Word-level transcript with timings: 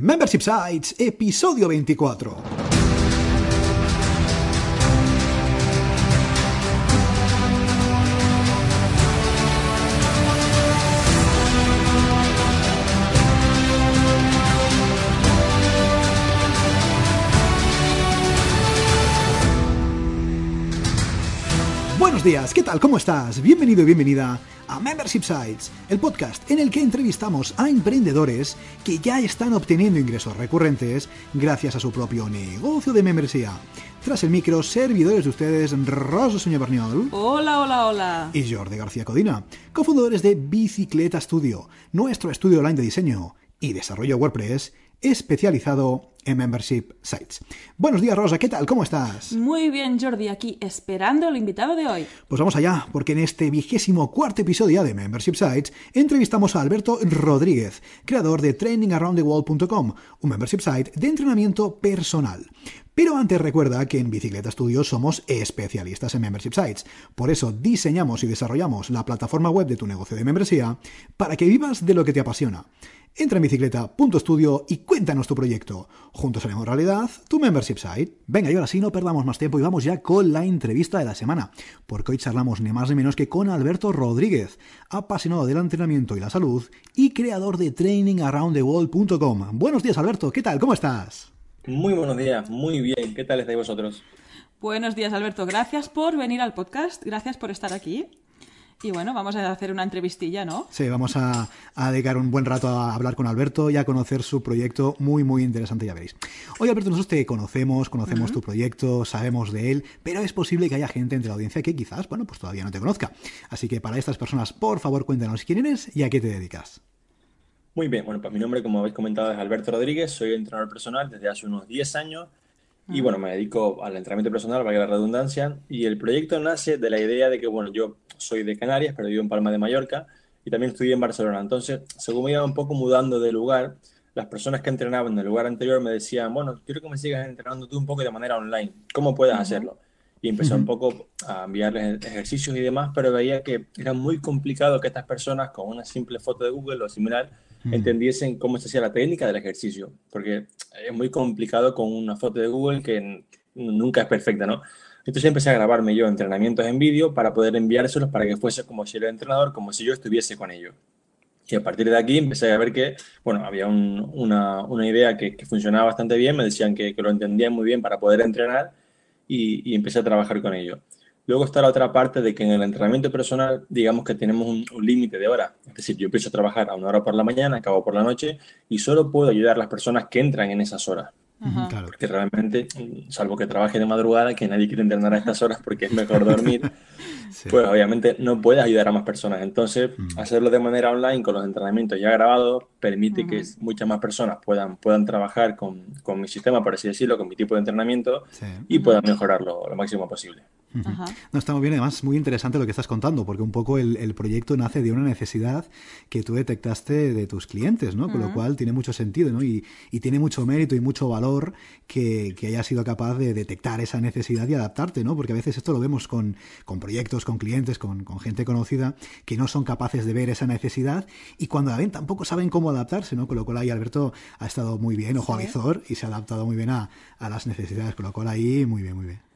Membership 0.00 0.40
Sites, 0.40 0.94
episodio 0.96 1.66
24. 1.66 2.77
Buenos 22.18 22.32
días, 22.32 22.52
¿qué 22.52 22.64
tal? 22.64 22.80
¿Cómo 22.80 22.96
estás? 22.96 23.40
Bienvenido 23.40 23.82
y 23.82 23.84
bienvenida 23.84 24.40
a 24.66 24.80
Membership 24.80 25.22
Sites, 25.22 25.70
el 25.88 26.00
podcast 26.00 26.50
en 26.50 26.58
el 26.58 26.68
que 26.68 26.80
entrevistamos 26.80 27.54
a 27.56 27.68
emprendedores 27.68 28.56
que 28.82 28.98
ya 28.98 29.20
están 29.20 29.52
obteniendo 29.52 30.00
ingresos 30.00 30.36
recurrentes 30.36 31.08
gracias 31.32 31.76
a 31.76 31.80
su 31.80 31.92
propio 31.92 32.28
negocio 32.28 32.92
de 32.92 33.04
membresía. 33.04 33.52
Tras 34.04 34.24
el 34.24 34.30
micro, 34.30 34.64
servidores 34.64 35.22
de 35.22 35.30
ustedes, 35.30 35.86
Rosa 35.86 36.40
Suña 36.40 36.58
Berniol. 36.58 37.08
Hola, 37.12 37.60
hola, 37.60 37.86
hola. 37.86 38.30
Y 38.32 38.52
Jordi 38.52 38.76
García 38.76 39.04
Codina, 39.04 39.44
cofundadores 39.72 40.20
de 40.20 40.34
Bicicleta 40.34 41.20
Studio, 41.20 41.68
nuestro 41.92 42.32
estudio 42.32 42.58
online 42.58 42.78
de 42.78 42.82
diseño 42.82 43.36
y 43.60 43.74
desarrollo 43.74 44.16
WordPress 44.16 44.72
especializado 45.00 46.14
en 46.24 46.36
Membership 46.36 46.92
Sites. 47.02 47.40
Buenos 47.76 48.00
días, 48.00 48.16
Rosa, 48.16 48.38
¿qué 48.38 48.48
tal? 48.48 48.66
¿Cómo 48.66 48.82
estás? 48.82 49.32
Muy 49.32 49.70
bien, 49.70 49.98
Jordi, 49.98 50.28
aquí 50.28 50.58
esperando 50.60 51.26
al 51.26 51.36
invitado 51.36 51.74
de 51.74 51.86
hoy. 51.86 52.06
Pues 52.28 52.38
vamos 52.38 52.56
allá, 52.56 52.86
porque 52.92 53.12
en 53.12 53.18
este 53.18 53.50
vigésimo 53.50 54.10
cuarto 54.10 54.42
episodio 54.42 54.82
de 54.84 54.94
Membership 54.94 55.34
Sites 55.34 55.72
entrevistamos 55.94 56.54
a 56.54 56.60
Alberto 56.60 56.98
Rodríguez, 57.02 57.82
creador 58.04 58.42
de 58.42 58.52
trainingaroundthewall.com, 58.52 59.94
un 60.20 60.30
membership 60.30 60.60
site 60.60 60.92
de 60.94 61.08
entrenamiento 61.08 61.78
personal. 61.78 62.46
Pero 62.94 63.16
antes 63.16 63.40
recuerda 63.40 63.86
que 63.86 64.00
en 64.00 64.10
Bicicleta 64.10 64.50
Studio 64.50 64.82
somos 64.82 65.22
especialistas 65.28 66.16
en 66.16 66.20
membership 66.20 66.52
sites. 66.52 66.84
Por 67.14 67.30
eso 67.30 67.52
diseñamos 67.52 68.24
y 68.24 68.26
desarrollamos 68.26 68.90
la 68.90 69.04
plataforma 69.04 69.50
web 69.50 69.68
de 69.68 69.76
tu 69.76 69.86
negocio 69.86 70.16
de 70.16 70.24
membresía 70.24 70.78
para 71.16 71.36
que 71.36 71.44
vivas 71.44 71.86
de 71.86 71.94
lo 71.94 72.04
que 72.04 72.12
te 72.12 72.18
apasiona. 72.18 72.66
Entra 73.14 73.38
en 73.38 73.42
bicicleta.studio 73.42 74.64
y 74.68 74.78
cuéntanos 74.78 75.26
tu 75.26 75.34
proyecto. 75.34 75.88
Juntos 76.12 76.44
haremos 76.44 76.66
realidad 76.66 77.10
tu 77.28 77.40
membership 77.40 77.76
site. 77.78 78.18
Venga, 78.26 78.50
y 78.50 78.54
ahora 78.54 78.66
sí, 78.66 78.80
no 78.80 78.92
perdamos 78.92 79.24
más 79.24 79.38
tiempo 79.38 79.58
y 79.58 79.62
vamos 79.62 79.84
ya 79.84 80.02
con 80.02 80.32
la 80.32 80.44
entrevista 80.44 80.98
de 80.98 81.04
la 81.04 81.14
semana, 81.14 81.50
porque 81.86 82.12
hoy 82.12 82.18
charlamos 82.18 82.60
ni 82.60 82.72
más 82.72 82.88
ni 82.88 82.94
menos 82.94 83.16
que 83.16 83.28
con 83.28 83.48
Alberto 83.50 83.92
Rodríguez, 83.92 84.58
apasionado 84.88 85.46
del 85.46 85.58
entrenamiento 85.58 86.16
y 86.16 86.20
la 86.20 86.30
salud 86.30 86.64
y 86.94 87.10
creador 87.10 87.58
de 87.58 87.72
trainingaroundthewall.com. 87.72 89.58
Buenos 89.58 89.82
días, 89.82 89.98
Alberto, 89.98 90.30
¿qué 90.30 90.42
tal? 90.42 90.58
¿Cómo 90.60 90.74
estás? 90.74 91.32
Muy 91.66 91.92
buenos 91.94 92.16
días, 92.16 92.48
muy 92.48 92.80
bien. 92.80 93.14
¿Qué 93.14 93.24
tal 93.24 93.40
estáis 93.40 93.58
vosotros? 93.58 94.02
Buenos 94.60 94.96
días, 94.96 95.12
Alberto. 95.12 95.46
Gracias 95.46 95.88
por 95.88 96.16
venir 96.16 96.40
al 96.40 96.54
podcast. 96.54 97.04
Gracias 97.04 97.36
por 97.36 97.50
estar 97.50 97.72
aquí. 97.72 98.06
Y 98.80 98.92
bueno, 98.92 99.12
vamos 99.12 99.34
a 99.34 99.50
hacer 99.50 99.72
una 99.72 99.82
entrevistilla, 99.82 100.44
¿no? 100.44 100.68
Sí, 100.70 100.88
vamos 100.88 101.16
a, 101.16 101.48
a, 101.74 101.90
dedicar 101.90 102.16
un 102.16 102.30
buen 102.30 102.44
rato 102.44 102.68
a 102.68 102.94
hablar 102.94 103.16
con 103.16 103.26
Alberto 103.26 103.70
y 103.70 103.76
a 103.76 103.84
conocer 103.84 104.22
su 104.22 104.40
proyecto 104.44 104.94
muy, 105.00 105.24
muy 105.24 105.42
interesante, 105.42 105.84
ya 105.84 105.94
veréis. 105.94 106.14
Hoy, 106.60 106.68
Alberto, 106.68 106.90
nosotros 106.90 107.08
te 107.08 107.26
conocemos, 107.26 107.90
conocemos 107.90 108.30
uh 108.30 108.32
-huh. 108.32 108.34
tu 108.34 108.40
proyecto, 108.40 109.04
sabemos 109.04 109.50
de 109.50 109.72
él, 109.72 109.84
pero 110.04 110.20
es 110.20 110.32
posible 110.32 110.68
que 110.68 110.76
haya 110.76 110.86
gente 110.86 111.16
entre 111.16 111.26
la 111.26 111.34
audiencia 111.34 111.60
que 111.60 111.74
quizás, 111.74 112.08
bueno, 112.08 112.24
pues 112.24 112.38
todavía 112.38 112.62
no 112.62 112.70
te 112.70 112.78
conozca. 112.78 113.10
Así 113.50 113.66
que 113.66 113.80
para 113.80 113.98
estas 113.98 114.16
personas, 114.16 114.52
por 114.52 114.78
favor, 114.78 115.04
cuéntanos 115.04 115.44
quién 115.44 115.58
eres 115.58 115.96
y 115.96 116.04
a 116.04 116.10
qué 116.10 116.20
te 116.20 116.28
dedicas. 116.28 116.80
Muy 117.74 117.88
bien, 117.88 118.04
bueno, 118.04 118.20
pues 118.20 118.32
mi 118.32 118.38
nombre, 118.38 118.62
como 118.62 118.78
habéis 118.78 118.94
comentado, 118.94 119.32
es 119.32 119.38
Alberto 119.38 119.72
Rodríguez, 119.72 120.12
soy 120.12 120.34
entrenador 120.34 120.68
personal 120.68 121.10
desde 121.10 121.28
hace 121.28 121.46
unos 121.46 121.66
10 121.66 121.96
años 121.96 122.28
y 122.88 123.00
bueno, 123.02 123.18
me 123.18 123.30
dedico 123.30 123.84
al 123.84 123.96
entrenamiento 123.96 124.30
personal, 124.30 124.64
valga 124.64 124.80
la 124.80 124.86
redundancia, 124.86 125.58
y 125.68 125.84
el 125.84 125.98
proyecto 125.98 126.40
nace 126.40 126.78
de 126.78 126.90
la 126.90 126.98
idea 126.98 127.28
de 127.28 127.38
que, 127.38 127.46
bueno, 127.46 127.70
yo 127.72 127.96
soy 128.16 128.42
de 128.42 128.56
Canarias, 128.56 128.94
pero 128.96 129.08
vivo 129.08 129.22
en 129.22 129.28
Palma 129.28 129.50
de 129.50 129.58
Mallorca 129.58 130.06
y 130.44 130.50
también 130.50 130.72
estudié 130.72 130.94
en 130.94 131.00
Barcelona. 131.00 131.40
Entonces, 131.40 131.80
según 131.98 132.24
me 132.24 132.32
iba 132.32 132.44
un 132.44 132.54
poco 132.54 132.74
mudando 132.74 133.20
de 133.20 133.30
lugar, 133.30 133.76
las 134.14 134.26
personas 134.26 134.62
que 134.62 134.70
entrenaban 134.70 135.12
en 135.12 135.18
el 135.18 135.26
lugar 135.26 135.46
anterior 135.46 135.80
me 135.80 135.90
decían, 135.90 136.32
bueno, 136.32 136.60
quiero 136.64 136.80
que 136.80 136.88
me 136.88 136.96
sigas 136.96 137.28
entrenando 137.28 137.68
tú 137.68 137.78
un 137.78 137.86
poco 137.86 138.02
de 138.02 138.10
manera 138.10 138.38
online, 138.38 138.72
¿cómo 138.92 139.10
uh 139.10 139.16
-huh. 139.16 139.38
hacerlo? 139.38 139.78
Y 140.22 140.30
empecé 140.30 140.54
uh 140.54 140.56
-huh. 140.56 140.60
un 140.60 140.66
poco 140.66 141.08
a 141.26 141.44
enviarles 141.44 142.04
ejercicios 142.04 142.56
y 142.56 142.60
demás, 142.60 142.90
pero 142.94 143.12
veía 143.12 143.42
que 143.42 143.66
era 143.76 143.92
muy 143.92 144.18
complicado 144.18 144.80
que 144.80 144.88
estas 144.88 145.04
personas 145.04 145.50
con 145.50 145.68
una 145.68 145.84
simple 145.84 146.18
foto 146.18 146.44
de 146.44 146.50
Google 146.50 146.82
o 146.84 146.88
similar 146.88 147.30
entendiesen 147.64 148.38
cómo 148.38 148.58
se 148.58 148.68
hacía 148.68 148.80
la 148.80 148.92
técnica 148.92 149.26
del 149.26 149.36
ejercicio, 149.36 149.92
porque 150.10 150.46
es 150.86 150.92
muy 150.92 151.10
complicado 151.10 151.74
con 151.74 151.92
una 151.92 152.16
foto 152.16 152.40
de 152.40 152.48
Google 152.48 152.82
que 152.82 153.24
nunca 153.54 154.02
es 154.02 154.06
perfecta, 154.06 154.46
¿no? 154.46 154.62
Entonces 155.00 155.24
empecé 155.24 155.50
a 155.50 155.54
grabarme 155.54 155.94
yo 155.94 156.06
entrenamientos 156.06 156.66
en 156.66 156.78
vídeo 156.78 157.14
para 157.14 157.32
poder 157.32 157.56
enviárselos 157.56 158.10
para 158.10 158.26
que 158.26 158.36
fuese 158.36 158.64
como 158.64 158.84
si 158.84 158.98
era 158.98 159.08
entrenador, 159.08 159.52
como 159.52 159.72
si 159.72 159.84
yo 159.84 159.92
estuviese 159.92 160.36
con 160.36 160.50
ellos. 160.50 160.74
Y 161.48 161.56
a 161.56 161.62
partir 161.62 161.88
de 161.88 161.96
aquí 161.96 162.18
empecé 162.18 162.52
a 162.52 162.58
ver 162.58 162.72
que, 162.72 162.94
bueno, 163.24 163.44
había 163.46 163.66
un, 163.66 164.10
una, 164.12 164.62
una, 164.64 164.86
idea 164.86 165.16
que, 165.16 165.34
funcionaba 165.46 165.86
bastante 165.86 166.16
bien, 166.18 166.36
me 166.36 166.44
decían 166.44 166.74
que, 166.74 166.94
lo 166.98 167.08
entendían 167.08 167.54
muy 167.54 167.64
bien 167.64 167.80
para 167.80 167.98
poder 167.98 168.20
entrenar 168.20 168.72
y, 169.26 169.70
y, 169.70 169.74
empecé 169.74 170.00
a 170.00 170.04
trabajar 170.04 170.42
con 170.42 170.52
ello. 170.54 170.80
Luego 171.28 171.44
está 171.44 171.60
la 171.60 171.68
otra 171.68 171.92
parte 171.92 172.22
de 172.22 172.34
que 172.34 172.42
en 172.42 172.52
el 172.52 172.62
entrenamiento 172.62 173.12
personal, 173.12 173.66
digamos 173.68 174.02
que 174.02 174.14
tenemos 174.14 174.48
un, 174.48 174.64
un 174.72 174.86
límite 174.86 175.18
de 175.18 175.28
hora. 175.28 175.54
Es 175.66 175.74
decir, 175.74 175.94
yo 175.94 176.06
empiezo 176.06 176.30
a 176.30 176.32
trabajar 176.32 176.70
a 176.70 176.74
una 176.74 176.88
hora 176.88 177.04
por 177.04 177.14
la 177.14 177.22
mañana, 177.22 177.58
acabo 177.58 177.84
por 177.84 177.94
la 177.94 178.02
noche 178.02 178.38
y 178.66 178.78
solo 178.78 179.10
puedo 179.10 179.28
ayudar 179.28 179.56
a 179.56 179.58
las 179.58 179.68
personas 179.68 180.06
que 180.10 180.20
entran 180.20 180.50
en 180.50 180.62
esas 180.62 180.88
horas. 180.88 181.10
Ajá. 181.40 181.68
Porque 181.84 182.06
realmente, 182.06 182.66
salvo 183.10 183.36
que 183.36 183.46
trabaje 183.46 183.78
de 183.78 183.86
madrugada, 183.86 184.34
que 184.34 184.48
nadie 184.48 184.66
quiere 184.66 184.82
entrenar 184.82 185.14
a 185.14 185.18
estas 185.18 185.40
horas 185.42 185.60
porque 185.62 185.84
es 185.84 185.92
mejor 185.92 186.24
dormir, 186.24 186.62
sí. 187.30 187.48
pues 187.48 187.68
obviamente 187.68 188.16
no 188.18 188.40
puedes 188.40 188.64
ayudar 188.64 188.88
a 188.88 188.92
más 188.92 189.04
personas. 189.04 189.42
Entonces, 189.42 189.90
mm. 189.96 190.18
hacerlo 190.18 190.50
de 190.50 190.58
manera 190.58 190.90
online 190.90 191.22
con 191.22 191.34
los 191.34 191.44
entrenamientos 191.44 192.00
ya 192.00 192.10
grabados 192.10 192.64
permite 192.80 193.26
que 193.26 193.42
muchas 193.60 193.86
más 193.86 194.00
personas 194.00 194.38
puedan, 194.44 194.78
puedan 194.78 195.04
trabajar 195.04 195.56
con, 195.56 195.84
con, 196.02 196.20
mi 196.20 196.26
sistema, 196.26 196.64
por 196.64 196.74
así 196.74 196.88
decirlo, 196.88 197.16
con 197.16 197.28
mi 197.28 197.36
tipo 197.36 197.54
de 197.54 197.60
entrenamiento 197.60 198.24
sí. 198.30 198.46
y 198.66 198.78
puedan 198.80 199.04
mejorarlo 199.04 199.68
lo 199.68 199.76
máximo 199.76 200.08
posible. 200.08 200.42
No, 200.74 201.38
está 201.38 201.52
muy 201.52 201.62
bien, 201.62 201.72
además 201.74 202.04
muy 202.04 202.16
interesante 202.16 202.58
lo 202.58 202.66
que 202.66 202.72
estás 202.72 202.86
contando, 202.86 203.24
porque 203.24 203.42
un 203.42 203.50
poco 203.50 203.78
el, 203.78 203.96
el, 203.96 204.14
proyecto 204.14 204.56
nace 204.56 204.82
de 204.82 204.92
una 204.92 205.02
necesidad 205.02 205.66
que 206.10 206.22
tú 206.22 206.34
detectaste 206.34 207.14
de 207.14 207.26
tus 207.26 207.46
clientes, 207.46 207.96
¿no? 207.96 208.08
Con 208.08 208.20
uh 208.20 208.24
-huh. 208.24 208.28
lo 208.28 208.34
cual 208.34 208.56
tiene 208.56 208.72
mucho 208.72 208.92
sentido, 208.92 209.32
¿no? 209.32 209.42
Y, 209.42 209.64
y 209.90 210.00
tiene 210.00 210.18
mucho 210.18 210.44
mérito 210.44 210.74
y 210.74 210.80
mucho 210.80 211.08
valor 211.08 211.54
que, 211.86 212.34
que, 212.36 212.48
hayas 212.48 212.66
sido 212.66 212.84
capaz 212.84 213.14
de 213.14 213.32
detectar 213.32 213.80
esa 213.80 214.00
necesidad 214.00 214.46
y 214.48 214.54
adaptarte, 214.54 215.04
¿no? 215.04 215.16
Porque 215.16 215.32
a 215.32 215.36
veces 215.36 215.56
esto 215.56 215.72
lo 215.72 215.80
vemos 215.80 216.06
con, 216.06 216.36
con 216.64 216.80
proyectos, 216.80 217.24
con 217.24 217.38
clientes, 217.38 217.78
con, 217.78 218.04
con, 218.04 218.20
gente 218.20 218.44
conocida, 218.44 218.94
que 219.24 219.36
no 219.36 219.48
son 219.48 219.64
capaces 219.64 220.04
de 220.04 220.12
ver 220.12 220.28
esa 220.28 220.46
necesidad 220.46 221.06
y 221.38 221.46
cuando 221.46 221.70
la 221.70 221.78
ven 221.78 221.90
tampoco 221.90 222.24
saben 222.24 222.50
cómo 222.50 222.70
adaptarse, 222.70 223.16
¿no? 223.16 223.26
Con 223.26 223.36
lo 223.36 223.44
cual 223.44 223.58
ahí 223.58 223.70
Alberto 223.70 224.12
ha 224.38 224.46
estado 224.46 224.78
muy 224.78 224.96
bien, 224.96 225.16
ojo 225.16 225.34
sí. 225.36 225.42
a 225.42 225.46
visor, 225.46 225.82
y 225.88 225.94
se 225.94 226.06
ha 226.06 226.08
adaptado 226.10 226.44
muy 226.44 226.56
bien 226.56 226.70
a, 226.70 226.90
a 227.18 227.28
las 227.30 227.46
necesidades, 227.46 227.94
con 227.94 228.04
lo 228.04 228.12
cual 228.12 228.28
ahí 228.28 228.66
muy 228.66 228.82
bien, 228.82 228.96
muy 228.96 229.06
bien 229.06 229.27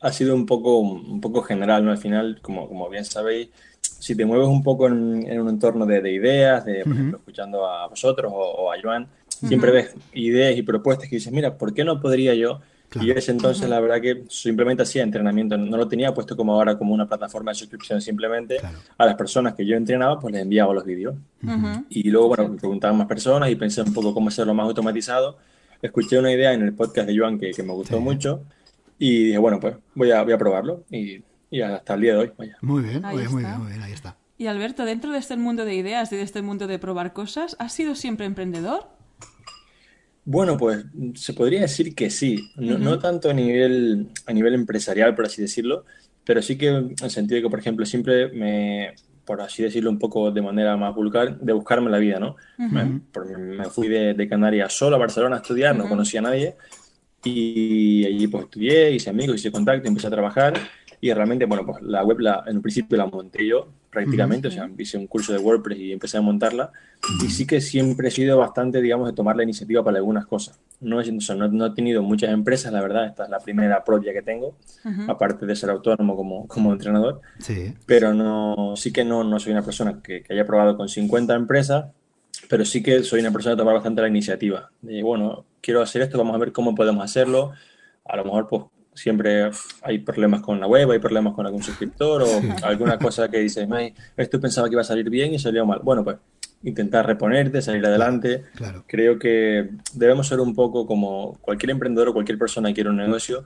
ha 0.00 0.12
sido 0.12 0.34
un 0.34 0.46
poco, 0.46 0.78
un 0.78 1.20
poco 1.20 1.42
general, 1.42 1.84
¿no? 1.84 1.90
Al 1.90 1.98
final, 1.98 2.38
como, 2.42 2.68
como 2.68 2.88
bien 2.88 3.04
sabéis, 3.04 3.48
si 3.80 4.14
te 4.14 4.24
mueves 4.24 4.46
un 4.48 4.62
poco 4.62 4.86
en, 4.88 5.26
en 5.26 5.40
un 5.40 5.48
entorno 5.48 5.86
de, 5.86 6.00
de, 6.00 6.12
ideas, 6.12 6.64
de, 6.64 6.84
por 6.84 6.92
ejemplo, 6.92 7.18
escuchando 7.18 7.66
a 7.66 7.86
vosotros 7.88 8.32
o, 8.34 8.38
o 8.38 8.72
a 8.72 8.76
Joan, 8.82 9.04
uh 9.04 9.06
-huh. 9.06 9.48
siempre 9.48 9.70
ves 9.70 9.94
ideas 10.12 10.56
y 10.56 10.62
propuestas 10.62 11.08
que 11.08 11.16
dices, 11.16 11.32
mira, 11.32 11.56
¿por 11.56 11.72
qué 11.72 11.84
no 11.84 12.00
podría 12.00 12.34
yo? 12.34 12.60
Claro. 12.88 13.08
Y 13.08 13.10
ese 13.10 13.32
entonces, 13.32 13.62
uh 13.64 13.66
-huh. 13.66 13.70
la 13.70 13.80
verdad 13.80 14.00
que 14.00 14.24
simplemente 14.28 14.82
hacía 14.82 15.02
entrenamiento, 15.02 15.56
no 15.56 15.76
lo 15.76 15.88
tenía 15.88 16.14
puesto 16.14 16.36
como 16.36 16.52
ahora 16.54 16.76
como 16.78 16.94
una 16.94 17.06
plataforma 17.08 17.50
de 17.50 17.56
suscripción, 17.56 18.00
simplemente 18.00 18.58
claro. 18.58 18.78
a 18.98 19.06
las 19.06 19.14
personas 19.16 19.54
que 19.54 19.64
yo 19.66 19.76
entrenaba, 19.76 20.20
pues 20.20 20.32
les 20.32 20.42
enviaba 20.42 20.72
los 20.74 20.84
vídeos. 20.84 21.14
Uh 21.42 21.46
-huh. 21.48 21.84
Y 21.88 22.08
luego, 22.10 22.28
bueno, 22.28 22.48
me 22.48 22.58
preguntaban 22.58 22.96
más 22.96 23.06
personas 23.08 23.50
y 23.50 23.56
pensé 23.56 23.82
un 23.82 23.92
poco 23.94 24.12
cómo 24.14 24.28
hacerlo 24.28 24.54
más 24.54 24.66
automatizado. 24.66 25.36
Escuché 25.82 26.18
una 26.18 26.32
idea 26.32 26.52
en 26.52 26.62
el 26.62 26.72
podcast 26.74 27.08
de 27.08 27.18
Joan 27.18 27.38
que, 27.38 27.50
que 27.50 27.62
me 27.62 27.72
gustó 27.72 27.96
sí. 27.96 28.02
mucho 28.02 28.42
y 28.98 29.24
dije, 29.24 29.38
bueno, 29.38 29.60
pues 29.60 29.76
voy 29.94 30.10
a, 30.10 30.22
voy 30.22 30.32
a 30.32 30.38
probarlo 30.38 30.84
y, 30.90 31.22
y 31.50 31.60
hasta 31.60 31.94
el 31.94 32.00
día 32.00 32.12
de 32.14 32.18
hoy. 32.18 32.32
Vaya. 32.36 32.56
Muy 32.60 32.82
bien, 32.82 33.02
muy 33.02 33.16
bien, 33.16 33.32
muy 33.32 33.42
bien, 33.44 33.58
muy 33.58 33.68
bien, 33.68 33.82
ahí 33.82 33.92
está. 33.92 34.16
Y 34.38 34.46
Alberto, 34.48 34.84
dentro 34.84 35.12
de 35.12 35.18
este 35.18 35.36
mundo 35.36 35.64
de 35.64 35.74
ideas 35.74 36.12
y 36.12 36.16
de 36.16 36.22
este 36.22 36.42
mundo 36.42 36.66
de 36.66 36.78
probar 36.78 37.12
cosas, 37.12 37.56
¿has 37.58 37.72
sido 37.72 37.94
siempre 37.94 38.26
emprendedor? 38.26 38.88
Bueno, 40.24 40.56
pues 40.58 40.84
se 41.14 41.32
podría 41.32 41.60
decir 41.60 41.94
que 41.94 42.10
sí, 42.10 42.50
no, 42.56 42.74
uh 42.74 42.78
-huh. 42.78 42.80
no, 42.80 42.98
tanto 42.98 43.30
a 43.30 43.32
nivel, 43.32 44.08
a 44.26 44.32
nivel 44.32 44.54
empresarial, 44.54 45.14
por 45.14 45.24
así 45.26 45.40
decirlo, 45.40 45.84
pero 46.24 46.42
sí 46.42 46.58
que 46.58 46.68
en 46.68 46.94
el 47.00 47.10
sentido 47.10 47.36
de 47.36 47.42
que, 47.42 47.50
por 47.50 47.60
ejemplo, 47.60 47.86
siempre 47.86 48.28
me, 48.32 48.94
por 49.24 49.40
así 49.40 49.62
decirlo 49.62 49.88
un 49.88 49.98
poco 50.00 50.32
de 50.32 50.42
manera 50.42 50.76
más 50.76 50.94
vulgar, 50.94 51.38
de 51.38 51.52
buscarme 51.52 51.90
la 51.90 51.98
vida, 51.98 52.18
¿no? 52.18 52.36
Uh 52.58 52.64
-huh. 52.64 53.00
me, 53.28 53.56
me, 53.56 53.64
fui 53.66 53.88
de, 53.88 54.14
de, 54.14 54.28
Canarias 54.28 54.72
solo 54.72 54.96
a 54.96 54.98
Barcelona 54.98 55.36
a 55.36 55.38
estudiar, 55.38 55.74
uh 55.74 55.78
-huh. 55.78 55.82
no 55.84 55.88
conocía 55.88 56.20
a 56.20 56.24
nadie, 56.24 56.56
y 57.28 58.04
allí 58.04 58.26
pues 58.28 58.44
estudié, 58.44 58.92
hice 58.92 59.10
amigos, 59.10 59.36
hice 59.36 59.50
contacto, 59.50 59.88
empecé 59.88 60.06
a 60.06 60.10
trabajar 60.10 60.54
Y 61.00 61.12
realmente, 61.12 61.44
bueno, 61.44 61.64
pues 61.66 61.82
la 61.82 62.04
web 62.04 62.20
la, 62.20 62.44
en 62.46 62.56
un 62.56 62.62
principio 62.62 62.96
la 62.96 63.06
monté 63.06 63.46
yo 63.46 63.68
prácticamente, 63.90 64.48
o 64.48 64.50
sea, 64.50 64.68
hice 64.76 64.98
un 64.98 65.06
curso 65.06 65.32
de 65.32 65.38
WordPress 65.38 65.78
y 65.78 65.92
empecé 65.92 66.18
a 66.18 66.20
montarla. 66.20 66.70
Y 67.24 67.30
sí 67.30 67.46
que 67.46 67.62
siempre 67.62 68.08
he 68.08 68.10
sido 68.10 68.36
bastante, 68.36 68.82
digamos, 68.82 69.08
de 69.08 69.14
tomar 69.14 69.36
la 69.36 69.42
iniciativa 69.42 69.82
para 69.82 69.96
algunas 69.96 70.26
cosas. 70.26 70.60
No, 70.82 71.00
no, 71.00 71.48
no, 71.48 71.66
he 71.66 71.70
tenido 71.70 72.02
muchas 72.02 72.30
empresas, 72.30 72.70
la 72.74 72.82
verdad, 72.82 73.06
esta 73.06 73.24
es 73.24 73.30
la 73.30 73.38
primera 73.38 73.82
propia 73.84 74.12
que 74.12 74.20
tengo, 74.20 74.54
aparte 75.08 75.46
de 75.46 75.56
ser 75.56 75.70
autónomo 75.70 76.14
como, 76.14 76.46
como 76.46 76.72
entrenador. 76.72 77.22
Sí. 77.38 77.72
Pero 77.86 78.12
no, 78.12 78.74
sí 78.76 78.92
que 78.92 79.02
no, 79.02 79.24
no 79.24 79.40
soy 79.40 79.52
una 79.52 79.62
persona 79.62 80.02
que, 80.02 80.22
que 80.22 80.34
haya 80.34 80.44
probado 80.44 80.76
con 80.76 80.90
50 80.90 81.34
empresas, 81.34 81.86
pero 82.48 82.64
sí 82.64 82.82
que 82.82 83.02
soy 83.02 83.20
una 83.20 83.30
persona 83.30 83.54
que 83.54 83.58
toma 83.58 83.72
bastante 83.72 84.02
la 84.02 84.08
iniciativa. 84.08 84.70
De, 84.80 85.02
bueno, 85.02 85.44
quiero 85.60 85.82
hacer 85.82 86.02
esto, 86.02 86.18
vamos 86.18 86.34
a 86.34 86.38
ver 86.38 86.52
cómo 86.52 86.74
podemos 86.74 87.04
hacerlo. 87.04 87.52
A 88.04 88.16
lo 88.16 88.24
mejor, 88.24 88.48
pues, 88.48 88.62
siempre 88.94 89.50
hay 89.82 89.98
problemas 89.98 90.40
con 90.40 90.58
la 90.58 90.66
web, 90.66 90.90
hay 90.90 90.98
problemas 90.98 91.34
con 91.34 91.46
algún 91.46 91.62
suscriptor 91.62 92.22
o 92.22 92.26
alguna 92.66 92.98
cosa 92.98 93.28
que 93.28 93.38
dices, 93.38 93.68
esto 94.16 94.40
pensaba 94.40 94.68
que 94.68 94.74
iba 94.74 94.82
a 94.82 94.84
salir 94.84 95.10
bien 95.10 95.34
y 95.34 95.38
salió 95.38 95.66
mal. 95.66 95.80
Bueno, 95.82 96.02
pues 96.02 96.16
intentar 96.62 97.06
reponerte, 97.06 97.62
salir 97.62 97.84
adelante. 97.86 98.44
Creo 98.86 99.18
que 99.18 99.70
debemos 99.94 100.26
ser 100.26 100.40
un 100.40 100.54
poco 100.54 100.86
como 100.86 101.38
cualquier 101.40 101.70
emprendedor 101.70 102.08
o 102.08 102.12
cualquier 102.12 102.38
persona 102.38 102.68
que 102.68 102.74
quiere 102.74 102.90
un 102.90 102.96
negocio, 102.96 103.44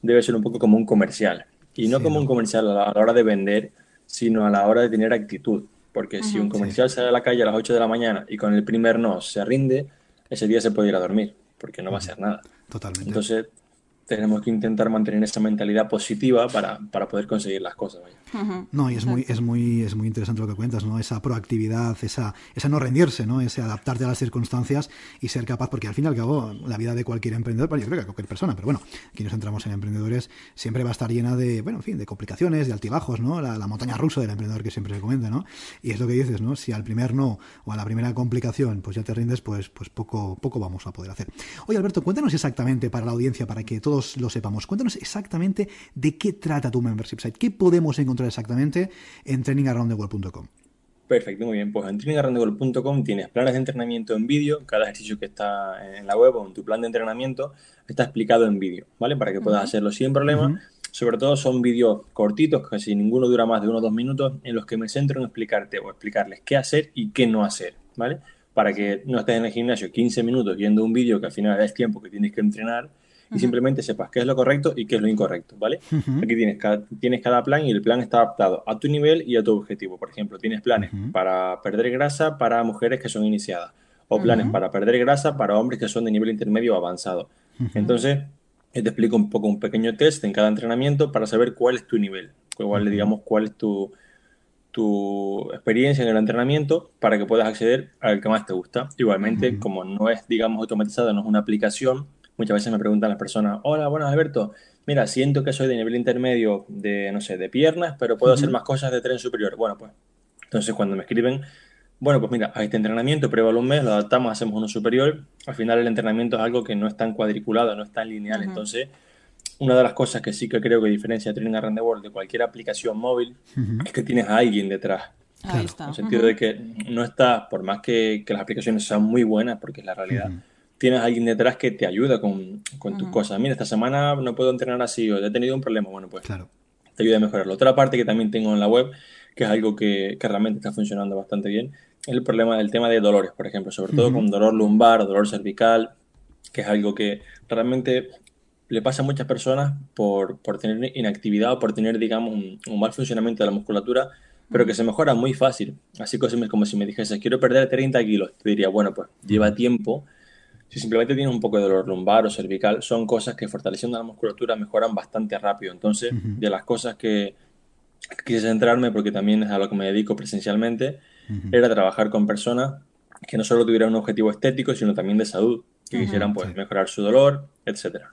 debe 0.00 0.22
ser 0.22 0.34
un 0.34 0.42
poco 0.42 0.58
como 0.58 0.76
un 0.76 0.86
comercial. 0.86 1.44
Y 1.74 1.88
no 1.88 2.02
como 2.02 2.18
un 2.18 2.26
comercial 2.26 2.70
a 2.70 2.92
la, 2.92 3.00
hora 3.00 3.12
de 3.12 3.22
vender, 3.22 3.72
sino 4.06 4.46
a 4.46 4.50
la 4.50 4.66
hora 4.66 4.82
de 4.82 4.90
tener 4.90 5.12
actitud. 5.12 5.64
Porque 5.92 6.22
si 6.22 6.38
un 6.38 6.48
comercial 6.48 6.88
sale 6.88 7.08
a 7.08 7.12
la 7.12 7.22
calle 7.22 7.42
a 7.42 7.46
las 7.46 7.54
8 7.54 7.74
de 7.74 7.80
la 7.80 7.86
mañana 7.86 8.24
y 8.28 8.36
con 8.36 8.54
el 8.54 8.64
primer 8.64 8.98
no 8.98 9.20
se 9.20 9.44
rinde, 9.44 9.86
ese 10.30 10.48
día 10.48 10.60
se 10.60 10.70
puede 10.70 10.88
ir 10.88 10.96
a 10.96 11.00
dormir, 11.00 11.34
porque 11.58 11.82
no 11.82 11.90
va 11.90 11.98
a 11.98 12.00
hacer 12.00 12.18
nada. 12.18 12.40
Totalmente. 12.70 13.08
Entonces, 13.08 13.46
tenemos 14.06 14.40
que 14.40 14.50
intentar 14.50 14.88
mantener 14.88 15.22
esa 15.22 15.40
mentalidad 15.40 15.88
positiva 15.88 16.48
para, 16.48 16.78
para 16.90 17.08
poder 17.08 17.26
conseguir 17.26 17.60
las 17.60 17.74
cosas. 17.74 18.02
No, 18.72 18.90
y 18.90 18.96
es 18.96 19.06
muy, 19.06 19.24
es 19.28 19.40
muy, 19.40 19.82
es 19.82 19.94
muy 19.94 20.06
interesante 20.06 20.40
lo 20.40 20.48
que 20.48 20.54
cuentas, 20.54 20.84
¿no? 20.84 20.98
Esa 20.98 21.20
proactividad, 21.20 21.96
esa, 22.02 22.34
esa 22.54 22.68
no 22.68 22.78
rendirse, 22.78 23.26
¿no? 23.26 23.40
Ese 23.40 23.62
adaptarte 23.62 24.04
a 24.04 24.08
las 24.08 24.18
circunstancias 24.18 24.90
y 25.20 25.28
ser 25.28 25.44
capaz, 25.44 25.68
porque 25.70 25.88
al 25.88 25.94
fin 25.94 26.04
y 26.04 26.08
al 26.08 26.16
cabo, 26.16 26.52
la 26.52 26.76
vida 26.76 26.94
de 26.94 27.04
cualquier 27.04 27.34
emprendedor, 27.34 27.68
yo 27.78 27.86
creo 27.86 28.00
que 28.00 28.06
cualquier 28.06 28.28
persona, 28.28 28.54
pero 28.54 28.66
bueno, 28.66 28.80
aquí 29.12 29.24
nos 29.24 29.32
entramos 29.32 29.66
en 29.66 29.72
emprendedores, 29.72 30.30
siempre 30.54 30.82
va 30.82 30.90
a 30.90 30.92
estar 30.92 31.10
llena 31.10 31.36
de, 31.36 31.62
bueno, 31.62 31.78
en 31.78 31.82
fin, 31.82 31.98
de 31.98 32.06
complicaciones, 32.06 32.66
de 32.66 32.72
altibajos, 32.72 33.20
¿no? 33.20 33.40
La, 33.40 33.62
montaña 33.72 33.96
rusa 33.96 34.20
del 34.20 34.30
emprendedor 34.30 34.62
que 34.62 34.70
siempre 34.70 34.94
se 34.94 35.00
comenta, 35.00 35.30
¿no? 35.30 35.44
Y 35.82 35.92
es 35.92 36.00
lo 36.00 36.06
que 36.06 36.12
dices, 36.12 36.40
¿no? 36.40 36.56
Si 36.56 36.72
al 36.72 36.84
primer 36.84 37.14
no 37.14 37.38
o 37.64 37.72
a 37.72 37.76
la 37.76 37.84
primera 37.84 38.12
complicación, 38.12 38.82
pues 38.82 38.96
ya 38.96 39.02
te 39.02 39.14
rindes, 39.14 39.40
pues, 39.40 39.68
pues 39.70 39.88
poco, 39.88 40.36
poco 40.36 40.58
vamos 40.58 40.86
a 40.86 40.92
poder 40.92 41.10
hacer. 41.10 41.28
Oye, 41.66 41.78
Alberto, 41.78 42.02
cuéntanos 42.02 42.34
exactamente 42.34 42.90
para 42.90 43.06
la 43.06 43.12
audiencia, 43.12 43.46
para 43.46 43.64
que 43.64 43.80
todos 43.80 44.16
lo 44.18 44.28
sepamos, 44.28 44.66
cuéntanos 44.66 44.96
exactamente 44.96 45.68
de 45.94 46.18
qué 46.18 46.34
trata 46.34 46.70
tu 46.70 46.82
membership 46.82 47.20
site, 47.20 47.38
qué 47.38 47.50
podemos 47.50 47.98
encontrar 47.98 48.21
exactamente 48.26 48.90
en 49.24 49.42
trainingaroundtheworld.com. 49.42 50.46
Perfecto, 51.12 51.44
muy 51.44 51.58
bien. 51.58 51.72
Pues 51.72 51.88
en 51.88 51.98
trainingaroundtheworld.com 51.98 53.04
tienes 53.04 53.28
planes 53.28 53.52
de 53.52 53.58
entrenamiento 53.58 54.14
en 54.14 54.26
vídeo. 54.26 54.64
Cada 54.64 54.84
ejercicio 54.84 55.18
que 55.18 55.26
está 55.26 55.98
en 55.98 56.06
la 56.06 56.16
web 56.16 56.34
o 56.36 56.46
en 56.46 56.54
tu 56.54 56.64
plan 56.64 56.80
de 56.80 56.86
entrenamiento 56.86 57.52
está 57.86 58.04
explicado 58.04 58.46
en 58.46 58.58
vídeo, 58.58 58.86
¿vale? 58.98 59.16
Para 59.16 59.32
que 59.32 59.40
puedas 59.40 59.62
hacerlo 59.62 59.90
sin 59.92 60.12
problema. 60.12 60.58
Sobre 60.90 61.18
todo 61.18 61.36
son 61.36 61.62
vídeos 61.62 62.02
cortitos, 62.12 62.68
casi 62.68 62.94
ninguno 62.94 63.26
dura 63.26 63.46
más 63.46 63.62
de 63.62 63.68
uno 63.68 63.78
o 63.78 63.80
dos 63.80 63.92
minutos, 63.92 64.34
en 64.42 64.54
los 64.54 64.66
que 64.66 64.76
me 64.76 64.88
centro 64.88 65.20
en 65.20 65.24
explicarte 65.24 65.78
o 65.78 65.90
explicarles 65.90 66.40
qué 66.44 66.56
hacer 66.56 66.90
y 66.94 67.10
qué 67.10 67.26
no 67.26 67.44
hacer, 67.44 67.74
¿vale? 67.96 68.18
Para 68.52 68.72
que 68.72 69.02
no 69.06 69.18
estés 69.18 69.36
en 69.36 69.46
el 69.46 69.52
gimnasio 69.52 69.90
15 69.90 70.22
minutos 70.22 70.56
viendo 70.56 70.84
un 70.84 70.92
vídeo 70.92 71.18
que 71.20 71.26
al 71.26 71.32
final 71.32 71.60
es 71.60 71.72
tiempo 71.72 72.00
que 72.00 72.10
tienes 72.10 72.32
que 72.32 72.40
entrenar 72.40 72.90
y 73.34 73.38
simplemente 73.38 73.82
sepas 73.82 74.10
qué 74.10 74.20
es 74.20 74.26
lo 74.26 74.36
correcto 74.36 74.72
y 74.76 74.86
qué 74.86 74.96
es 74.96 75.02
lo 75.02 75.08
incorrecto, 75.08 75.56
¿vale? 75.58 75.80
Aquí 76.18 76.36
tienes 76.36 76.58
cada, 76.58 76.82
tienes 77.00 77.22
cada 77.22 77.42
plan 77.42 77.64
y 77.64 77.70
el 77.70 77.82
plan 77.82 78.00
está 78.00 78.18
adaptado 78.18 78.62
a 78.66 78.78
tu 78.78 78.88
nivel 78.88 79.22
y 79.26 79.36
a 79.36 79.42
tu 79.42 79.56
objetivo. 79.56 79.98
Por 79.98 80.10
ejemplo, 80.10 80.38
tienes 80.38 80.60
planes 80.60 80.90
para 81.12 81.60
perder 81.62 81.90
grasa 81.90 82.38
para 82.38 82.62
mujeres 82.62 83.00
que 83.00 83.08
son 83.08 83.24
iniciadas 83.24 83.72
o 84.08 84.20
planes 84.20 84.48
para 84.50 84.70
perder 84.70 84.98
grasa 84.98 85.36
para 85.36 85.58
hombres 85.58 85.78
que 85.78 85.88
son 85.88 86.04
de 86.04 86.10
nivel 86.10 86.30
intermedio 86.30 86.74
o 86.74 86.76
avanzado. 86.76 87.28
Entonces, 87.74 88.20
te 88.72 88.80
explico 88.80 89.16
un 89.16 89.30
poco 89.30 89.46
un 89.46 89.60
pequeño 89.60 89.96
test 89.96 90.24
en 90.24 90.32
cada 90.32 90.48
entrenamiento 90.48 91.12
para 91.12 91.26
saber 91.26 91.54
cuál 91.54 91.76
es 91.76 91.86
tu 91.86 91.98
nivel, 91.98 92.30
cuál, 92.56 92.90
digamos, 92.90 93.20
cuál 93.24 93.44
es 93.44 93.54
tu, 93.54 93.92
tu 94.70 95.50
experiencia 95.52 96.02
en 96.02 96.10
el 96.10 96.16
entrenamiento 96.16 96.90
para 96.98 97.18
que 97.18 97.26
puedas 97.26 97.46
acceder 97.46 97.90
al 98.00 98.20
que 98.20 98.28
más 98.28 98.46
te 98.46 98.54
gusta. 98.54 98.88
Igualmente, 98.96 99.58
como 99.58 99.84
no 99.84 100.08
es, 100.08 100.26
digamos, 100.26 100.60
automatizado, 100.60 101.12
no 101.12 101.20
es 101.20 101.26
una 101.26 101.40
aplicación, 101.40 102.06
Muchas 102.36 102.54
veces 102.54 102.72
me 102.72 102.78
preguntan 102.78 103.10
las 103.10 103.18
personas, 103.18 103.60
hola, 103.62 103.88
bueno, 103.88 104.06
Alberto, 104.06 104.52
mira, 104.86 105.06
siento 105.06 105.44
que 105.44 105.52
soy 105.52 105.68
de 105.68 105.76
nivel 105.76 105.94
intermedio 105.94 106.64
de, 106.68 107.12
no 107.12 107.20
sé, 107.20 107.36
de 107.36 107.48
piernas, 107.48 107.96
pero 107.98 108.16
puedo 108.16 108.32
hacer 108.32 108.50
más 108.50 108.62
cosas 108.62 108.90
de 108.90 109.00
tren 109.00 109.18
superior. 109.18 109.56
Bueno, 109.56 109.76
pues, 109.78 109.92
entonces 110.44 110.74
cuando 110.74 110.96
me 110.96 111.02
escriben, 111.02 111.42
bueno, 112.00 112.20
pues 112.20 112.32
mira, 112.32 112.50
a 112.54 112.64
este 112.64 112.76
entrenamiento, 112.76 113.30
pruébalo 113.30 113.60
un 113.60 113.68
mes, 113.68 113.84
lo 113.84 113.92
adaptamos, 113.92 114.32
hacemos 114.32 114.56
uno 114.56 114.66
superior. 114.66 115.24
Al 115.46 115.54
final 115.54 115.78
el 115.78 115.86
entrenamiento 115.86 116.36
es 116.36 116.42
algo 116.42 116.64
que 116.64 116.74
no 116.74 116.88
es 116.88 116.96
tan 116.96 117.14
cuadriculado, 117.14 117.76
no 117.76 117.84
es 117.84 117.92
tan 117.92 118.08
lineal. 118.08 118.42
Entonces, 118.42 118.88
una 119.60 119.76
de 119.76 119.84
las 119.84 119.92
cosas 119.92 120.20
que 120.20 120.32
sí 120.32 120.48
que 120.48 120.60
creo 120.60 120.82
que 120.82 120.88
diferencia 120.88 121.32
Training 121.32 121.54
Around 121.54 121.76
the 121.76 121.82
World 121.82 122.02
de 122.02 122.10
cualquier 122.10 122.42
aplicación 122.42 122.98
móvil 122.98 123.36
es 123.84 123.92
que 123.92 124.02
tienes 124.02 124.28
a 124.28 124.38
alguien 124.38 124.68
detrás. 124.68 125.10
Ahí 125.44 125.64
está. 125.64 125.84
En 125.84 125.90
el 125.90 125.94
sentido 125.94 126.22
de 126.26 126.34
que 126.34 126.60
no 126.88 127.04
está, 127.04 127.48
por 127.48 127.62
más 127.62 127.80
que, 127.80 128.24
que, 128.26 128.32
las 128.32 128.42
aplicaciones 128.42 128.84
sean 128.84 129.02
muy 129.02 129.22
buenas, 129.22 129.58
porque 129.60 129.80
es 129.80 129.86
la 129.86 129.94
realidad, 129.94 130.30
tienes 130.82 130.98
a 130.98 131.04
alguien 131.04 131.24
detrás 131.24 131.58
que 131.58 131.70
te 131.70 131.86
ayuda 131.86 132.20
con, 132.20 132.60
con 132.80 132.98
tus 132.98 133.08
cosas. 133.10 133.38
Mira, 133.38 133.52
esta 133.52 133.64
semana 133.64 134.16
no 134.16 134.34
puedo 134.34 134.50
entrenar 134.50 134.82
así 134.82 135.08
o 135.12 135.24
he 135.24 135.30
tenido 135.30 135.54
un 135.54 135.60
problema. 135.60 135.88
Bueno, 135.88 136.08
pues 136.08 136.24
claro. 136.24 136.48
te 136.96 137.04
ayuda 137.04 137.18
a 137.18 137.20
mejorarlo. 137.20 137.54
Otra 137.54 137.76
parte 137.76 137.96
que 137.96 138.04
también 138.04 138.32
tengo 138.32 138.52
en 138.52 138.58
la 138.58 138.66
web, 138.66 138.90
que 139.36 139.44
es 139.44 139.50
algo 139.50 139.76
que, 139.76 140.16
que 140.18 140.26
realmente 140.26 140.58
está 140.58 140.72
funcionando 140.72 141.14
bastante 141.14 141.48
bien, 141.48 141.70
es 142.04 142.08
el 142.08 142.24
problema 142.24 142.58
del 142.58 142.72
tema 142.72 142.88
de 142.88 142.98
dolores, 142.98 143.30
por 143.30 143.46
ejemplo, 143.46 143.70
sobre 143.70 143.92
todo 143.92 144.12
con 144.12 144.28
dolor 144.28 144.54
lumbar, 144.54 145.06
dolor 145.06 145.28
cervical, 145.28 145.92
que 146.52 146.62
es 146.62 146.66
algo 146.66 146.96
que 146.96 147.22
realmente 147.48 148.08
le 148.68 148.82
pasa 148.82 149.02
a 149.02 149.04
muchas 149.04 149.28
personas 149.28 149.74
por, 149.94 150.38
por 150.38 150.58
tener 150.58 150.90
inactividad 150.96 151.52
o 151.52 151.58
por 151.60 151.74
tener, 151.74 151.96
digamos, 152.00 152.34
un, 152.34 152.80
mal 152.80 152.92
funcionamiento 152.92 153.44
de 153.44 153.50
la 153.50 153.54
musculatura, 153.54 154.08
pero 154.50 154.66
que 154.66 154.74
se 154.74 154.82
mejora 154.82 155.14
muy 155.14 155.32
fácil. 155.32 155.76
Así 156.00 156.18
como 156.18 156.66
si 156.66 156.76
me 156.76 156.86
dijese, 156.86 157.20
quiero 157.20 157.38
perder 157.38 157.68
30 157.68 158.04
kilos, 158.04 158.32
te 158.42 158.50
diría, 158.50 158.68
bueno, 158.68 158.92
pues 158.92 159.08
lleva 159.24 159.54
tiempo 159.54 160.04
si 160.72 160.80
simplemente 160.80 161.14
tienes 161.14 161.34
un 161.34 161.38
poco 161.38 161.58
de 161.58 161.64
dolor 161.64 161.86
lumbar 161.86 162.24
o 162.24 162.30
cervical, 162.30 162.82
son 162.82 163.06
cosas 163.06 163.34
que 163.34 163.46
fortaleciendo 163.46 163.98
la 163.98 164.04
musculatura 164.04 164.56
mejoran 164.56 164.94
bastante 164.94 165.38
rápido. 165.38 165.70
Entonces, 165.70 166.14
de 166.14 166.48
las 166.48 166.64
cosas 166.64 166.94
que 166.94 167.34
quise 168.24 168.40
centrarme, 168.40 168.90
porque 168.90 169.12
también 169.12 169.42
es 169.42 169.50
a 169.50 169.58
lo 169.58 169.68
que 169.68 169.74
me 169.74 169.84
dedico 169.84 170.16
presencialmente, 170.16 170.98
era 171.50 171.68
trabajar 171.68 172.08
con 172.08 172.26
personas 172.26 172.80
que 173.28 173.36
no 173.36 173.44
solo 173.44 173.66
tuvieran 173.66 173.90
un 173.90 173.96
objetivo 173.96 174.30
estético, 174.30 174.74
sino 174.74 174.94
también 174.94 175.18
de 175.18 175.26
salud, 175.26 175.62
que 175.90 176.00
quisieran 176.00 176.32
pues, 176.32 176.54
mejorar 176.56 176.88
su 176.88 177.02
dolor, 177.02 177.48
etcétera. 177.66 178.10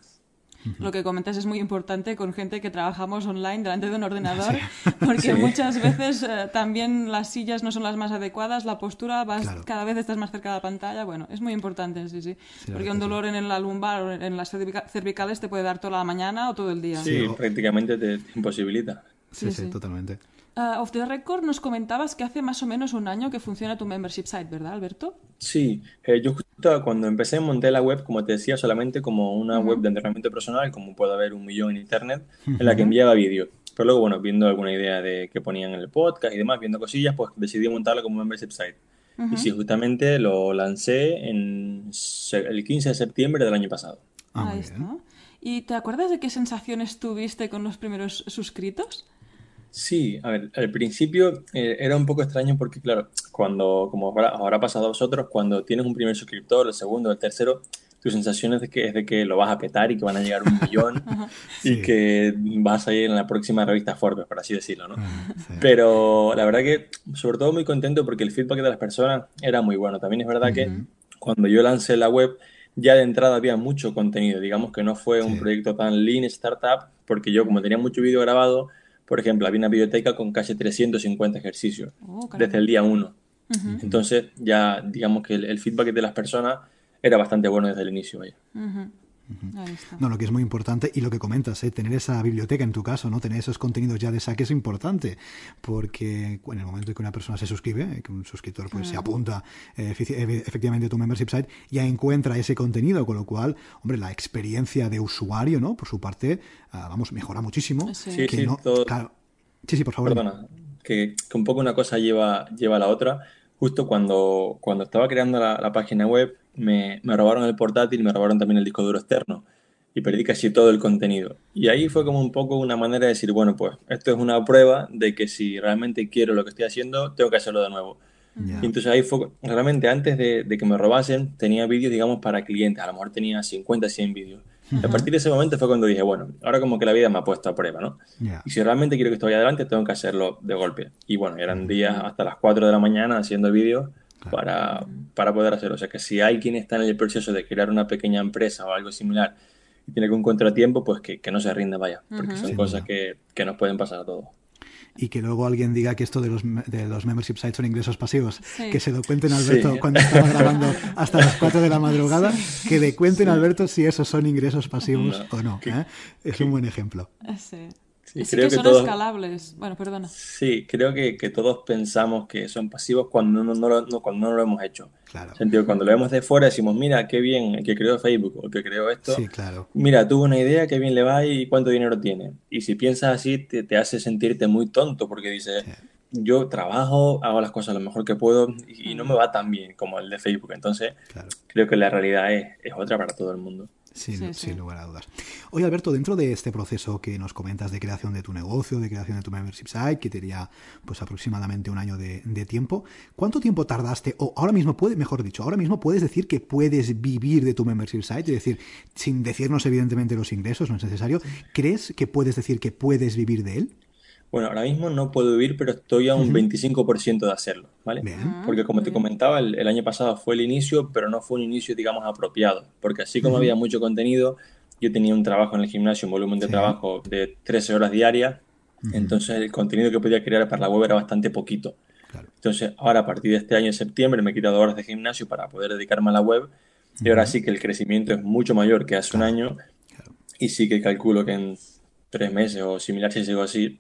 Lo 0.78 0.92
que 0.92 1.04
comentas 1.04 1.38
es 1.38 1.46
muy 1.46 1.60
importante 1.60 2.16
con 2.16 2.34
gente 2.34 2.62
que 2.62 2.70
trabajamos 2.70 3.26
online 3.26 3.64
delante 3.64 3.90
de 3.90 3.96
un 3.96 4.04
ordenador, 4.04 4.56
porque 5.00 5.34
muchas 5.34 5.82
veces 5.82 6.24
eh, 6.24 6.50
también 6.52 7.12
las 7.12 7.30
sillas 7.30 7.64
no 7.64 7.72
son 7.72 7.84
las 7.84 7.96
más 7.96 8.12
adecuadas, 8.12 8.66
la 8.66 8.78
postura, 8.78 9.24
vas, 9.24 9.48
cada 9.66 9.86
vez 9.86 9.98
estás 9.98 10.18
más 10.18 10.32
cerca 10.32 10.50
de 10.50 10.56
la 10.56 10.62
pantalla. 10.62 11.04
Bueno, 11.06 11.28
es 11.32 11.42
muy 11.42 11.54
importante, 11.54 12.08
sí, 12.10 12.22
sí. 12.22 12.36
porque 12.72 12.92
un 12.92 13.00
dolor 13.00 13.26
en 13.26 13.48
la 13.48 13.60
lumbar 13.60 14.04
o 14.04 14.12
en 14.12 14.38
las 14.38 14.50
cervicales 14.50 15.40
te 15.40 15.48
puede 15.48 15.64
dar 15.64 15.80
toda 15.80 15.98
la 15.98 16.04
mañana 16.04 16.50
o 16.50 16.56
todo 16.56 16.72
el 16.72 16.82
día. 16.82 17.02
Sí, 17.04 17.26
prácticamente 17.38 17.98
te 17.98 18.20
imposibilita. 18.36 19.04
sí, 19.32 19.52
sí, 19.52 19.68
totalmente. 19.68 20.20
Uh, 20.60 20.82
off 20.82 20.92
the 20.92 21.06
record 21.06 21.42
nos 21.44 21.62
comentabas 21.62 22.16
que 22.16 22.26
hace 22.26 22.42
más 22.42 22.62
o 22.64 22.66
menos 22.66 22.92
un 22.92 23.08
año 23.08 23.32
que 23.32 23.40
funciona 23.40 23.78
tu 23.78 23.86
membership 23.86 24.26
site, 24.26 24.48
¿verdad, 24.52 24.74
Alberto? 24.74 25.16
Sí, 25.38 25.82
eh, 26.04 26.20
yo 26.22 26.34
justo 26.34 26.84
cuando 26.84 27.08
empecé 27.08 27.40
monté 27.40 27.72
la 27.72 27.82
web, 27.82 28.04
como 28.04 28.26
te 28.26 28.34
decía, 28.34 28.58
solamente 28.58 29.02
como 29.02 29.38
una 29.38 29.60
web 29.60 29.80
de 29.80 29.88
entrenamiento 29.88 30.30
personal, 30.30 30.70
como 30.70 30.98
puede 30.98 31.14
haber 31.14 31.34
un 31.34 31.46
millón 31.46 31.72
en 31.72 31.78
internet, 31.78 32.24
en 32.46 32.66
la 32.66 32.76
que 32.76 32.82
enviaba 32.82 33.14
vídeos. 33.14 33.48
Pero 33.74 33.86
luego, 33.86 34.02
bueno, 34.02 34.20
viendo 34.20 34.48
alguna 34.48 34.74
idea 34.74 35.02
de 35.02 35.30
que 35.32 35.40
ponían 35.40 35.74
en 35.74 35.80
el 35.80 35.88
podcast 35.88 36.36
y 36.36 36.38
demás, 36.38 36.60
viendo 36.60 36.78
cosillas, 36.78 37.16
pues 37.16 37.32
decidí 37.38 37.70
montarlo 37.70 38.04
como 38.04 38.18
membership 38.18 38.52
site. 38.52 38.76
Y 39.32 39.38
sí, 39.38 39.52
justamente 39.52 40.20
lo 40.20 40.52
lancé 40.52 41.30
en 41.30 41.90
el 42.34 42.64
15 42.66 42.90
de 42.90 42.96
septiembre 42.96 43.46
del 43.46 43.54
año 43.54 43.70
pasado. 43.70 44.00
Ah, 44.34 44.50
Ahí 44.52 44.60
está. 44.60 44.76
¿Y 45.40 45.62
te 45.62 45.76
acuerdas 45.76 46.10
de 46.10 46.20
qué 46.20 46.30
sensaciones 46.30 47.00
tuviste 47.00 47.48
con 47.48 47.64
los 47.64 47.78
primeros 47.78 48.26
suscritos? 48.28 49.06
Sí, 49.72 50.20
a 50.24 50.30
ver, 50.30 50.52
al 50.56 50.72
principio 50.72 51.44
eh, 51.54 51.78
era 51.80 51.96
un 51.96 52.06
poco 52.06 52.24
extraño 52.24 52.58
porque, 52.58 52.82
claro, 52.82 53.10
cuando, 53.32 53.88
como 53.92 54.10
ahora, 54.20 54.58
ha 54.58 54.60
pasado 54.60 54.86
a 54.86 54.90
vosotros, 54.90 55.28
cuando 55.30 55.64
tienes 55.64 55.86
un 55.86 55.94
primer 55.94 56.16
suscriptor, 56.16 56.68
el 56.68 56.74
segundo, 56.74 57.12
el 57.12 57.18
tercero, 57.18 57.62
tu 58.02 58.10
sensación 58.10 58.54
es 58.54 58.62
de 58.62 58.70
que, 58.70 58.88
es 58.88 58.94
de 58.94 59.06
que 59.06 59.26
lo 59.26 59.38
vas 59.38 59.52
a 59.52 59.58
petar 59.58 59.92
y 59.92 59.98
que 59.98 60.06
van 60.06 60.18
a 60.18 60.22
llegar 60.22 60.42
un 60.44 60.60
millón 60.62 61.04
y 61.64 61.82
que 61.82 62.34
vas 62.36 62.88
a 62.88 62.94
ir 62.94 63.10
en 63.10 63.16
la 63.16 63.28
próxima 63.28 63.66
revista 63.66 63.96
Forbes, 63.96 64.26
por 64.26 64.40
así 64.40 64.54
decirlo, 64.54 64.88
¿no? 64.88 64.96
Pero 65.60 66.34
la 66.36 66.46
verdad 66.46 66.60
que, 66.60 66.90
sobre 67.14 67.38
todo, 67.38 67.52
muy 67.52 67.66
contento 67.66 68.06
porque 68.06 68.24
el 68.24 68.32
feedback 68.32 68.62
de 68.62 68.70
las 68.70 68.78
personas 68.78 69.26
era 69.42 69.62
muy 69.62 69.76
bueno. 69.76 70.00
También 70.00 70.22
es 70.22 70.28
verdad 70.28 70.54
que 70.54 70.72
cuando 71.20 71.48
yo 71.48 71.62
lancé 71.62 71.98
la 71.98 72.08
web, 72.10 72.38
ya 72.76 72.96
de 72.96 73.04
entrada 73.04 73.36
había 73.36 73.58
mucho 73.58 73.94
contenido. 73.94 74.40
Digamos 74.40 74.72
que 74.72 74.84
no 74.84 74.96
fue 74.96 75.22
un 75.22 75.38
proyecto 75.38 75.76
tan 75.76 76.06
lean 76.06 76.24
startup, 76.24 76.88
porque 77.06 77.32
yo, 77.32 77.46
como 77.46 77.62
tenía 77.62 77.78
mucho 77.78 78.02
vídeo 78.02 78.22
grabado, 78.22 78.70
por 79.10 79.20
ejemplo, 79.20 79.48
había 79.48 79.58
una 79.58 79.70
biblioteca 79.70 80.16
con 80.16 80.32
casi 80.32 80.54
350 80.54 81.40
ejercicios 81.40 81.92
oh, 82.08 82.30
desde 82.38 82.60
el 82.60 82.68
día 82.68 82.84
1. 82.84 83.16
Entonces 83.82 84.26
ya 84.38 84.84
digamos 84.86 85.24
que 85.24 85.34
el, 85.34 85.58
feedback 85.58 85.92
de 85.92 86.02
las 86.04 86.12
personas 86.12 86.60
era 87.02 87.18
bastante 87.18 87.48
bueno 87.48 87.70
desde 87.70 87.82
el 87.82 87.90
inicio. 87.90 88.20
Vaya. 88.20 88.36
No, 90.00 90.10
lo 90.10 90.18
que 90.18 90.26
es 90.26 90.32
muy 90.32 90.42
importante 90.42 90.92
y 90.94 91.02
lo 91.02 91.10
que 91.10 91.20
comentas, 91.20 91.64
¿eh? 91.64 91.72
tener 91.72 91.94
esa 91.94 92.22
biblioteca 92.24 92.64
en 92.64 92.72
tu 92.72 92.82
caso, 92.82 93.10
no 93.10 93.20
tener 93.20 93.40
esos 93.40 93.58
contenidos 93.58 94.00
ya 94.00 94.12
de 94.12 94.20
saque 94.20 94.44
es 94.44 94.52
importante, 94.52 95.18
porque 95.62 96.40
en 96.46 96.60
el 96.60 96.66
momento 96.66 96.92
en 96.92 96.96
que 96.96 97.02
una 97.02 97.12
persona 97.12 97.38
se 97.38 97.46
suscribe, 97.46 97.84
eh, 97.84 98.02
que 98.02 98.12
un 98.12 98.26
suscriptor 98.26 98.70
pues 98.70 98.88
se 98.88 98.98
apunta 98.98 99.44
eh, 99.78 99.94
efectivamente 99.98 100.88
a 100.88 100.90
tu 100.90 100.98
membership 100.98 101.30
site, 101.30 101.48
ya 101.70 101.86
encuentra 101.86 102.38
ese 102.38 102.56
contenido, 102.56 103.06
con 103.06 103.18
lo 103.18 103.26
cual, 103.26 103.56
hombre, 103.84 103.98
la 103.98 104.12
experiencia 104.12 104.90
de 104.90 105.00
usuario, 105.00 105.60
¿no? 105.60 105.76
Por 105.76 105.88
su 105.88 106.00
parte, 106.00 106.40
ah, 106.72 106.88
vamos, 106.90 107.12
mejora 107.12 107.42
muchísimo. 107.42 107.94
Sí, 107.94 108.12
sí, 108.12 109.78
sí, 109.78 109.84
por 109.84 109.94
favor. 109.94 110.14
Perdona, 110.14 110.48
que, 110.84 111.16
un 111.34 111.44
poco 111.44 111.60
una 111.60 111.76
cosa 111.76 112.00
lleva, 112.00 112.50
lleva 112.56 112.78
a 112.78 112.80
la 112.80 112.88
otra. 112.88 113.20
Justo 113.60 113.88
cuando, 113.88 114.58
cuando 114.62 114.86
estaba 114.86 115.08
creando 115.08 115.40
la 115.40 115.72
página 115.72 116.08
web, 116.08 116.36
me, 116.60 117.02
robaron 117.04 117.44
el 117.46 117.56
portátil, 117.56 118.04
me 118.04 118.14
robaron 118.14 118.38
también 118.38 118.58
el 118.58 118.64
disco 118.64 118.84
duro 118.84 119.00
externo 119.00 119.44
y 119.96 120.02
perdí 120.02 120.24
casi 120.24 120.52
todo 120.52 120.70
el 120.70 120.80
contenido. 120.80 121.38
Y 121.54 121.70
ahí 121.70 121.90
fue 121.90 122.06
como 122.06 122.20
un 122.20 122.32
poco 122.32 122.58
una 122.58 122.78
manera 122.78 123.06
de 123.06 123.14
decir, 123.14 123.32
bueno, 123.32 123.56
pues 123.56 123.74
esto 123.88 124.12
es 124.12 124.18
una 124.18 124.44
prueba 124.46 124.88
de 124.92 125.16
que 125.16 125.28
si 125.28 125.60
realmente 125.60 126.10
quiero 126.10 126.34
lo 126.34 126.44
que 126.44 126.50
estoy 126.50 126.66
haciendo, 126.66 127.14
tengo 127.14 127.30
que 127.30 127.38
hacerlo 127.38 127.62
de 127.62 127.70
nuevo. 127.70 127.98
Y 128.62 128.66
entonces 128.66 128.88
ahí 128.88 129.02
fue, 129.02 129.28
realmente 129.44 129.90
antes 129.90 130.18
de, 130.18 130.46
que 130.58 130.66
me 130.66 130.78
robasen, 130.78 131.36
tenía 131.36 131.66
vídeos, 131.66 131.92
digamos, 131.92 132.20
para 132.20 132.46
clientes, 132.46 132.82
a 132.82 132.88
lo 132.88 132.94
mejor 132.94 133.12
tenía 133.12 133.44
50, 133.44 133.90
100 133.90 134.14
vídeos. 134.14 134.42
A 134.84 134.88
partir 134.88 135.12
de 135.12 135.18
ese 135.18 135.30
momento 135.30 135.58
fue 135.58 135.68
cuando 135.68 135.88
dije, 135.88 136.02
bueno, 136.02 136.30
ahora 136.44 136.60
como 136.60 136.78
que 136.78 136.86
la 136.86 136.94
vida 136.94 137.10
me 137.10 137.20
ha 137.20 137.24
puesto 137.24 137.50
a 137.50 137.56
prueba, 137.56 137.82
¿no? 137.82 137.98
Y 138.46 138.50
si 138.50 138.62
realmente 138.62 138.96
quiero 138.96 139.10
que 139.10 139.16
esto 139.16 139.26
vaya 139.26 139.38
adelante, 139.38 139.66
tengo 139.66 139.84
que 139.84 139.92
hacerlo 139.92 140.38
de 140.42 140.54
golpe. 140.54 140.92
Y 141.08 141.18
bueno, 141.18 141.38
eran 141.38 141.68
días 141.68 142.00
hasta 142.04 142.24
las 142.24 142.36
4 142.38 142.66
de 142.66 142.72
la 142.72 142.80
mañana 142.80 143.18
haciendo 143.18 143.52
vídeos 143.52 143.90
para, 144.30 144.86
para 145.14 145.34
poder 145.34 145.54
hacerlo. 145.54 145.76
O 145.76 145.78
sea 145.78 145.88
que 145.88 146.00
si 146.00 146.22
hay 146.22 146.40
quien 146.40 146.56
está 146.56 146.76
en 146.76 146.84
el 146.84 146.98
proceso 146.98 147.34
de 147.34 147.48
crear 147.48 147.70
una 147.70 147.88
pequeña 147.88 148.22
empresa 148.22 148.66
o 148.66 148.74
algo 148.74 148.92
similar 148.92 149.36
y 149.88 149.92
tiene 149.92 150.08
que 150.08 150.14
un 150.14 150.24
contratiempo, 150.24 150.84
pues 150.84 151.02
que, 151.02 151.20
que 151.20 151.32
no 151.32 151.40
se 151.40 151.54
rinda, 151.54 151.78
vaya, 151.78 152.04
porque 152.10 152.36
son 152.36 152.56
cosas 152.56 152.84
que, 152.84 153.18
que, 153.34 153.46
nos 153.46 153.58
pueden 153.58 153.78
pasar 153.78 154.00
a 154.00 154.06
todos. 154.06 154.26
Y 155.02 155.08
que 155.08 155.22
luego 155.22 155.46
alguien 155.46 155.74
diga 155.74 155.96
que 155.96 156.04
esto 156.04 156.20
de 156.20 156.28
los, 156.28 156.42
de 156.44 156.86
los 156.86 157.06
membership 157.06 157.38
sites 157.38 157.56
son 157.56 157.66
ingresos 157.66 157.96
pasivos. 157.96 158.42
Que 158.58 158.82
se 158.82 158.92
lo 158.92 159.02
cuenten 159.02 159.32
Alberto 159.32 159.78
cuando 159.80 160.02
estaba 160.02 160.28
grabando 160.34 160.76
hasta 160.98 161.20
las 161.20 161.38
4 161.38 161.62
de 161.62 161.70
la 161.70 161.80
madrugada. 161.80 162.34
Que 162.68 162.80
le 162.80 162.96
cuenten 162.96 163.30
Alberto 163.30 163.68
si 163.70 163.86
esos 163.86 164.10
son 164.10 164.26
ingresos 164.26 164.68
pasivos 164.68 165.24
o 165.32 165.42
no. 165.42 165.62
¿eh? 165.66 165.86
Es 166.26 166.42
un 166.42 166.52
buen 166.52 166.66
ejemplo. 166.66 167.10
Sí. 167.38 167.70
Sí, 168.14 168.24
creo 168.24 168.50
que, 168.50 168.56
son 168.56 168.68
escalables. 168.68 169.56
Bueno, 169.58 169.76
perdona. 169.76 170.08
Sí, 170.08 170.66
creo 170.68 170.94
que, 170.94 171.16
que, 171.16 171.30
todos 171.30 171.60
pensamos 171.66 172.28
que 172.28 172.50
son 172.50 172.70
pasivos 172.70 173.08
cuando 173.10 173.44
no, 173.44 173.54
no, 173.54 173.70
lo, 173.70 174.02
cuando 174.02 174.30
no 174.30 174.36
lo 174.36 174.42
hemos 174.42 174.64
hecho. 174.64 174.90
Claro. 175.04 175.36
Sentido, 175.36 175.66
cuando 175.66 175.86
lo 175.86 175.92
vemos 175.92 176.10
de 176.10 176.22
fuera 176.22 176.48
decimos, 176.48 176.76
mira, 176.76 177.08
qué 177.08 177.20
bien 177.20 177.56
el 177.56 177.64
que 177.64 177.76
creó 177.76 178.00
Facebook 178.00 178.38
o 178.38 178.46
el 178.46 178.52
que 178.52 178.64
creó 178.64 178.90
esto. 178.90 179.16
Sí, 179.16 179.28
claro. 179.28 179.70
Mira, 179.74 180.08
tuvo 180.08 180.24
una 180.24 180.40
idea, 180.40 180.66
qué 180.66 180.80
bien 180.80 180.96
le 180.96 181.04
va 181.04 181.26
y 181.26 181.48
cuánto 181.48 181.70
dinero 181.70 182.00
tiene. 182.00 182.34
Y 182.50 182.62
si 182.62 182.76
piensas 182.76 183.14
así, 183.16 183.38
te, 183.38 183.64
te 183.64 183.78
hace 183.78 184.00
sentirte 184.00 184.48
muy 184.48 184.68
tonto 184.68 185.08
porque 185.08 185.30
dices, 185.30 185.64
yo 186.12 186.48
trabajo, 186.48 187.24
hago 187.24 187.42
las 187.42 187.52
cosas 187.52 187.76
lo 187.76 187.80
mejor 187.80 188.04
que 188.06 188.16
puedo 188.16 188.48
y, 188.68 188.96
no 188.96 189.06
me 189.06 189.14
va 189.14 189.32
tan 189.32 189.52
bien 189.52 189.74
como 189.76 190.00
el 190.00 190.10
de 190.10 190.20
Facebook. 190.20 190.52
Entonces, 190.54 190.94
creo 191.48 191.68
que 191.68 191.76
la 191.76 191.90
realidad 191.90 192.34
es, 192.34 192.48
es 192.64 192.74
otra 192.76 192.98
para 192.98 193.16
todo 193.16 193.32
el 193.32 193.38
mundo. 193.38 193.70
Sin, 193.94 194.58
lugar 194.58 194.78
a 194.78 194.86
dudas. 194.86 195.08
Oye, 195.52 195.66
Alberto, 195.66 195.92
dentro 195.92 196.16
de 196.16 196.32
este 196.32 196.52
proceso 196.52 197.02
que 197.02 197.18
nos 197.20 197.34
comentas 197.34 197.72
de 197.72 197.80
creación 197.80 198.14
de 198.14 198.24
tu 198.24 198.34
negocio, 198.34 198.80
de 198.80 198.88
creación 198.88 199.18
de 199.18 199.24
tu 199.24 199.32
membership 199.32 199.68
site, 199.68 200.00
que 200.00 200.10
tenía 200.10 200.50
pues 200.86 201.02
aproximadamente 201.02 201.70
un 201.70 201.78
año 201.78 201.98
de, 201.98 202.46
tiempo, 202.46 202.84
¿cuánto 203.16 203.40
tiempo 203.40 203.66
tardaste? 203.66 204.16
O 204.18 204.34
ahora 204.38 204.52
mismo 204.52 204.78
puede, 204.78 204.96
mejor 204.96 205.24
dicho, 205.24 205.44
ahora 205.44 205.58
mismo 205.58 205.80
puedes 205.80 206.02
decir 206.02 206.28
que 206.28 206.40
puedes 206.40 207.02
vivir 207.02 207.44
de 207.44 207.54
tu 207.54 207.66
membership 207.66 208.02
site, 208.02 208.20
es 208.20 208.44
decir, 208.44 208.60
sin 208.96 209.24
decirnos 209.24 209.66
evidentemente 209.66 210.16
los 210.16 210.32
ingresos, 210.32 210.70
no 210.70 210.78
es 210.78 210.84
necesario. 210.84 211.22
¿Crees 211.54 211.94
que 211.96 212.08
puedes 212.08 212.36
decir 212.36 212.60
que 212.60 212.72
puedes 212.72 213.16
vivir 213.16 213.44
de 213.44 213.58
él? 213.58 213.76
Bueno, 214.32 214.48
ahora 214.48 214.62
mismo 214.62 214.90
no 214.92 215.12
puedo 215.12 215.32
vivir, 215.32 215.58
pero 215.58 215.72
estoy 215.72 216.10
a 216.10 216.16
un 216.16 216.32
25% 216.32 217.26
de 217.26 217.32
hacerlo, 217.32 217.68
¿vale? 217.84 218.04
Ah, 218.16 218.44
porque 218.46 218.64
como 218.64 218.84
te 218.84 218.94
comentaba, 218.94 219.40
el, 219.40 219.68
año 219.68 219.84
pasado 219.84 220.18
fue 220.18 220.36
el 220.36 220.42
inicio, 220.42 220.92
pero 220.94 221.10
no 221.10 221.22
fue 221.22 221.40
un 221.40 221.46
inicio, 221.46 221.76
digamos, 221.76 222.04
apropiado. 222.06 222.66
Porque 222.80 223.02
así 223.02 223.22
como 223.22 223.38
había 223.38 223.56
mucho 223.56 223.80
contenido, 223.80 224.38
yo 224.80 224.92
tenía 224.92 225.16
un 225.16 225.24
trabajo 225.24 225.56
en 225.56 225.64
el 225.64 225.70
gimnasio, 225.70 226.08
un 226.08 226.12
volumen 226.12 226.40
de 226.40 226.48
trabajo 226.48 227.02
de 227.10 227.38
13 227.44 227.74
horas 227.74 227.92
diarias, 227.92 228.38
entonces 228.94 229.36
el 229.38 229.52
contenido 229.52 229.92
que 229.92 230.00
podía 230.00 230.24
crear 230.24 230.48
para 230.48 230.62
la 230.62 230.70
web 230.70 230.86
era 230.86 230.96
bastante 230.96 231.30
poquito. 231.30 231.76
Entonces, 232.36 232.74
ahora 232.78 233.02
a 233.02 233.06
partir 233.06 233.32
de 233.32 233.38
este 233.38 233.56
año, 233.56 233.68
en 233.68 233.74
septiembre, 233.74 234.22
me 234.22 234.32
he 234.32 234.34
quitado 234.34 234.60
horas 234.60 234.76
de 234.76 234.84
gimnasio 234.84 235.28
para 235.28 235.50
poder 235.50 235.74
dedicarme 235.74 236.10
a 236.10 236.14
la 236.14 236.22
web. 236.22 236.50
Y 237.02 237.10
ahora 237.10 237.26
sí 237.26 237.42
que 237.42 237.50
el 237.50 237.60
crecimiento 237.60 238.14
es 238.14 238.22
mucho 238.22 238.56
mayor 238.56 238.86
que 238.86 238.96
hace 238.96 239.16
un 239.18 239.24
año. 239.24 239.58
Y 240.38 240.50
sí 240.50 240.70
que 240.70 240.82
calculo 240.82 241.26
que 241.26 241.34
en 241.34 241.58
tres 242.10 242.32
meses 242.32 242.62
o 242.62 242.80
similar, 242.80 243.12
si 243.12 243.26
sigo 243.26 243.42
así, 243.42 243.80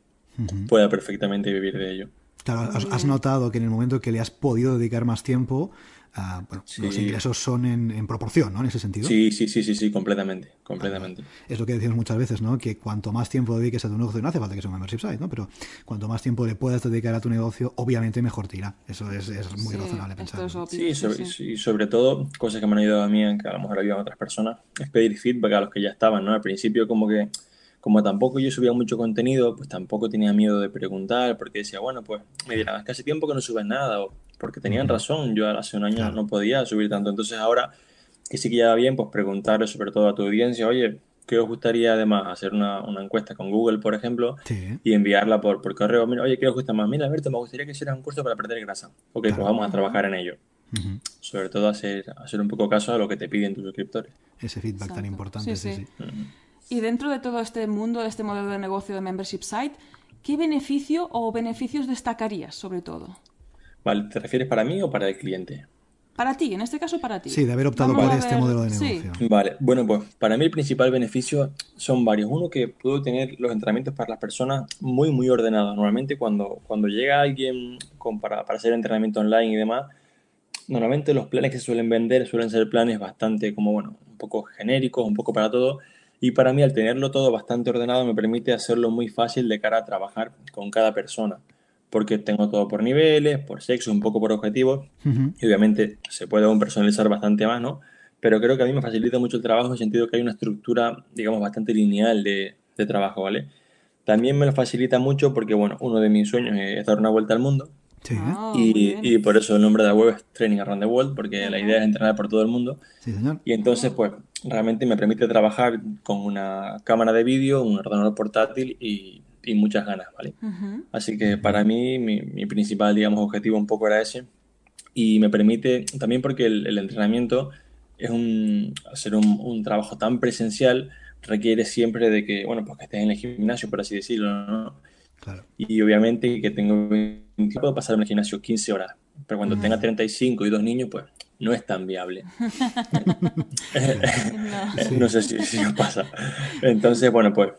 pueda 0.67 0.89
perfectamente 0.89 1.51
vivir 1.51 1.77
de 1.77 1.91
ello. 1.91 2.09
Claro, 2.43 2.71
has, 2.91 3.05
notado 3.05 3.51
que 3.51 3.57
en 3.57 3.65
el 3.65 3.69
momento 3.69 3.99
que 3.99 4.11
le 4.11 4.19
has 4.19 4.31
podido 4.31 4.77
dedicar 4.77 5.05
más 5.05 5.23
tiempo, 5.23 5.71
ah, 6.15 6.43
los 6.77 6.97
ingresos 6.97 7.37
son 7.37 7.65
en, 7.65 8.07
proporción, 8.07 8.53
¿no? 8.53 8.61
En 8.61 8.67
ese 8.67 8.79
sentido. 8.79 9.07
Sí, 9.07 9.31
sí, 9.31 9.47
sí, 9.47 9.61
sí, 9.61 9.75
sí, 9.75 9.91
completamente, 9.91 10.53
completamente. 10.63 11.23
Es 11.47 11.59
lo 11.59 11.65
que 11.65 11.73
decimos 11.73 11.97
muchas 11.97 12.17
veces, 12.17 12.41
¿no? 12.41 12.57
Que 12.57 12.77
cuanto 12.77 13.11
más 13.11 13.29
tiempo 13.29 13.59
dediques 13.59 13.83
a 13.85 13.89
tu 13.89 13.97
negocio, 13.97 14.21
no 14.21 14.29
hace 14.29 14.39
falta 14.39 14.55
que 14.55 14.61
sea 14.61 14.69
un 14.69 14.75
membership 14.75 14.99
site, 14.99 15.17
¿no? 15.19 15.29
Pero 15.29 15.49
cuanto 15.85 16.07
más 16.07 16.21
tiempo 16.21 16.47
le 16.47 16.55
puedas 16.55 16.81
dedicar 16.81 17.13
a 17.13 17.19
tu 17.19 17.29
negocio, 17.29 17.73
obviamente 17.75 18.21
mejor 18.21 18.47
te 18.47 18.57
irá. 18.57 18.73
Eso 18.87 19.11
es, 19.11 19.29
muy 19.57 19.75
razonable 19.75 20.15
pensar. 20.15 20.49
sí, 20.69 20.95
sobre, 20.95 21.23
y 21.23 21.57
sobre 21.57 21.87
todo, 21.87 22.29
cosas 22.37 22.61
que 22.61 22.67
me 22.67 22.73
han 22.73 22.79
ayudado 22.79 23.03
a 23.03 23.09
mí, 23.09 23.37
que 23.37 23.47
a 23.47 23.53
lo 23.53 23.59
mejor 23.59 23.79
ayudan 23.79 23.99
a 23.99 24.01
otras 24.01 24.17
personas, 24.17 24.59
es 24.79 24.89
pedir 24.89 25.17
feedback 25.19 25.53
a 25.53 25.61
los 25.61 25.69
que 25.69 25.81
ya 25.81 25.89
estaban, 25.89 26.23
¿no? 26.23 26.33
Al 26.33 26.41
principio 26.41 26.87
como 26.87 27.07
que 27.07 27.29
como 27.79 28.03
tampoco 28.03 28.39
yo 28.39 28.51
subía 28.51 28.73
mucho 28.73 28.97
contenido, 28.97 29.55
pues 29.55 29.69
tampoco 29.69 30.09
tenía 30.09 30.33
miedo 30.33 30.59
de 30.59 30.69
preguntar, 30.69 31.37
porque 31.37 31.59
decía, 31.59 31.79
bueno, 31.79 32.03
pues 32.03 32.21
me 32.47 32.55
dirán, 32.55 32.79
es 32.79 32.85
que 32.85 32.91
hace 32.91 33.03
tiempo 33.03 33.27
que 33.27 33.33
no 33.33 33.41
subes 33.41 33.65
nada, 33.65 34.01
o 34.01 34.13
porque 34.37 34.59
tenían 34.59 34.87
razón, 34.87 35.35
yo 35.35 35.49
hace 35.49 35.77
un 35.77 35.83
año 35.83 36.11
no 36.11 36.27
podía 36.27 36.65
subir 36.65 36.89
tanto. 36.89 37.09
Entonces 37.09 37.37
ahora 37.37 37.71
que 38.29 38.37
sí 38.37 38.49
que 38.49 38.57
ya 38.57 38.69
va 38.69 38.75
bien, 38.75 38.95
pues 38.95 39.09
preguntar 39.11 39.65
sobre 39.67 39.91
todo 39.91 40.07
a 40.07 40.15
tu 40.15 40.23
audiencia, 40.23 40.67
oye, 40.67 40.99
¿qué 41.25 41.37
os 41.37 41.47
gustaría 41.47 41.93
además 41.93 42.23
hacer 42.27 42.53
una, 42.53 42.83
encuesta 43.01 43.35
con 43.35 43.51
Google, 43.51 43.79
por 43.79 43.95
ejemplo, 43.95 44.35
y 44.83 44.93
enviarla 44.93 45.41
por, 45.41 45.61
por 45.61 45.75
correo? 45.75 46.05
Mira, 46.05 46.23
oye, 46.23 46.37
¿qué 46.37 46.47
os 46.47 46.53
gusta 46.53 46.73
más? 46.73 46.87
Mira, 46.87 47.05
Alberto, 47.05 47.29
me 47.31 47.37
gustaría 47.37 47.65
que 47.65 47.71
hicieras 47.71 47.95
un 47.95 48.03
curso 48.03 48.23
para 48.23 48.35
perder 48.35 48.59
grasa. 48.61 48.91
Ok, 49.13 49.27
pues 49.29 49.37
vamos 49.37 49.67
a 49.67 49.71
trabajar 49.71 50.05
en 50.05 50.15
ello. 50.15 50.35
Sobre 51.19 51.49
todo 51.49 51.67
hacer, 51.67 52.05
hacer 52.17 52.39
un 52.39 52.47
poco 52.47 52.69
caso 52.69 52.93
a 52.93 52.97
lo 52.97 53.07
que 53.07 53.17
te 53.17 53.27
piden 53.27 53.55
tus 53.55 53.63
suscriptores. 53.63 54.11
Ese 54.39 54.61
feedback 54.61 54.93
tan 54.93 55.05
importante, 55.05 55.55
sí, 55.55 55.73
sí. 55.73 55.87
Y 56.71 56.81
dentro 56.81 57.09
de 57.09 57.19
todo 57.19 57.39
este 57.39 57.65
mundo, 57.65 58.01
de 58.01 58.07
este 58.07 58.21
modelo 58.21 58.49
de 58.49 58.59
negocio 58.59 58.93
de 58.93 59.01
membership 59.01 59.41
site, 59.41 59.75
¿qué 60.21 60.37
beneficio 60.37 61.09
o 61.11 61.31
beneficios 61.31 61.87
destacarías 61.87 62.53
sobre 62.53 62.83
todo? 62.83 63.17
Vale, 63.83 64.03
¿te 64.03 64.19
refieres 64.19 64.47
para 64.47 64.63
mí 64.63 64.79
o 64.83 64.91
para 64.91 65.09
el 65.09 65.17
cliente? 65.17 65.65
Para 66.15 66.35
ti, 66.35 66.53
en 66.53 66.61
este 66.61 66.77
caso 66.77 66.99
para 66.99 67.21
ti. 67.21 67.31
Sí, 67.31 67.45
de 67.45 67.53
haber 67.53 67.65
optado 67.65 67.95
por 67.95 68.11
este 68.11 68.35
modelo 68.35 68.61
de 68.61 68.69
negocio. 68.69 69.29
Vale, 69.29 69.55
bueno, 69.59 69.87
pues 69.87 70.03
para 70.19 70.37
mí 70.37 70.45
el 70.45 70.51
principal 70.51 70.91
beneficio 70.91 71.51
son 71.75 72.05
varios. 72.05 72.29
Uno, 72.29 72.49
que 72.49 72.67
puedo 72.67 73.01
tener 73.01 73.39
los 73.39 73.51
entrenamientos 73.51 73.95
para 73.95 74.09
las 74.09 74.19
personas 74.19 74.67
muy, 74.79 75.09
muy 75.11 75.27
ordenados. 75.29 75.75
Normalmente 75.75 76.19
cuando, 76.19 76.59
cuando 76.67 76.87
llega 76.87 77.21
alguien 77.21 77.79
con, 77.97 78.19
para, 78.19 78.45
para 78.45 78.57
hacer 78.57 78.73
entrenamiento 78.73 79.21
online 79.21 79.53
y 79.53 79.55
demás, 79.55 79.85
normalmente 80.67 81.15
los 81.15 81.27
planes 81.27 81.49
que 81.51 81.57
se 81.57 81.65
suelen 81.65 81.89
vender 81.89 82.27
suelen 82.27 82.51
ser 82.51 82.69
planes 82.69 82.99
bastante 82.99 83.55
como, 83.55 83.71
bueno, 83.71 83.95
un 84.07 84.17
poco 84.17 84.43
genéricos, 84.43 85.07
un 85.07 85.15
poco 85.15 85.33
para 85.33 85.49
todo 85.49 85.79
y 86.21 86.31
para 86.31 86.53
mí, 86.53 86.63
al 86.63 86.73
tenerlo 86.73 87.11
todo 87.11 87.31
bastante 87.31 87.69
ordenado, 87.69 88.05
me 88.05 88.13
permite 88.13 88.51
hacerlo 88.51 88.89
muy 88.89 89.07
fácil 89.07 89.47
de 89.47 89.59
cara 89.59 89.77
a 89.77 89.85
trabajar 89.85 90.31
con 90.51 90.69
cada 90.69 90.93
persona. 90.93 91.37
Porque 91.89 92.17
tengo 92.17 92.49
todo 92.49 92.67
por 92.67 92.83
niveles, 92.83 93.39
por 93.39 93.61
sexo, 93.61 93.91
un 93.91 93.99
poco 93.99 94.19
por 94.19 94.31
objetivos. 94.31 94.87
Y 95.03 95.45
obviamente 95.45 95.97
se 96.09 96.27
puede 96.27 96.45
aún 96.45 96.59
personalizar 96.59 97.07
bastante 97.09 97.47
más, 97.47 97.61
¿no? 97.61 97.79
Pero 98.19 98.39
creo 98.41 98.57
que 98.57 98.63
a 98.63 98.65
mí 98.65 98.73
me 98.73 98.81
facilita 98.81 99.17
mucho 99.17 99.37
el 99.37 99.43
trabajo 99.43 99.67
en 99.67 99.71
el 99.71 99.77
sentido 99.77 100.07
que 100.07 100.17
hay 100.17 100.21
una 100.21 100.31
estructura, 100.31 101.05
digamos, 101.15 101.39
bastante 101.39 101.73
lineal 101.73 102.23
de, 102.23 102.55
de 102.77 102.85
trabajo, 102.85 103.23
¿vale? 103.23 103.47
También 104.03 104.37
me 104.37 104.45
lo 104.45 104.51
facilita 104.51 104.99
mucho 104.99 105.33
porque, 105.33 105.53
bueno, 105.53 105.77
uno 105.79 105.99
de 105.99 106.09
mis 106.09 106.29
sueños 106.29 106.57
es 106.59 106.85
dar 106.85 106.99
una 106.99 107.09
vuelta 107.09 107.33
al 107.33 107.39
mundo. 107.39 107.69
Ah, 108.11 108.53
y, 108.55 109.17
por 109.19 109.37
eso 109.37 109.55
el 109.55 109.61
nombre 109.61 109.83
de 109.83 109.89
la 109.89 109.95
web 109.95 110.15
es 110.15 110.25
Training 110.33 110.59
Around 110.59 110.81
the 110.81 110.87
World, 110.87 111.15
porque 111.15 111.49
la 111.49 111.59
idea 111.59 111.77
es 111.77 111.83
entrenar 111.83 112.15
por 112.15 112.27
todo 112.27 112.41
el 112.41 112.47
mundo. 112.47 112.79
Y 113.45 113.53
entonces, 113.53 113.91
pues, 113.91 114.11
realmente 114.43 114.85
me 114.85 114.97
permite 114.97 115.27
trabajar 115.27 115.81
con 116.03 116.17
una 116.17 116.77
cámara 116.83 117.11
de 117.13 117.23
vídeo, 117.23 117.63
un 117.63 117.77
ordenador 117.77 118.15
portátil 118.15 118.77
y, 118.79 119.23
muchas 119.55 119.83
ganas, 119.83 120.09
¿vale? 120.15 120.35
Así 120.91 121.17
que 121.17 121.35
para 121.35 121.63
mí, 121.63 121.97
mi, 121.97 122.45
principal, 122.45 122.93
digamos, 122.93 123.19
objetivo 123.19 123.57
un 123.57 123.65
poco 123.65 123.87
era 123.87 123.99
ese. 123.99 124.25
Y 124.93 125.19
me 125.19 125.31
permite, 125.31 125.85
también 125.99 126.21
porque 126.21 126.45
el, 126.45 126.77
entrenamiento 126.77 127.49
es 127.97 128.11
un, 128.11 128.75
hacer 128.93 129.15
un, 129.15 129.39
un, 129.41 129.63
trabajo 129.63 129.97
tan 129.97 130.19
presencial, 130.19 130.91
requiere 131.23 131.65
siempre 131.65 132.11
de 132.11 132.25
que, 132.25 132.45
bueno, 132.45 132.63
pues 132.63 132.77
que 132.77 132.83
estés 132.83 133.01
en 133.01 133.09
el 133.09 133.17
gimnasio, 133.17 133.71
por 133.71 133.81
así 133.81 133.95
decirlo, 133.95 134.45
¿no? 134.45 134.75
Y 135.57 135.81
obviamente 135.81 136.41
que 136.41 136.51
tengo 136.51 136.89
puedo 137.59 137.73
pasar 137.73 137.95
en 137.95 138.01
el 138.01 138.07
gimnasio 138.07 138.41
15 138.41 138.73
horas, 138.73 138.95
pero 139.27 139.37
cuando 139.37 139.57
tenga 139.57 139.79
35 139.79 140.45
y 140.45 140.49
dos 140.49 140.63
niños, 140.63 140.89
pues 140.91 141.05
no 141.39 141.53
es 141.53 141.65
tan 141.65 141.87
viable. 141.87 142.25
no. 144.91 145.09
sé 145.09 145.21
si, 145.21 145.39
si 145.39 145.59
pasa. 145.73 146.05
Entonces, 146.61 147.11
bueno, 147.11 147.33
pues 147.33 147.51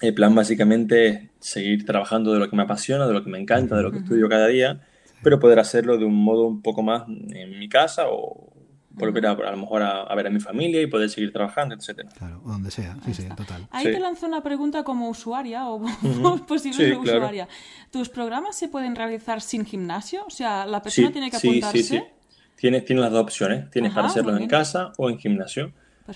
el 0.00 0.14
plan 0.14 0.34
básicamente 0.34 1.08
es 1.08 1.20
seguir 1.40 1.84
trabajando 1.84 2.32
de 2.32 2.38
lo 2.38 2.48
que 2.48 2.56
me 2.56 2.62
apasiona, 2.62 3.06
de 3.06 3.12
lo 3.12 3.24
que 3.24 3.30
me 3.30 3.38
encanta, 3.38 3.76
de 3.76 3.82
lo 3.82 3.92
que 3.92 3.98
estudio 3.98 4.28
cada 4.28 4.46
día, 4.46 4.80
pero 5.22 5.40
poder 5.40 5.58
hacerlo 5.58 5.98
de 5.98 6.04
un 6.04 6.14
modo 6.14 6.46
un 6.46 6.62
poco 6.62 6.82
más 6.82 7.04
en 7.08 7.58
mi 7.58 7.68
casa 7.68 8.04
o 8.08 8.52
volver 8.96 9.26
a, 9.26 9.32
a 9.32 9.50
lo 9.50 9.56
mejor 9.58 9.82
a, 9.82 10.14
ver 10.14 10.26
a 10.26 10.30
mi 10.30 10.40
familia 10.40 10.80
y 10.80 10.86
poder 10.86 11.10
seguir 11.10 11.32
trabajando, 11.32 11.74
etcétera. 11.74 12.08
Claro, 12.16 12.40
donde 12.44 12.70
sea, 12.70 12.96
sí, 13.04 13.14
sí, 13.14 13.28
total. 13.36 13.68
Ahí 13.70 13.84
te 13.84 14.00
lanzo 14.00 14.26
una 14.26 14.42
pregunta 14.42 14.84
como 14.84 15.10
usuaria 15.10 15.68
o 15.68 15.80
posible 16.48 16.96
usuaria. 16.96 17.46
¿Tus 17.90 18.08
programas 18.08 18.56
se 18.56 18.68
pueden 18.68 18.96
realizar 18.96 19.40
sin 19.40 19.64
gimnasio? 19.64 20.24
O 20.26 20.30
sea, 20.30 20.66
la 20.66 20.82
persona 20.82 21.12
tiene 21.12 21.30
que 21.30 21.36
apuntarse. 21.36 22.12
Tienes, 22.56 22.84
tienes 22.84 23.02
las 23.02 23.12
dos 23.12 23.22
opciones. 23.22 23.70
Tienes 23.70 23.92
para 23.92 24.08
hacerlos 24.08 24.40
en 24.40 24.48
casa 24.48 24.92
o 24.96 25.10
en 25.10 25.18
gimnasio. 25.18 25.72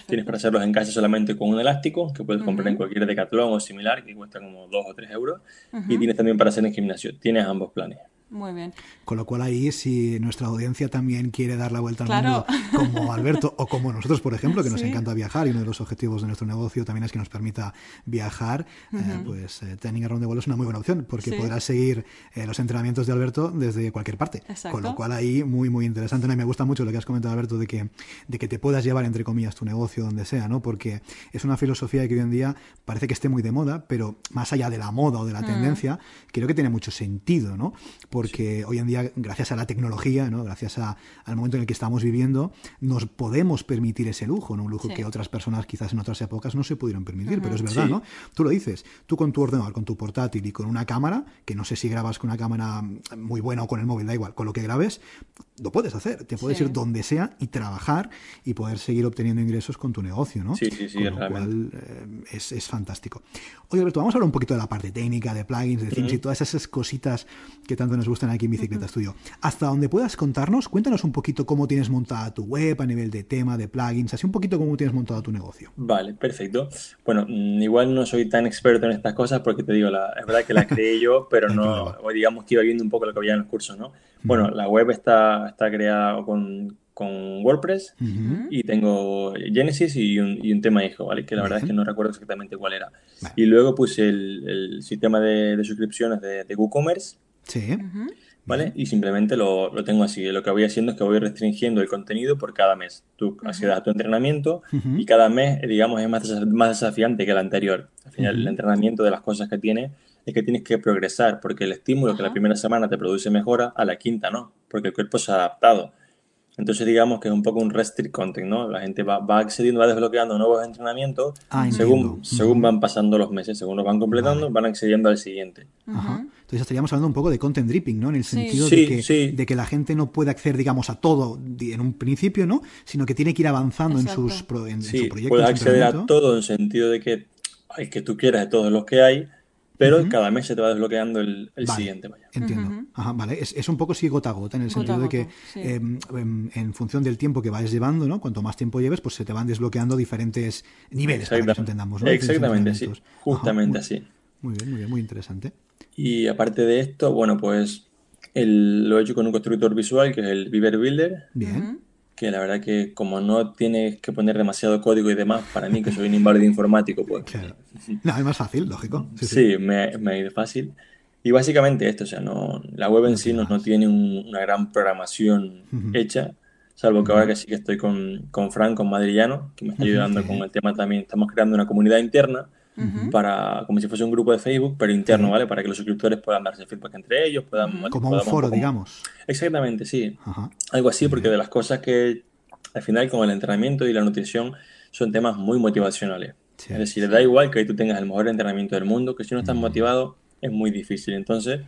Tienes 0.07 0.25
para 0.25 0.37
hacerlos 0.37 0.63
en 0.63 0.73
casa 0.73 0.93
solamente 0.93 1.37
con 1.37 1.51
un 1.51 1.61
elástico, 1.61 2.13
que 2.13 2.23
puedes 2.25 2.43
comprar 2.43 2.69
en 2.69 2.77
cualquier 2.77 3.07
decatlón 3.07 3.53
o 3.53 3.61
similar, 3.61 4.05
que 4.05 4.15
cuesta 4.15 4.39
como 4.39 4.69
2 4.69 4.85
o 4.89 4.95
3 4.95 5.11
euros. 5.11 5.41
Y 5.89 5.99
tienes 5.99 6.17
también 6.17 6.39
para 6.39 6.51
hacer 6.51 6.65
en 6.65 6.73
gimnasio. 6.73 7.17
Tienes 7.19 7.45
ambos 7.45 7.73
planes. 7.73 7.99
Muy 8.31 8.53
bien. 8.53 8.73
Con 9.05 9.19
lo 9.19 9.27
cual 9.27 9.43
ahí, 9.43 9.73
si 9.73 10.21
nuestra 10.21 10.47
audiencia 10.47 10.89
también 10.89 11.31
quiere 11.31 11.57
dar 11.57 11.73
la 11.73 11.81
vuelta 11.81 12.05
al 12.05 12.23
mundo, 12.23 12.47
como 12.75 13.13
Alberto 13.13 13.55
o 13.59 13.67
como 13.67 13.93
nosotros, 13.93 14.21
por 14.21 14.35
ejemplo, 14.35 14.63
que 14.63 14.71
nos 14.71 14.83
encanta 14.83 15.13
viajar 15.15 15.49
y 15.49 15.51
uno 15.51 15.61
de 15.61 15.67
los 15.67 15.81
objetivos 15.81 16.23
de 16.23 16.29
nuestro 16.29 16.47
negocio 16.47 16.85
también 16.85 17.05
es 17.05 17.13
que 17.13 17.19
nos 17.19 17.29
permita 17.29 17.75
viajar, 18.05 18.67
eh, 18.93 19.21
pues 19.25 19.63
eh, 19.63 19.77
Training 19.77 20.05
Around 20.05 20.23
the 20.23 20.27
World 20.27 20.41
es 20.41 20.47
una 20.47 20.57
muy 20.57 20.65
buena 20.65 20.79
opción 20.79 21.07
porque 21.09 21.33
podrás 21.33 21.65
seguir 21.65 22.05
eh, 22.35 22.47
los 22.47 22.59
entrenamientos 22.61 23.07
de 23.07 23.13
Alberto 23.13 23.51
desde 23.51 23.91
cualquier 23.91 24.17
parte. 24.17 24.43
Con 24.71 24.83
lo 24.83 24.95
cual 24.95 25.13
ahí 25.13 25.43
muy, 25.43 25.69
muy 25.69 25.85
interesante. 25.87 26.27
¿no? 26.27 26.33
Y 26.33 26.37
me 26.37 26.45
gusta 26.45 26.65
mucho 26.65 26.85
lo 26.85 26.93
que 26.93 26.99
has 26.99 27.07
comentado, 27.07 27.35
Alberto, 27.35 27.59
de 27.59 27.67
que, 27.67 27.91
de 28.29 28.39
que 28.39 28.47
te 28.47 28.59
puedas 28.59 28.85
llevar, 28.85 29.05
entre 29.05 29.25
comillas, 29.25 29.55
tu 29.55 29.65
negocio 29.65 30.05
donde 30.05 30.25
sea, 30.25 30.49
¿no? 30.49 30.63
Porque 30.63 31.03
es 31.33 31.45
una 31.45 31.57
filosofía 31.57 32.07
que 32.07 32.15
hoy 32.15 32.21
en 32.21 32.31
día 32.31 32.57
parece 32.85 33.07
que 33.07 33.15
esté 33.15 33.29
muy 33.29 33.43
de 33.43 33.51
moda, 33.53 33.85
pero 33.89 34.17
más 34.33 34.53
allá 34.53 34.71
de 34.71 34.79
la 34.79 34.91
moda 34.91 35.19
o 35.19 35.27
de 35.27 35.33
la 35.33 35.41
mm. 35.41 35.47
tendencia, 35.47 35.99
creo 36.33 36.47
que 36.47 36.55
tiene 36.55 36.71
mucho 36.71 36.91
sentido, 36.91 37.57
¿no? 37.57 37.73
Porque 38.21 38.67
hoy 38.67 38.77
en 38.77 38.87
día 38.87 39.11
gracias 39.17 39.51
a 39.51 39.57
la 39.57 39.67
tecnología, 39.67 40.29
¿no? 40.29 40.45
gracias 40.45 40.77
al 40.77 41.37
momento 41.37 41.57
en 41.57 41.63
el 41.63 41.67
que 41.67 41.73
estamos 41.73 42.05
viviendo, 42.05 42.53
nos 42.79 43.07
podemos 43.07 43.65
permitir 43.65 44.09
ese 44.09 44.27
lujo, 44.27 44.59
¿no? 44.59 44.65
un 44.65 44.71
lujo 44.71 44.91
que 44.95 45.07
otras 45.07 45.31
personas 45.31 45.65
quizás 45.65 45.95
en 45.95 46.01
otras 46.01 46.21
épocas 46.21 46.55
no 46.55 46.63
se 46.63 46.77
pudieron 46.77 47.03
permitir, 47.03 47.41
pero 47.41 47.55
es 47.55 47.63
verdad, 47.63 47.89
¿no? 47.89 48.03
Tú 48.35 48.45
lo 48.45 48.51
dices, 48.51 48.85
tú 49.07 49.17
con 49.17 49.33
tu 49.33 49.41
ordenador, 49.41 49.73
con 49.73 49.87
tu 49.87 49.97
portátil 49.97 50.45
y 50.45 50.53
con 50.53 50.67
una 50.67 50.85
cámara, 50.85 51.25
que 51.47 51.55
no 51.55 51.65
sé 51.65 51.77
si 51.77 51.89
grabas 51.89 52.19
con 52.19 52.29
una 52.29 52.37
cámara 52.37 52.85
muy 53.17 53.41
buena 53.41 53.63
o 53.63 53.67
con 53.67 53.81
el 53.81 53.87
móvil, 53.87 54.07
da 54.07 54.13
igual, 54.13 54.35
con 54.35 54.45
lo 54.45 54.53
que 54.53 54.61
grabes, 54.61 55.01
lo 55.63 55.73
puedes 55.73 55.95
hacer, 55.95 56.25
te 56.25 56.37
puedes 56.37 56.61
ir 56.61 56.71
donde 56.71 57.03
sea 57.03 57.37
y 57.39 57.47
trabajar 57.47 58.11
y 58.45 58.53
poder 58.53 58.79
seguir 58.79 59.07
obteniendo 59.07 59.41
ingresos 59.41 59.79
con 59.79 59.95
tu 59.95 60.03
negocio, 60.03 60.45
¿no? 60.45 60.57
Sí, 60.57 60.71
sí, 60.71 60.91
sí, 60.91 61.05
con 61.05 61.21
lo 61.21 61.29
cual 61.29 61.71
eh, 61.73 62.23
es, 62.33 62.53
es, 62.53 62.67
fantástico. 62.67 63.23
Oye, 63.69 63.81
Alberto, 63.81 64.01
vamos 64.01 64.15
a 64.15 64.19
hablar 64.19 64.27
un 64.27 64.33
poquito 64.33 64.55
de 64.55 64.59
la 64.59 64.69
parte 64.69 64.91
técnica, 64.91 65.33
de 65.33 65.45
plugins, 65.45 65.83
de 65.83 65.89
themes 65.89 66.13
y 66.13 66.19
todas 66.19 66.41
esas 66.41 66.69
cositas 66.69 67.27
que 67.67 67.77
tanto 67.77 67.97
nos 67.97 68.09
gustan 68.11 68.31
aquí 68.31 68.45
en 68.45 68.51
Bicicleta 68.53 68.87
Studio. 68.87 69.15
Hasta 69.41 69.67
donde 69.67 69.89
puedas 69.89 70.17
contarnos, 70.17 70.69
cuéntanos 70.69 71.05
un 71.05 71.13
poquito 71.13 71.47
cómo 71.47 71.67
tienes 71.67 71.89
montada 71.89 72.35
tu 72.35 72.45
web 72.45 72.81
a 72.81 72.87
nivel 72.87 73.11
de 73.11 73.25
tema, 73.25 73.57
de 73.57 73.69
plugins, 73.69 74.13
así 74.13 74.27
un 74.27 74.33
poquito 74.33 74.59
cómo 74.59 74.77
tienes 74.77 74.95
montado 74.95 75.23
tu 75.23 75.33
negocio. 75.33 75.73
Vale, 75.77 76.15
perfecto. 76.15 76.69
Bueno, 77.05 77.25
mm, 77.27 77.63
igual 77.63 77.95
no 77.95 78.05
soy 78.05 78.29
tan 78.29 78.47
experto 78.47 78.87
en 78.87 78.93
estas 78.93 79.15
cosas 79.15 79.41
porque 79.41 79.63
te 79.63 79.73
digo, 79.73 79.91
la, 79.91 80.13
es 80.21 80.27
verdad 80.27 80.45
que 80.45 80.55
la 80.55 80.67
creé 80.67 81.01
yo, 81.01 81.29
pero 81.31 81.49
no, 81.49 81.97
digamos 82.13 82.45
que 82.45 82.55
iba 82.55 82.63
viendo 82.63 82.85
un 82.85 82.91
poco 82.91 83.07
lo 83.07 83.13
que 83.13 83.19
había 83.21 83.33
en 83.33 83.41
los 83.41 83.49
cursos, 83.49 83.79
¿no? 83.79 83.93
Bueno, 84.23 84.51
la 84.51 84.69
web 84.69 84.91
está, 84.91 85.49
está 85.49 85.71
creada 85.71 86.23
con, 86.25 86.77
con 87.01 87.43
WordPress 87.43 87.95
y 88.51 88.63
tengo 88.65 89.33
Genesis 89.33 89.97
y 89.97 90.19
un, 90.19 90.61
tema 90.61 90.85
hijo, 90.85 91.07
¿vale? 91.07 91.25
Que 91.25 91.35
la 91.35 91.43
verdad 91.43 91.61
es 91.61 91.65
que 91.65 91.73
no 91.73 91.83
recuerdo 91.83 92.11
exactamente 92.11 92.59
cuál 92.59 92.75
era. 92.75 92.93
Y 93.37 93.47
luego 93.47 93.75
puse 93.75 94.07
el, 94.07 94.83
sistema 94.83 95.19
de, 95.19 95.59
suscripciones 95.65 96.21
de, 96.21 96.55
WooCommerce. 96.55 97.17
Sí. 97.45 97.77
¿Vale? 98.47 98.73
Y 98.75 98.87
simplemente 98.87 99.37
lo, 99.37 99.73
lo, 99.73 99.85
tengo 99.85 100.03
así. 100.03 100.25
Lo 100.25 100.43
que 100.43 100.51
voy 100.51 100.65
haciendo 100.65 100.93
es 100.93 100.99
que 100.99 101.05
voy 101.05 101.19
restringiendo 101.19 101.81
el 101.81 101.89
contenido 101.89 102.39
por 102.39 102.55
cada 102.55 102.75
mes. 102.75 103.05
Tú 103.17 103.37
accedes 103.45 103.77
a 103.77 103.83
tu 103.83 103.91
entrenamiento 103.91 104.63
y 104.97 105.05
cada 105.05 105.29
mes, 105.29 105.61
digamos, 105.63 106.01
es 106.01 106.09
más, 106.09 106.29
más 106.47 106.81
desafiante 106.81 107.25
que 107.25 107.33
el 107.33 107.39
anterior. 107.39 107.89
Al 108.05 108.13
final, 108.13 108.37
el 108.37 108.49
entrenamiento 108.49 109.03
de 109.05 109.11
las 109.11 109.21
cosas 109.21 109.49
que 109.49 109.59
tiene 109.59 109.93
es 110.27 110.35
que 110.35 110.43
tienes 110.43 110.63
que 110.63 110.79
progresar, 110.79 111.41
porque 111.41 111.65
el 111.65 111.73
estímulo 111.73 112.17
que 112.17 112.23
la 112.23 112.33
primera 112.33 112.57
semana 112.57 112.89
te 112.89 112.99
produce 112.99 113.31
mejora, 113.31 113.73
a 113.75 113.85
la 113.85 113.97
quinta 113.97 114.31
no, 114.31 114.53
porque 114.69 114.89
el 114.89 114.95
cuerpo 114.95 115.19
se 115.19 115.33
ha 115.33 115.37
adaptado. 115.37 115.93
Entonces 116.57 116.87
digamos 116.87 117.21
que 117.21 117.29
es 117.29 117.35
un 117.35 117.43
poco 117.43 117.61
un 117.61 117.71
restrict 117.71 118.11
content, 118.11 118.47
¿no? 118.47 118.69
La 118.69 118.81
gente 118.81 119.03
va, 119.03 119.19
va 119.19 119.39
accediendo, 119.39 119.81
va 119.81 119.87
desbloqueando 119.87 120.37
nuevos 120.37 120.65
entrenamientos 120.65 121.35
ah, 121.49 121.71
según, 121.71 122.25
según 122.25 122.61
van 122.61 122.81
pasando 122.81 123.17
los 123.17 123.31
meses, 123.31 123.57
según 123.57 123.77
los 123.77 123.87
van 123.87 123.99
completando, 123.99 124.51
van 124.51 124.67
accediendo 124.67 125.09
al 125.09 125.17
siguiente. 125.17 125.67
Entonces 125.87 126.61
estaríamos 126.63 126.93
hablando 126.93 127.07
un 127.07 127.15
poco 127.15 127.31
de 127.31 127.39
content 127.39 127.69
dripping, 127.69 127.99
¿no? 127.99 128.11
En 128.11 128.17
el 128.17 128.25
sentido 128.25 128.69
de, 128.69 129.03
que, 129.03 129.33
de 129.33 129.47
que 129.47 129.55
la 129.55 129.65
gente 129.65 129.95
no 129.95 130.13
puede 130.13 130.31
acceder, 130.31 130.57
digamos, 130.57 130.91
a 130.91 130.97
todo 130.97 131.39
en 131.61 131.81
un 131.81 131.93
principio, 131.95 132.47
¿no? 132.47 132.63
Sino 132.85 133.07
que 133.07 133.15
tiene 133.15 133.33
que 133.33 133.43
ir 133.43 133.49
avanzando 133.49 133.99
en, 133.99 134.09
sus, 134.09 134.45
en, 134.69 134.83
su 134.83 135.09
proyecto. 135.09 135.29
Puede 135.29 135.45
acceder 135.45 135.83
a 135.85 136.07
todo 136.07 136.33
en 136.33 136.37
el 136.39 136.43
sentido 136.43 136.91
de 136.91 137.01
que 137.01 137.27
hay 137.69 137.89
que 137.89 138.03
tú 138.03 138.17
quieras 138.17 138.43
de 138.43 138.47
todos 138.49 138.73
los 138.73 138.85
que 138.85 139.01
hay, 139.01 139.29
pero 139.81 140.07
cada 140.11 140.31
mes 140.31 140.47
se 140.47 140.55
te 140.55 140.61
va 140.61 140.69
desbloqueando 140.69 141.21
el, 141.21 141.51
siguiente. 141.75 142.09
Vaya. 142.09 142.29
Entiendo. 142.35 142.85
Ajá, 142.93 143.15
vale. 143.15 143.39
Es, 143.41 143.67
un 143.67 143.79
poco 143.79 143.93
así 143.93 144.09
gota 144.09 144.29
a 144.29 144.33
gota, 144.35 144.59
en 144.59 144.65
el 144.65 144.71
sentido 144.71 145.01
de 145.01 145.09
que 145.09 145.29
em, 145.55 145.99
em, 146.15 146.51
en 146.55 146.75
función 146.75 147.03
del 147.03 147.17
tiempo 147.17 147.41
que 147.41 147.49
vayas 147.49 147.73
llevando, 147.73 148.07
¿no? 148.07 148.21
Cuanto 148.21 148.43
más 148.43 148.59
tiempo 148.59 148.79
lleves, 148.83 149.01
pues 149.01 149.15
se 149.15 149.25
te 149.25 149.33
van 149.33 149.47
desbloqueando 149.47 149.97
diferentes 149.97 150.67
niveles, 150.91 151.31
para 151.31 151.55
que 151.55 151.61
entendamos, 151.61 152.03
¿no? 152.03 152.11
Exactamente, 152.11 152.75
sí. 152.75 152.91
Justamente 153.23 153.79
así. 153.79 154.05
Muy 154.43 154.53
bien, 154.53 154.69
muy 154.69 154.79
bien, 154.81 154.91
muy 154.91 155.01
interesante. 155.01 155.55
Y 155.97 156.27
aparte 156.27 156.67
de 156.67 156.81
esto, 156.81 157.15
bueno, 157.15 157.39
pues 157.39 157.89
lo 158.35 158.99
he 158.99 159.03
hecho 159.03 159.15
con 159.15 159.25
un 159.25 159.33
constructor 159.33 159.75
visual 159.75 160.15
que 160.15 160.21
es 160.21 160.27
el 160.27 160.51
Beaver 160.51 160.77
Builder. 160.77 161.29
Bien 161.33 161.81
que 162.21 162.31
la 162.31 162.39
verdad 162.39 162.61
que 162.61 162.93
como 162.93 163.19
no 163.23 163.55
tienes 163.55 163.99
que 163.99 164.13
poner 164.13 164.37
demasiado 164.37 164.83
código 164.83 165.11
y 165.11 165.15
demás, 165.15 165.43
para 165.55 165.71
mí 165.71 165.83
que 165.83 165.91
soy 165.91 166.07
un 166.07 166.13
inválido 166.13 166.45
informático, 166.45 167.07
pues... 167.07 167.25
No, 168.05 168.15
es 168.15 168.23
más 168.23 168.37
fácil, 168.37 168.69
lógico. 168.69 169.07
Sí, 169.19 169.57
Me, 169.59 169.97
me, 169.97 170.13
ha 170.13 170.19
ido 170.19 170.31
fácil. 170.31 170.75
Y 171.23 171.31
básicamente 171.31 171.89
esto, 171.89 172.05
o 172.05 172.07
sea, 172.07 172.21
no, 172.21 172.61
la 172.75 172.91
web 172.91 173.07
en 173.07 173.17
sí 173.17 173.33
no, 173.33 173.45
no 173.45 173.59
tiene 173.59 173.89
una 173.89 174.39
gran 174.41 174.71
programación 174.71 175.63
hecha, 175.95 176.33
salvo 176.75 177.05
que 177.05 177.13
ahora 177.13 177.27
que 177.27 177.37
sí 177.37 177.47
que 177.47 177.55
estoy 177.55 177.79
con, 177.79 178.27
con 178.31 178.53
Frank, 178.53 178.77
con 178.77 178.91
Madrillano, 178.91 179.53
que 179.57 179.65
me 179.65 179.71
está 179.71 179.85
ayudando 179.85 180.23
con 180.27 180.37
el 180.37 180.51
tema 180.51 180.75
también, 180.75 181.01
estamos 181.01 181.33
creando 181.33 181.55
una 181.55 181.67
comunidad 181.67 182.01
interna 182.01 182.51
para 183.11 183.65
como 183.67 183.81
si 183.81 183.89
fuese 183.89 184.05
un 184.05 184.11
grupo 184.11 184.33
de 184.33 184.39
Facebook, 184.39 184.77
pero 184.79 184.93
interno, 184.93 185.31
¿vale? 185.31 185.47
Para 185.47 185.63
que 185.63 185.69
los 185.69 185.77
suscriptores 185.77 186.19
puedan 186.21 186.45
darse 186.45 186.67
feedback 186.67 186.95
entre 186.95 187.27
ellos, 187.27 187.45
puedan... 187.49 187.91
Como 187.91 188.11
un 188.11 188.21
foro, 188.23 188.51
digamos. 188.51 189.03
Exactamente, 189.27 189.85
sí. 189.85 190.17
Algo 190.73 190.89
así, 190.89 191.09
porque 191.09 191.29
de 191.29 191.37
las 191.37 191.49
cosas 191.49 191.81
que 191.81 192.25
al 192.75 192.83
final 192.83 193.09
con 193.11 193.25
el 193.25 193.31
entrenamiento 193.31 193.87
y 193.87 193.93
la 193.93 194.03
nutrición 194.03 194.53
son 194.91 195.13
temas 195.13 195.37
muy 195.37 195.59
motivacionales. 195.59 196.35
es 196.69 196.79
decir, 196.79 197.09
da 197.09 197.21
igual 197.21 197.51
que 197.51 197.65
tú 197.65 197.75
tengas 197.75 197.99
el 197.99 198.07
mejor 198.07 198.29
entrenamiento 198.29 198.75
del 198.75 198.85
mundo, 198.85 199.15
que 199.15 199.25
si 199.25 199.35
no 199.35 199.41
estás 199.41 199.57
motivado 199.57 200.17
es 200.41 200.51
muy 200.51 200.71
difícil. 200.71 201.15
Entonces, 201.15 201.61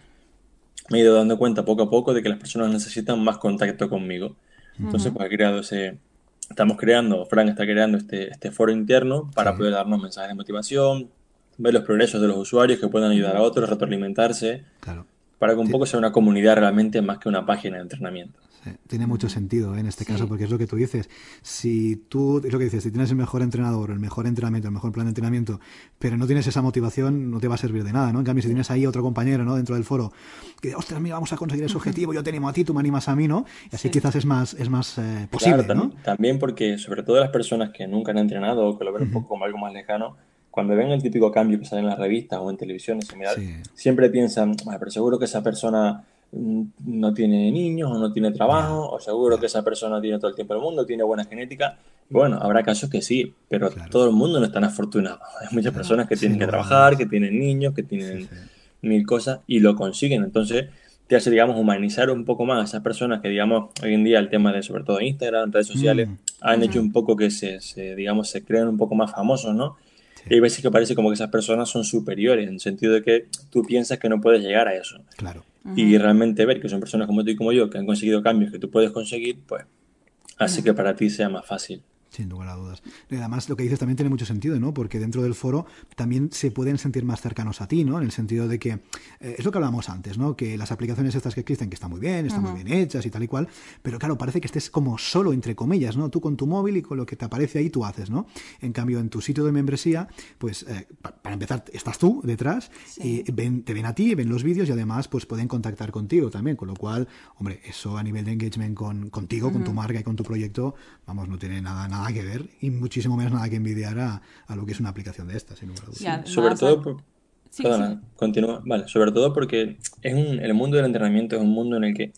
me 0.91 0.99
he 0.99 1.01
ido 1.03 1.15
dando 1.15 1.39
cuenta 1.39 1.65
poco 1.65 1.83
a 1.83 1.91
poco 1.91 2.15
de 2.15 2.23
que 2.23 2.29
las 2.29 2.39
personas 2.39 2.71
necesitan 2.71 3.23
más 3.23 3.39
contacto 3.39 3.89
conmigo. 3.89 4.37
Entonces, 4.79 5.13
pues 5.13 5.27
he 5.27 5.35
creado 5.37 5.61
ese, 5.61 5.99
estamos 6.53 6.77
creando, 6.77 7.25
Frank 7.27 7.49
está 7.49 7.65
creando 7.65 7.99
este, 7.99 8.31
este 8.31 8.51
foro 8.51 8.73
interno 8.73 9.31
para 9.35 9.57
poder 9.57 9.73
darnos 9.73 10.01
mensajes 10.01 10.29
de 10.29 10.35
motivación, 10.35 11.11
ver 11.59 11.75
los 11.75 11.83
progresos 11.83 12.21
de 12.21 12.29
los 12.29 12.37
usuarios 12.37 12.79
que 12.79 12.89
puedan 12.89 13.11
ayudar 13.11 13.37
a 13.37 13.43
otros, 13.43 13.69
retroalimentarse, 13.69 14.65
para 15.39 15.55
que 15.55 15.61
un 15.61 15.71
poco 15.71 15.87
sea 15.87 15.99
una 15.99 16.13
comunidad 16.13 16.57
realmente 16.57 17.03
más 17.03 17.19
que 17.19 17.29
una 17.29 17.45
página 17.45 17.77
de 17.77 17.83
entrenamiento 17.83 18.39
tiene 18.87 19.07
mucho 19.07 19.29
sentido 19.29 19.77
¿eh? 19.77 19.81
en 19.81 19.87
este 19.87 20.05
caso, 20.05 20.29
porque 20.29 20.45
es 20.45 20.51
lo 20.51 20.59
que 20.59 20.67
tú 20.67 20.77
dices. 20.77 21.09
Si 21.43 21.97
tú, 22.09 22.39
es 22.39 22.53
lo 22.53 22.59
que 22.59 22.65
dices, 22.65 22.83
si 22.83 22.91
tienes 22.91 23.11
el 23.11 23.17
mejor 23.17 23.43
entrenador, 23.43 23.91
el 23.91 23.99
mejor 23.99 24.27
entrenamiento, 24.27 24.69
el 24.69 24.75
mejor 24.75 24.93
plan 24.93 25.07
de 25.07 25.11
entrenamiento, 25.11 25.61
pero 25.99 26.17
no 26.17 26.27
tienes 26.27 26.47
esa 26.47 26.63
motivación, 26.63 27.31
no 27.31 27.41
te 27.41 27.49
va 27.49 27.57
a 27.57 27.59
servir 27.59 27.85
de 27.85 27.93
nada, 27.93 28.13
¿no? 28.13 28.21
En 28.21 28.25
cambio, 28.25 28.43
si 28.43 28.49
tienes 28.49 28.71
ahí 28.71 28.87
otro 28.87 29.03
compañero, 29.03 29.45
¿no? 29.45 29.57
Dentro 29.57 29.75
del 29.75 29.85
foro, 29.85 30.13
que, 30.61 30.75
ostras, 30.75 31.01
mira, 31.01 31.17
vamos 31.17 31.33
a 31.33 31.37
conseguir 31.37 31.65
ese 31.65 31.77
objetivo, 31.77 32.13
yo 32.13 32.23
te 32.23 32.31
animo 32.31 32.49
a 32.49 32.53
ti, 32.53 32.65
tú 32.65 32.75
me 32.75 32.81
animas 32.81 33.09
a 33.09 33.17
mí, 33.17 33.29
¿no? 33.29 33.45
Y 33.71 33.75
así 33.75 33.91
quizás 33.91 34.15
es 34.15 34.27
más, 34.27 34.55
es 34.55 34.69
más 34.69 34.99
eh, 34.99 35.27
posible, 35.31 35.65
¿no? 35.75 35.93
También 36.05 36.39
porque, 36.39 36.79
sobre 36.79 37.03
todo 37.03 37.19
las 37.19 37.31
personas 37.31 37.71
que 37.71 37.87
nunca 37.87 38.13
han 38.13 38.19
entrenado 38.19 38.69
o 38.69 38.79
que 38.79 38.85
lo 38.85 38.93
ven 38.93 39.05
un 39.05 39.13
poco 39.13 39.29
como 39.29 39.45
algo 39.45 39.59
más 39.59 39.73
lejano, 39.73 40.17
cuando 40.51 40.77
ven 40.77 40.91
el 40.91 41.03
típico 41.03 41.33
cambio 41.33 41.59
que 41.59 41.65
sale 41.65 41.81
en 41.81 41.89
las 41.89 41.99
revistas 41.99 42.39
o 42.41 42.51
en 42.51 42.59
televisión, 42.59 43.01
siempre 43.75 44.11
piensan, 44.11 44.55
pero 44.79 44.91
seguro 44.91 45.19
que 45.19 45.25
esa 45.25 45.43
persona 45.43 46.05
no 46.33 47.13
tiene 47.13 47.51
niños 47.53 47.91
o 47.93 47.99
no 47.99 48.13
tiene 48.13 48.31
trabajo, 48.33 48.91
o 48.91 48.99
seguro 48.99 49.39
que 49.39 49.47
esa 49.47 49.63
persona 49.63 50.01
tiene 50.01 50.19
todo 50.19 50.31
el 50.31 50.35
tiempo 50.35 50.55
del 50.55 50.63
mundo, 50.63 50.87
tiene 50.87 51.03
buena 51.03 51.25
genética. 51.25 51.79
Bueno, 52.09 52.39
habrá 52.41 52.63
casos 52.63 52.89
que 52.89 53.03
sí, 53.03 53.35
pero 53.49 53.71
todo 53.91 54.07
el 54.07 54.13
mundo 54.13 54.41
no 54.41 54.47
es 54.47 54.53
tan 54.53 54.65
afortunado. 54.65 55.21
Hay 55.41 55.55
muchas 55.55 55.75
personas 55.75 56.09
que 56.09 56.17
tienen 56.17 56.39
que 56.39 56.47
trabajar, 56.47 56.97
que 56.97 57.07
tienen 57.07 57.39
niños, 57.39 57.75
que 57.75 57.83
tienen 57.83 58.29
mil 58.81 59.07
cosas 59.07 59.41
y 59.47 59.61
lo 59.61 59.77
consiguen. 59.77 60.25
Entonces, 60.25 60.67
te 61.07 61.17
hace, 61.17 61.31
digamos, 61.31 61.59
humanizar 61.59 62.11
un 62.11 62.25
poco 62.25 62.47
más 62.47 62.63
a 62.63 62.65
esas 62.65 62.83
personas 62.83 63.21
que, 63.21 63.29
digamos, 63.29 63.71
hoy 63.83 63.93
en 63.93 64.03
día 64.03 64.19
el 64.19 64.31
tema 64.31 64.53
de, 64.53 64.63
sobre 64.63 64.85
todo 64.85 65.01
Instagram, 65.01 65.53
redes 65.53 65.67
sociales, 65.67 66.09
mm. 66.09 66.17
han 66.41 66.63
hecho 66.63 66.81
un 66.81 66.93
poco 66.93 67.15
que 67.15 67.31
se, 67.31 67.61
digamos, 67.95 68.31
se 68.31 68.43
crean 68.43 68.69
un 68.69 68.79
poco 68.79 68.95
más 68.95 69.11
famosos, 69.11 69.55
¿no? 69.55 69.77
Y 70.31 70.35
hay 70.35 70.41
veces 70.41 70.63
que 70.63 70.71
parece 70.71 70.95
como 70.95 71.11
que 71.11 71.15
esas 71.15 71.31
personas 71.31 71.69
son 71.69 71.85
superiores, 71.85 72.47
en 72.47 72.55
el 72.55 72.61
sentido 72.61 72.95
de 72.95 73.03
que 73.03 73.27
tú 73.51 73.63
piensas 73.63 73.99
que 73.99 74.09
no 74.09 74.21
puedes 74.21 74.43
llegar 74.43 74.69
a 74.69 74.75
eso. 74.75 74.99
Claro. 75.17 75.45
Y 75.77 75.97
realmente 75.97 76.45
ver 76.45 76.61
que 76.61 76.69
son 76.69 76.81
personas 76.81 77.07
como 77.07 77.25
tú 77.25 77.31
y 77.31 77.37
como 77.37 77.53
yo, 77.53 77.71
que 77.71 77.79
han 77.79 77.87
conseguido 77.87 78.23
cambios 78.23 78.51
que 78.51 78.59
tú 78.59 78.71
puedes 78.71 78.91
conseguir, 78.91 79.39
pues 79.47 79.65
hace 80.39 80.63
que 80.63 80.75
para 80.75 80.97
ti 80.97 81.09
sea 81.09 81.29
más 81.29 81.47
fácil. 81.47 81.83
Sin 82.13 82.29
lugar 82.29 82.49
a 82.49 82.57
dudas. 82.57 82.83
Además, 83.11 83.49
lo 83.49 83.57
que 83.57 83.63
dices 83.63 83.79
también 83.79 83.97
tiene 83.97 84.11
mucho 84.11 84.27
sentido, 84.27 84.61
¿no? 84.61 84.75
Porque 84.75 84.99
dentro 84.99 85.23
del 85.23 85.35
foro 85.35 85.65
también 85.97 86.31
se 86.31 86.51
pueden 86.51 86.77
sentir 86.77 87.07
más 87.07 87.23
cercanos 87.23 87.63
a 87.63 87.69
ti, 87.69 87.85
¿no? 87.85 87.97
En 87.97 88.05
el 88.05 88.13
sentido 88.13 88.49
de 88.49 88.59
que, 88.59 88.81
eh, 89.21 89.37
es 89.39 89.45
lo 89.47 89.51
que 89.51 89.57
hablábamos 89.57 89.89
antes, 89.89 90.19
¿no? 90.19 90.37
Que 90.37 90.59
las 90.59 90.73
aplicaciones 90.73 91.15
estas 91.15 91.35
que 91.35 91.41
existen, 91.41 91.71
que 91.71 91.75
están 91.75 91.91
muy 91.91 92.01
bien, 92.01 92.27
están 92.27 92.43
muy 92.43 92.53
bien 92.53 92.69
hechas 92.71 93.07
y 93.07 93.11
tal 93.11 93.23
y 93.23 93.29
cual, 93.29 93.49
pero 93.81 93.99
claro, 93.99 94.19
parece 94.19 94.43
que 94.43 94.47
estés 94.47 94.69
como 94.69 94.99
solo, 94.99 95.33
entre 95.33 95.57
comillas, 95.57 95.97
¿no? 95.97 96.11
Tú 96.11 96.21
con 96.21 96.37
tu 96.37 96.47
móvil 96.47 96.77
y 96.77 96.83
con 96.83 96.99
lo 96.99 97.07
que 97.07 97.17
te 97.17 97.25
aparece 97.25 97.61
ahí 97.61 97.71
tú 97.71 97.83
haces, 97.87 98.11
¿no? 98.11 98.27
En 98.61 98.75
cambio, 98.75 99.01
en 99.01 99.09
tu 99.09 99.23
sitio 99.23 99.43
de 99.45 99.53
membresía, 99.53 100.07
pues, 100.37 100.65
eh, 100.69 100.87
para 101.23 101.33
empezar, 101.33 101.65
estás 101.73 101.97
tú 101.97 102.21
detrás 102.25 102.71
y 102.99 103.23
ven, 103.33 103.63
te 103.63 103.73
ven 103.73 103.87
a 103.87 103.95
ti, 103.95 104.15
ven 104.15 104.29
los 104.29 104.43
vídeos 104.43 104.69
y 104.69 104.73
además, 104.73 105.09
pues, 105.09 105.25
pueden 105.25 105.49
contactar 105.49 105.91
contigo 105.91 106.29
también, 106.29 106.59
con 106.59 106.69
lo 106.69 106.75
cual, 106.75 107.09
hombre, 107.39 107.63
eso 107.65 107.97
a 107.97 108.03
nivel 108.03 108.27
de 108.27 108.33
engagement 108.33 108.77
con, 108.77 109.09
contigo, 109.09 109.51
con 109.51 109.65
tu 109.65 109.73
marca 109.73 109.99
y 109.99 110.03
con 110.03 110.15
tu 110.15 110.25
proyecto, 110.25 110.75
vamos, 111.07 111.27
no 111.27 111.39
tiene 111.39 111.63
nada, 111.63 111.89
nada 111.89 112.02
que 112.11 112.23
ver 112.23 112.47
y 112.61 112.71
muchísimo 112.71 113.17
menos 113.17 113.33
nada 113.35 113.51
que 113.51 113.57
envidiar 113.57 113.99
a, 113.99 114.23
lo 114.55 114.65
que 114.65 114.73
es 114.73 114.81
una 114.81 114.89
aplicación 114.89 115.29
de 115.29 115.37
estas, 115.37 115.59
sin 115.59 115.71
sobre 116.25 116.55
todo, 116.55 117.03
continúa. 118.17 118.63
Vale, 118.65 118.89
sobre 118.89 119.13
todo 119.13 119.35
porque 119.35 119.77
es 120.01 120.15
un, 120.15 120.41
el 120.41 120.55
mundo 120.55 120.79
del 120.79 120.87
entrenamiento 120.87 121.37
es 121.37 121.43
un 121.43 121.51
mundo 121.51 121.77
en 121.77 121.85
el 121.85 121.95
que, 121.95 122.13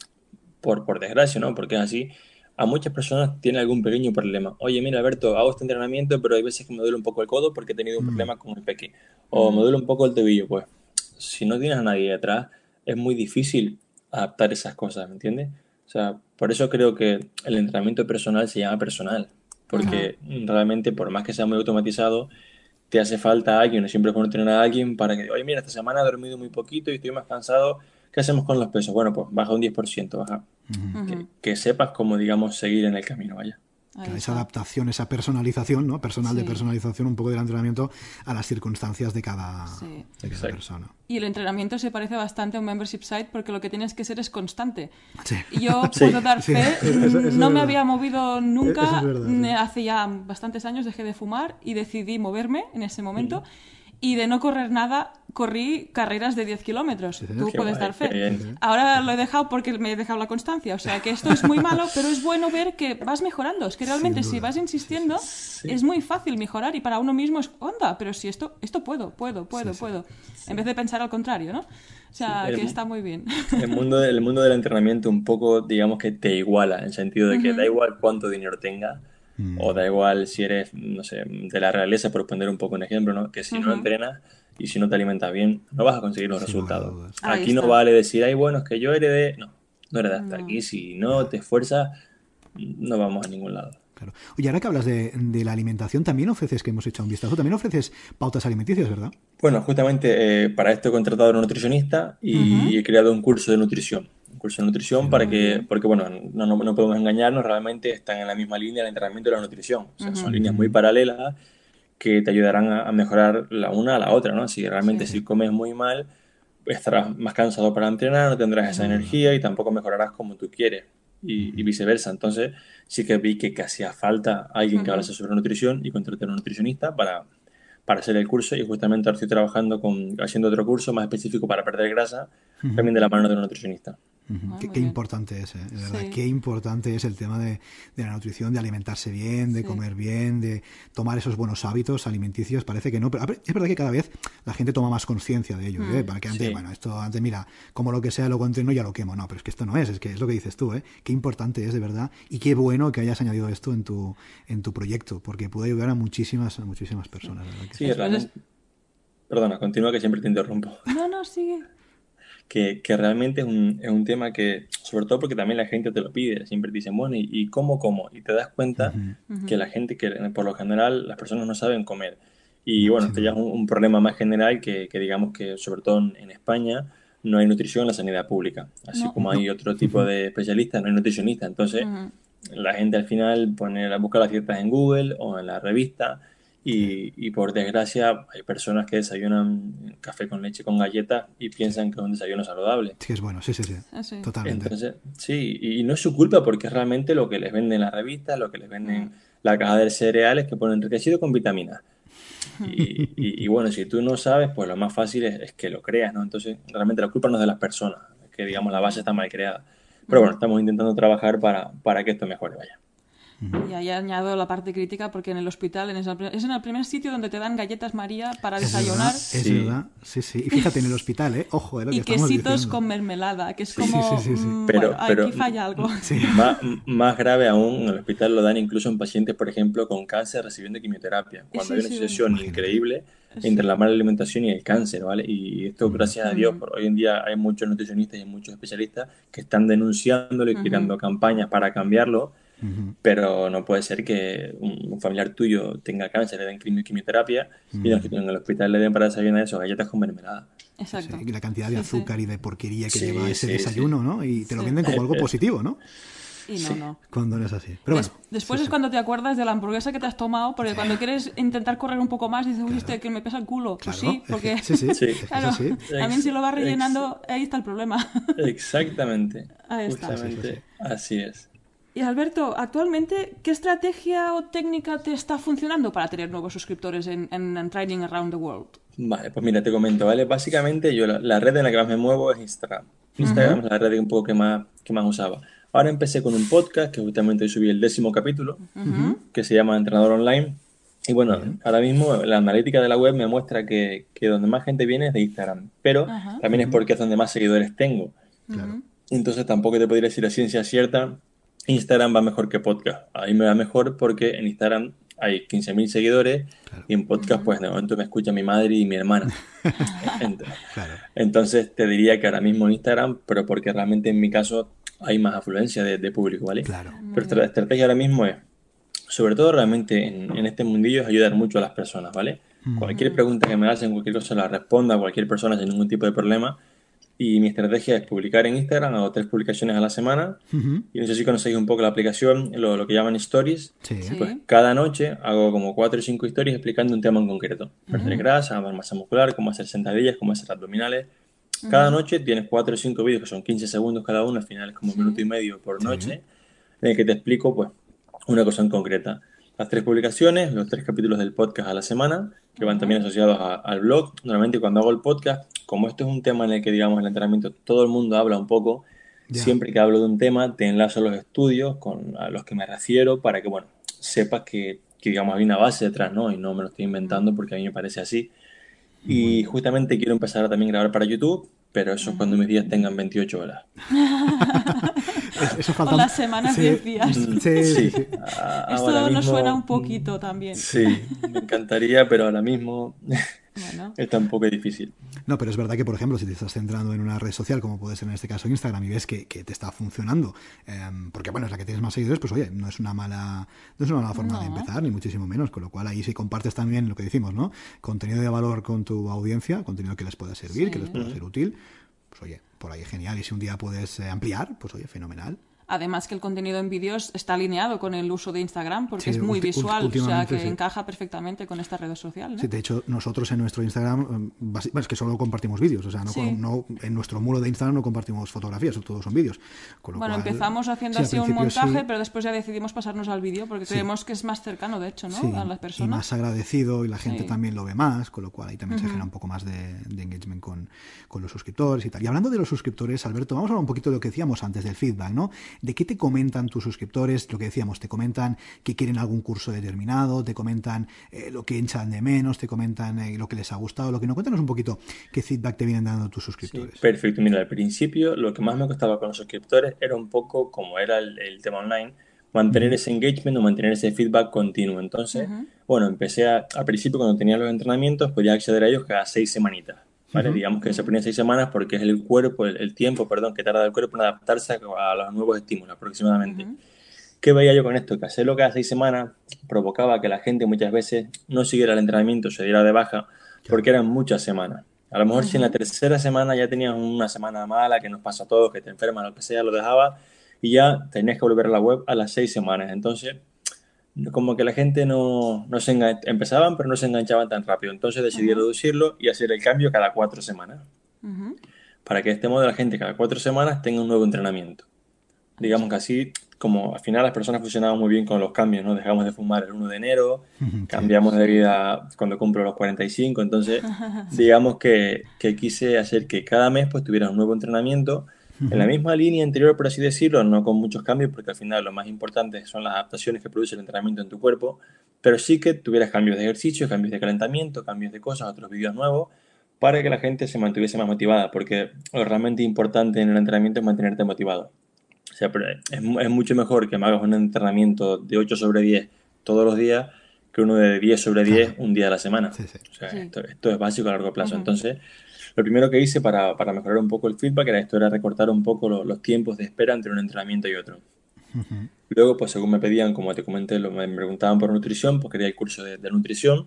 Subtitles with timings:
[0.60, 1.54] por, por desgracia, ¿no?
[1.54, 2.10] Porque es así,
[2.56, 4.54] a muchas personas tiene algún pequeño problema.
[4.60, 7.26] Oye, mira, Alberto, hago este entrenamiento, pero hay veces que me duele un poco el
[7.26, 8.08] codo porque he tenido un mm.
[8.08, 8.92] problema con el peque.
[9.30, 10.46] O me duele un poco el tobillo.
[10.46, 10.64] Pues,
[11.18, 12.48] si no tienes a nadie detrás,
[12.86, 13.78] es muy difícil
[14.10, 15.48] adaptar esas cosas, ¿me entiendes?
[15.86, 19.28] O sea, por eso creo que el entrenamiento personal se llama personal
[19.76, 22.28] porque realmente por más que sea muy automatizado,
[22.88, 25.70] te hace falta alguien, siempre es bueno tener a alguien para que, oye, mira, esta
[25.70, 27.78] semana he dormido muy poquito y estoy más cansado,
[28.12, 28.94] ¿qué hacemos con los pesos?
[28.94, 30.44] Bueno, pues baja un 10%, baja.
[31.06, 33.58] que, que, sepas cómo, digamos, seguir en el camino, vaya
[34.14, 36.00] esa adaptación, esa personalización, ¿no?
[36.00, 37.90] Personal de personalización un poco del entrenamiento
[38.24, 39.66] a las circunstancias de cada,
[40.20, 40.88] persona.
[41.06, 44.04] Y el entrenamiento se parece bastante a un membership site porque lo que tienes que
[44.04, 44.90] ser es constante.
[45.52, 46.78] Yo puedo dar fe,
[47.32, 49.02] no me había movido nunca,
[49.58, 53.42] hace ya bastantes años dejé de fumar y decidí moverme en ese momento
[54.04, 57.20] y de no correr nada corrí carreras de 10 kilómetros.
[57.20, 58.38] Tú puedes dar fe.
[58.60, 60.74] Ahora lo he dejado porque me he dejado la constancia.
[60.74, 63.66] O sea que esto es muy malo, pero es bueno ver que vas mejorando.
[63.66, 67.50] Es que realmente si vas insistiendo es muy fácil mejorar y para uno mismo es,
[67.60, 70.04] onda, pero si esto, esto puedo, puedo, puedo, puedo.
[70.48, 71.60] En vez de pensar al contrario, ¿no?
[71.60, 73.24] O sea, que está muy bien.
[73.58, 77.30] El mundo, el mundo del entrenamiento un poco, digamos que te iguala, en el sentido
[77.30, 78.98] de que da igual cuánto dinero tengas
[79.36, 79.58] Mm.
[79.60, 82.82] O da igual si eres, no sé, de la realeza, por poner un poco un
[82.82, 83.32] ejemplo, ¿no?
[83.32, 84.20] Que si no entrenas
[84.58, 87.12] y si no te alimentas bien, no vas a conseguir los resultados.
[87.22, 89.36] Aquí no vale decir, ay, bueno, es que yo heredé.
[89.36, 89.52] No,
[89.90, 90.36] no heredaste.
[90.36, 91.90] Aquí si no te esfuerzas,
[92.54, 93.72] no vamos a ningún lado.
[93.94, 94.12] Claro.
[94.36, 95.12] Oye, ahora que hablas de,
[95.44, 99.12] la alimentación, también ofreces, que hemos hecho un vistazo, también ofreces pautas alimenticias, ¿verdad?
[99.40, 103.52] Bueno, justamente eh, para esto he contratado a un nutricionista y he creado un curso
[103.52, 104.08] de nutrición
[104.44, 106.04] curso de nutrición para que, porque bueno,
[106.34, 109.86] no, no, podemos engañarnos, realmente están en la misma línea el entrenamiento y la nutrición.
[109.96, 111.34] O sea, son líneas muy paralelas
[111.96, 114.46] que te ayudarán a, mejorar la una a la otra, ¿no?
[114.46, 116.04] Si realmente si comes muy mal,
[116.66, 120.84] estarás más cansado para entrenar, no tendrás esa energía y tampoco mejorarás como tú quieres.
[121.22, 122.10] Y, viceversa.
[122.10, 122.52] Entonces,
[122.86, 126.34] sí que vi que, hacía falta alguien que hablase sobre nutrición y contraté a un
[126.34, 127.24] nutricionista para,
[127.86, 131.46] para hacer el curso y justamente ahora estoy trabajando con, haciendo otro curso más específico
[131.46, 132.28] para perder grasa,
[132.74, 133.98] también de la mano de un nutricionista.
[134.30, 135.60] Ah, qué, importante es, ¿eh?
[135.70, 137.60] verdad, qué importante es el tema de,
[137.96, 140.62] la nutrición, de alimentarse bien, de comer bien, de
[140.94, 142.64] tomar esos buenos hábitos alimenticios.
[142.64, 144.10] Parece que no, pero es verdad que cada vez
[144.46, 146.02] la gente toma más conciencia de ello, ¿eh?
[146.02, 148.82] Mm, para que antes, bueno, esto antes, mira, como lo que sea, lo entreno ya
[148.82, 149.14] lo quemo.
[149.14, 150.82] No, pero es que esto no es, es que es lo que dices tú, ¿eh?
[151.02, 154.62] Qué importante es de verdad y qué bueno que hayas añadido esto en tu, en
[154.62, 157.46] tu proyecto, porque puede ayudar a muchísimas, a muchísimas personas.
[157.72, 158.28] sí, es
[159.28, 160.78] Perdona, continúa que siempre te interrumpo.
[160.86, 161.58] No, no, sigue
[162.48, 165.90] que, que realmente es un, es un, tema que, sobre todo porque también la gente
[165.92, 168.10] te lo pide, siempre te dicen, bueno, ¿y, cómo, cómo?
[168.12, 168.92] Y te das cuenta
[169.46, 172.18] que la gente, que por lo general las personas no saben comer.
[172.64, 175.98] Y bueno, este ya es un, problema más general que, que, digamos que, sobre todo
[175.98, 176.86] en, España,
[177.22, 178.68] no hay nutrición en la sanidad pública.
[178.86, 181.48] Así como hay otro tipo de especialistas, no hay nutricionistas.
[181.48, 181.84] Entonces,
[182.52, 186.20] la gente al final pone, busca las dietas en Google o en la revista
[186.64, 192.00] y, por desgracia hay personas que desayunan café con leche con galletas y piensan que
[192.00, 192.96] es un desayuno saludable.
[193.00, 193.74] Sí, es bueno, sí, sí, sí.
[193.92, 194.64] Ah, Totalmente.
[194.64, 197.80] Entonces, sí, y no es su culpa porque es realmente lo que les venden en
[197.82, 201.82] la revista, lo que les venden la caja de cereales que ponen enriquecido con vitaminas.
[202.66, 206.22] Y, bueno, si tú no sabes, pues lo más fácil es, que lo creas, ¿no?
[206.22, 209.12] Entonces, realmente la culpa no es de las personas, es que digamos la base está
[209.12, 209.64] mal creada.
[210.06, 212.78] Pero bueno, estamos intentando trabajar para, para que esto mejore, vaya.
[213.68, 217.10] Y ahí añado la parte crítica porque en el hospital es en el primer sitio
[217.10, 219.14] donde te dan galletas María para desayunar.
[219.14, 220.42] es verdad, sí, sí.
[220.46, 221.46] Y fíjate en el hospital, ¿eh?
[221.50, 224.18] Ojo, Y quesitos con mermelada, que es como.
[224.24, 225.88] Mm, pero, aquí falla algo.
[226.34, 230.06] Más, más, grave aún, en el hospital lo dan incluso en pacientes, por ejemplo, con
[230.06, 231.44] cáncer recibiendo quimioterapia.
[231.52, 233.04] Cuando hay una situación increíble
[233.42, 235.24] entre la mala alimentación y el cáncer, ¿vale?
[235.26, 239.08] Y esto, gracias a Dios, por hoy en día hay muchos nutricionistas y muchos especialistas
[239.30, 242.32] que están denunciándolo y creando campañas para cambiarlo
[243.02, 248.28] pero no puede ser que un, familiar tuyo tenga cáncer, le den quimioterapia y en
[248.28, 250.48] el hospital le den para desayunar eso, galletas con mermelada.
[250.78, 251.18] Exacto.
[251.20, 254.24] y la cantidad de azúcar y de porquería que lleva ese desayuno, ¿no?
[254.24, 255.78] Y te lo venden como algo positivo, ¿no?
[256.48, 257.00] Y no, no.
[257.10, 257.76] Cuando no es así.
[257.84, 260.74] Pero bueno, después es cuando te acuerdas de la hamburguesa que te has tomado, porque
[260.74, 263.78] cuando quieres intentar correr un poco más, dices, uy, que me pesa el culo.
[263.82, 264.58] Pues sí, porque.
[264.58, 265.06] Sí, sí.
[265.28, 265.50] claro,
[265.90, 268.10] también si lo vas rellenando, ahí está el problema.
[268.38, 269.48] Exactamente.
[269.68, 270.08] Ahí está.
[270.08, 271.48] Justamente, así es.
[271.96, 277.28] Y Alberto, actualmente, ¿qué estrategia o técnica te está funcionando para tener nuevos suscriptores en,
[277.30, 278.66] en, Training Around the World?
[278.96, 280.24] Vale, pues mira, te comento, ¿vale?
[280.24, 282.84] Básicamente yo la, red en la que más me muevo es Instagram.
[283.16, 285.40] Instagram es la red un poco que más, que más usaba.
[285.72, 288.58] Ahora empecé con un podcast que justamente hoy subí el décimo capítulo,
[289.32, 290.56] que se llama Entrenador Online.
[291.06, 294.64] Y bueno, ahora mismo la analítica de la web me muestra que, que donde más
[294.64, 296.08] gente viene es de Instagram, pero
[296.40, 298.10] también es porque es donde más seguidores tengo.
[298.48, 298.82] Claro.
[299.10, 301.18] Entonces tampoco te podría decir la ciencia cierta
[301.66, 303.08] Instagram va mejor que podcast.
[303.14, 306.46] Ahí me va mejor porque en Instagram hay 15.000 seguidores
[306.88, 309.32] y en podcast pues de momento me escucha mi madre y mi hermana.
[311.14, 315.18] Entonces te diría que ahora mismo en Instagram, pero porque realmente en mi caso hay
[315.18, 316.62] más afluencia de, público, ¿vale?
[316.62, 316.92] Claro.
[317.14, 318.36] Pero la estrategia ahora mismo es,
[319.08, 322.40] sobre todo realmente en, este mundillo, es ayudar mucho a las personas, ¿vale?
[322.78, 326.06] Cualquier pregunta que me hacen, cualquier cosa la responda a cualquier persona sin ningún tipo
[326.06, 326.56] de problema
[327.16, 330.38] y mi estrategia es publicar en Instagram, hago tres publicaciones a la semana.
[330.92, 333.74] Y no sé si conocéis un poco la aplicación, lo, que llaman stories.
[334.18, 337.70] Pues cada noche hago como cuatro o cinco stories explicando un tema en concreto.
[337.90, 341.06] Perder grasa, masa muscular, cómo hacer sentadillas, cómo hacer abdominales.
[341.70, 344.70] Cada noche tienes cuatro o cinco vídeos que son 15 segundos cada uno, al final
[344.70, 346.20] es como un minuto y medio por noche,
[346.82, 347.70] en el que te explico pues
[348.26, 349.20] una cosa en concreta.
[349.56, 353.38] Las tres publicaciones, los tres capítulos del podcast a la semana, que van también asociados
[353.64, 354.12] al blog.
[354.24, 357.06] Normalmente cuando hago el podcast como esto es un tema en el que, digamos, el
[357.06, 358.84] entrenamiento todo el mundo habla un poco,
[359.30, 362.66] siempre que hablo de un tema te enlazo los estudios con a los que me
[362.66, 363.66] refiero para que, bueno,
[364.00, 366.30] sepas que, digamos, hay una base detrás, ¿no?
[366.30, 368.30] Y no me lo estoy inventando porque a mí me parece así.
[369.06, 372.68] Y justamente quiero empezar a también grabar para YouTube, pero eso es cuando mis días
[372.68, 373.64] tengan 28 horas.
[375.58, 375.96] eso falta...
[375.96, 377.14] Las semanas 10 días.
[377.14, 377.86] Sí, sí.
[378.68, 380.56] Esto nos suena un poquito también.
[380.56, 380.84] Sí,
[381.30, 382.94] me encantaría, pero ahora mismo
[383.96, 384.92] Está un poco difícil.
[385.26, 387.60] No, pero es verdad que, por ejemplo, si te estás centrando en una red social,
[387.60, 390.34] como puede ser en este caso Instagram, y ves que, te está funcionando,
[390.66, 393.46] em, porque bueno, es la que tienes más seguidores, pues oye, no es una mala,
[393.78, 395.50] no es una mala forma de empezar, ni muchísimo menos.
[395.50, 397.52] Con lo cual ahí sí compartes también lo que decimos, ¿no?
[397.80, 401.22] Contenido de valor con tu audiencia, contenido que les pueda servir, que les pueda ser
[401.22, 401.56] útil,
[402.10, 403.18] pues oye, por ahí genial.
[403.18, 405.36] Y si un día puedes eh, ampliar, pues oye, fenomenal.
[405.66, 409.20] Además que el contenido en vídeos está alineado con el uso de Instagram porque es
[409.20, 412.38] muy visual, o sea que encaja perfectamente con esta red social.
[412.38, 416.04] Sí, de hecho, nosotros en nuestro Instagram, mm, es que solo compartimos vídeos, o sea,
[416.04, 419.40] no, en nuestro muro de Instagram no compartimos fotografías, todos son vídeos.
[419.82, 424.04] bueno, empezamos haciendo así un montaje, pero después ya decidimos pasarnos al vídeo porque creemos
[424.04, 425.38] que es más cercano, de hecho, ¿no?
[425.38, 425.88] a las personas.
[425.88, 428.80] Y más agradecido y la gente también lo ve más, con lo cual ahí también
[428.80, 430.68] se genera un poco más de, engagement con,
[431.08, 432.02] con los suscriptores y tal.
[432.02, 434.42] Y hablando de los suscriptores, Alberto, vamos a hablar un poquito de lo que decíamos
[434.42, 435.30] antes del feedback, ¿no?
[435.62, 437.30] ¿De qué te comentan tus suscriptores?
[437.32, 441.58] Lo que decíamos, te comentan que quieren algún curso determinado, te comentan eh, lo que
[441.58, 444.14] echan de menos, te comentan eh, lo que les ha gustado, lo que no.
[444.14, 444.78] Cuéntanos un poquito
[445.12, 446.78] qué feedback te vienen dando tus suscriptores.
[446.78, 447.20] perfecto.
[447.22, 450.78] Mira, al principio lo que más me costaba con los suscriptores era un poco como
[450.78, 451.94] era el, tema online,
[452.32, 454.80] mantener ese engagement o mantener ese feedback continuo.
[454.80, 455.28] Entonces,
[455.66, 459.30] bueno, empecé a, al principio cuando tenía los entrenamientos, podía acceder a ellos cada seis
[459.30, 459.78] semanitas.
[460.22, 463.64] Digamos que se ponía seis semanas porque es el cuerpo, el, tiempo, perdón, que tarda
[463.64, 466.46] el cuerpo en adaptarse a, los nuevos estímulos aproximadamente.
[467.20, 467.98] ¿Qué veía yo con esto?
[467.98, 469.10] Que hacerlo cada seis semanas
[469.48, 473.08] provocaba que la gente muchas veces no siguiera el entrenamiento, se diera de baja,
[473.48, 474.64] porque eran muchas semanas.
[474.90, 478.00] A lo mejor si en la tercera semana ya tenías una semana mala, que nos
[478.00, 480.00] pasa a todos, que te enfermas, lo que sea, lo dejabas
[480.40, 482.70] y ya tenías que volver a la web a las seis semanas.
[482.70, 483.16] Entonces,
[484.10, 487.72] como que la gente no, no se empezaban, pero no se enganchaban tan rápido.
[487.72, 490.60] Entonces decidí reducirlo y hacer el cambio cada cuatro semanas.
[491.84, 494.64] Para que de este modo la gente cada cuatro semanas tenga un nuevo entrenamiento.
[495.38, 498.74] Digamos que así, como al final las personas funcionaban muy bien con los cambios, ¿no?
[498.74, 500.22] Dejamos de fumar el 1 de enero,
[500.68, 503.62] cambiamos de vida cuando cumplo los 45, entonces
[504.12, 508.06] digamos que, que, quise hacer que cada mes pues tuviera un nuevo entrenamiento
[508.40, 511.64] En la misma línea anterior, por así decirlo, no con muchos cambios, porque al final
[511.64, 514.58] lo más importante son las adaptaciones que produce el entrenamiento en tu cuerpo,
[515.00, 518.74] pero sí que tuvieras cambios de ejercicio, cambios de calentamiento, cambios de cosas, otros vídeos
[518.74, 519.08] nuevos,
[519.60, 523.60] para que la gente se mantuviese más motivada, porque lo realmente importante en el entrenamiento
[523.60, 524.50] es mantenerte motivado.
[525.12, 525.30] O sea,
[525.70, 528.88] es, es mucho mejor que me hagas un entrenamiento de 8 sobre 10
[529.22, 529.86] todos los días
[530.34, 532.30] que uno de 10 sobre 10 un día a la semana.
[532.30, 534.34] O sea, esto, es básico a largo plazo.
[534.34, 534.78] Entonces,
[535.36, 538.30] lo primero que hice para, para, mejorar un poco el feedback era esto, era recortar
[538.30, 540.78] un poco los tiempos de espera entre un entrenamiento y otro.
[541.88, 545.26] Luego, pues según me pedían, como te comenté, lo, me preguntaban por nutrición, pues quería
[545.26, 546.46] el curso de, nutrición.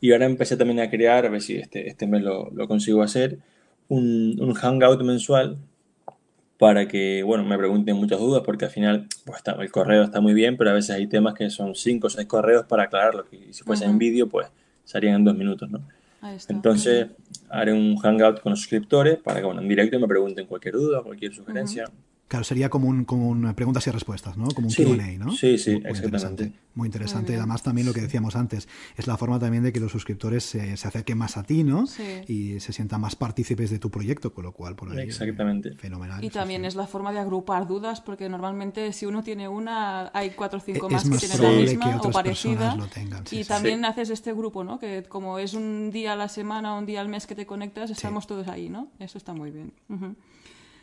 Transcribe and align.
Y 0.00 0.12
ahora 0.12 0.26
empecé 0.26 0.56
también 0.56 0.80
a 0.80 0.90
crear, 0.90 1.26
a 1.26 1.28
ver 1.28 1.40
si 1.40 1.56
este, 1.56 1.88
este 1.88 2.06
mes 2.06 2.22
lo, 2.22 2.50
lo 2.50 2.66
consigo 2.66 3.02
hacer, 3.02 3.38
un, 3.88 4.36
un, 4.40 4.54
hangout 4.54 5.02
mensual 5.02 5.58
para 6.58 6.88
que, 6.88 7.22
bueno, 7.22 7.44
me 7.44 7.56
pregunten 7.56 7.96
muchas 7.96 8.18
dudas, 8.18 8.42
porque 8.44 8.66
al 8.66 8.70
final 8.70 9.06
pues 9.24 9.38
está, 9.38 9.52
el 9.52 9.70
correo 9.70 10.02
está 10.02 10.20
muy 10.20 10.34
bien, 10.34 10.56
pero 10.56 10.70
a 10.70 10.74
veces 10.74 10.90
hay 10.90 11.06
temas 11.06 11.34
que 11.34 11.48
son 11.50 11.74
cinco 11.74 12.08
o 12.08 12.10
seis 12.10 12.26
correos 12.26 12.66
para 12.66 12.84
aclararlo, 12.84 13.26
y 13.32 13.52
si 13.52 13.62
fuese 13.62 13.86
en 13.86 13.98
vídeo, 13.98 14.28
pues 14.28 14.48
serían 14.84 15.16
en 15.16 15.24
dos 15.24 15.36
minutos, 15.36 15.70
¿no? 15.70 15.80
Entonces, 16.48 17.08
haré 17.48 17.72
un 17.72 17.96
hangout 17.96 18.40
con 18.40 18.50
los 18.50 18.60
suscriptores 18.60 19.18
para 19.18 19.40
que, 19.40 19.46
bueno, 19.46 19.60
en 19.60 19.68
directo 19.68 19.98
me 19.98 20.08
pregunten 20.08 20.46
cualquier 20.46 20.74
duda, 20.74 21.02
cualquier 21.02 21.32
sugerencia. 21.32 21.84
Claro, 22.28 22.44
sería 22.44 22.68
como 22.68 22.88
un, 22.88 23.06
como 23.06 23.54
preguntas 23.54 23.86
y 23.86 23.90
respuestas, 23.90 24.36
¿no? 24.36 24.48
Como 24.48 24.68
un 24.68 24.74
Q&A, 24.74 25.18
¿no? 25.18 25.32
Sí, 25.32 25.56
sí, 25.56 25.76
muy, 25.76 25.90
exactamente. 25.90 26.52
Muy 26.74 26.86
interesante. 26.86 27.34
Además, 27.34 27.62
también 27.62 27.86
lo 27.86 27.94
que 27.94 28.02
decíamos 28.02 28.36
antes, 28.36 28.68
es 28.98 29.06
la 29.06 29.16
forma 29.16 29.38
también 29.38 29.62
de 29.62 29.72
que 29.72 29.80
los 29.80 29.90
suscriptores 29.90 30.44
se, 30.44 30.72
acerquen 30.74 31.16
más 31.16 31.38
a 31.38 31.42
ti, 31.42 31.64
¿no? 31.64 31.86
Y 32.28 32.60
se 32.60 32.74
sientan 32.74 33.00
más 33.00 33.16
partícipes 33.16 33.70
de 33.70 33.78
tu 33.78 33.90
proyecto, 33.90 34.34
con 34.34 34.44
lo 34.44 34.52
cual, 34.52 34.76
por 34.76 34.90
ahí, 34.90 35.06
Exactamente. 35.06 35.74
fenomenal. 35.76 36.22
Y 36.22 36.28
también 36.28 36.66
es 36.66 36.74
la 36.74 36.86
forma 36.86 37.12
de 37.12 37.18
agrupar 37.18 37.66
dudas, 37.66 38.02
porque 38.02 38.28
normalmente 38.28 38.92
si 38.92 39.06
uno 39.06 39.22
tiene 39.22 39.48
una, 39.48 40.10
hay 40.12 40.30
cuatro 40.30 40.58
o 40.58 40.62
cinco 40.62 40.90
más, 40.90 41.08
que 41.08 41.16
tienen 41.16 41.42
la 41.42 41.50
misma 41.50 42.00
o 42.02 42.10
parecida. 42.10 42.76
y 43.30 43.44
también 43.44 43.86
haces 43.86 44.10
este 44.10 44.34
grupo, 44.34 44.64
¿no? 44.64 44.78
Que 44.78 45.02
como 45.04 45.38
es 45.38 45.54
un 45.54 45.90
día 45.90 46.12
a 46.12 46.16
la 46.16 46.28
semana 46.28 46.74
o 46.74 46.78
un 46.78 46.84
día 46.84 47.00
al 47.00 47.08
mes 47.08 47.26
que 47.26 47.34
te 47.34 47.46
conectas, 47.46 47.90
estamos 47.90 48.26
todos 48.26 48.48
ahí, 48.48 48.68
¿no? 48.68 48.90
Eso 48.98 49.16
está 49.16 49.32
muy 49.32 49.50
bien 49.50 49.72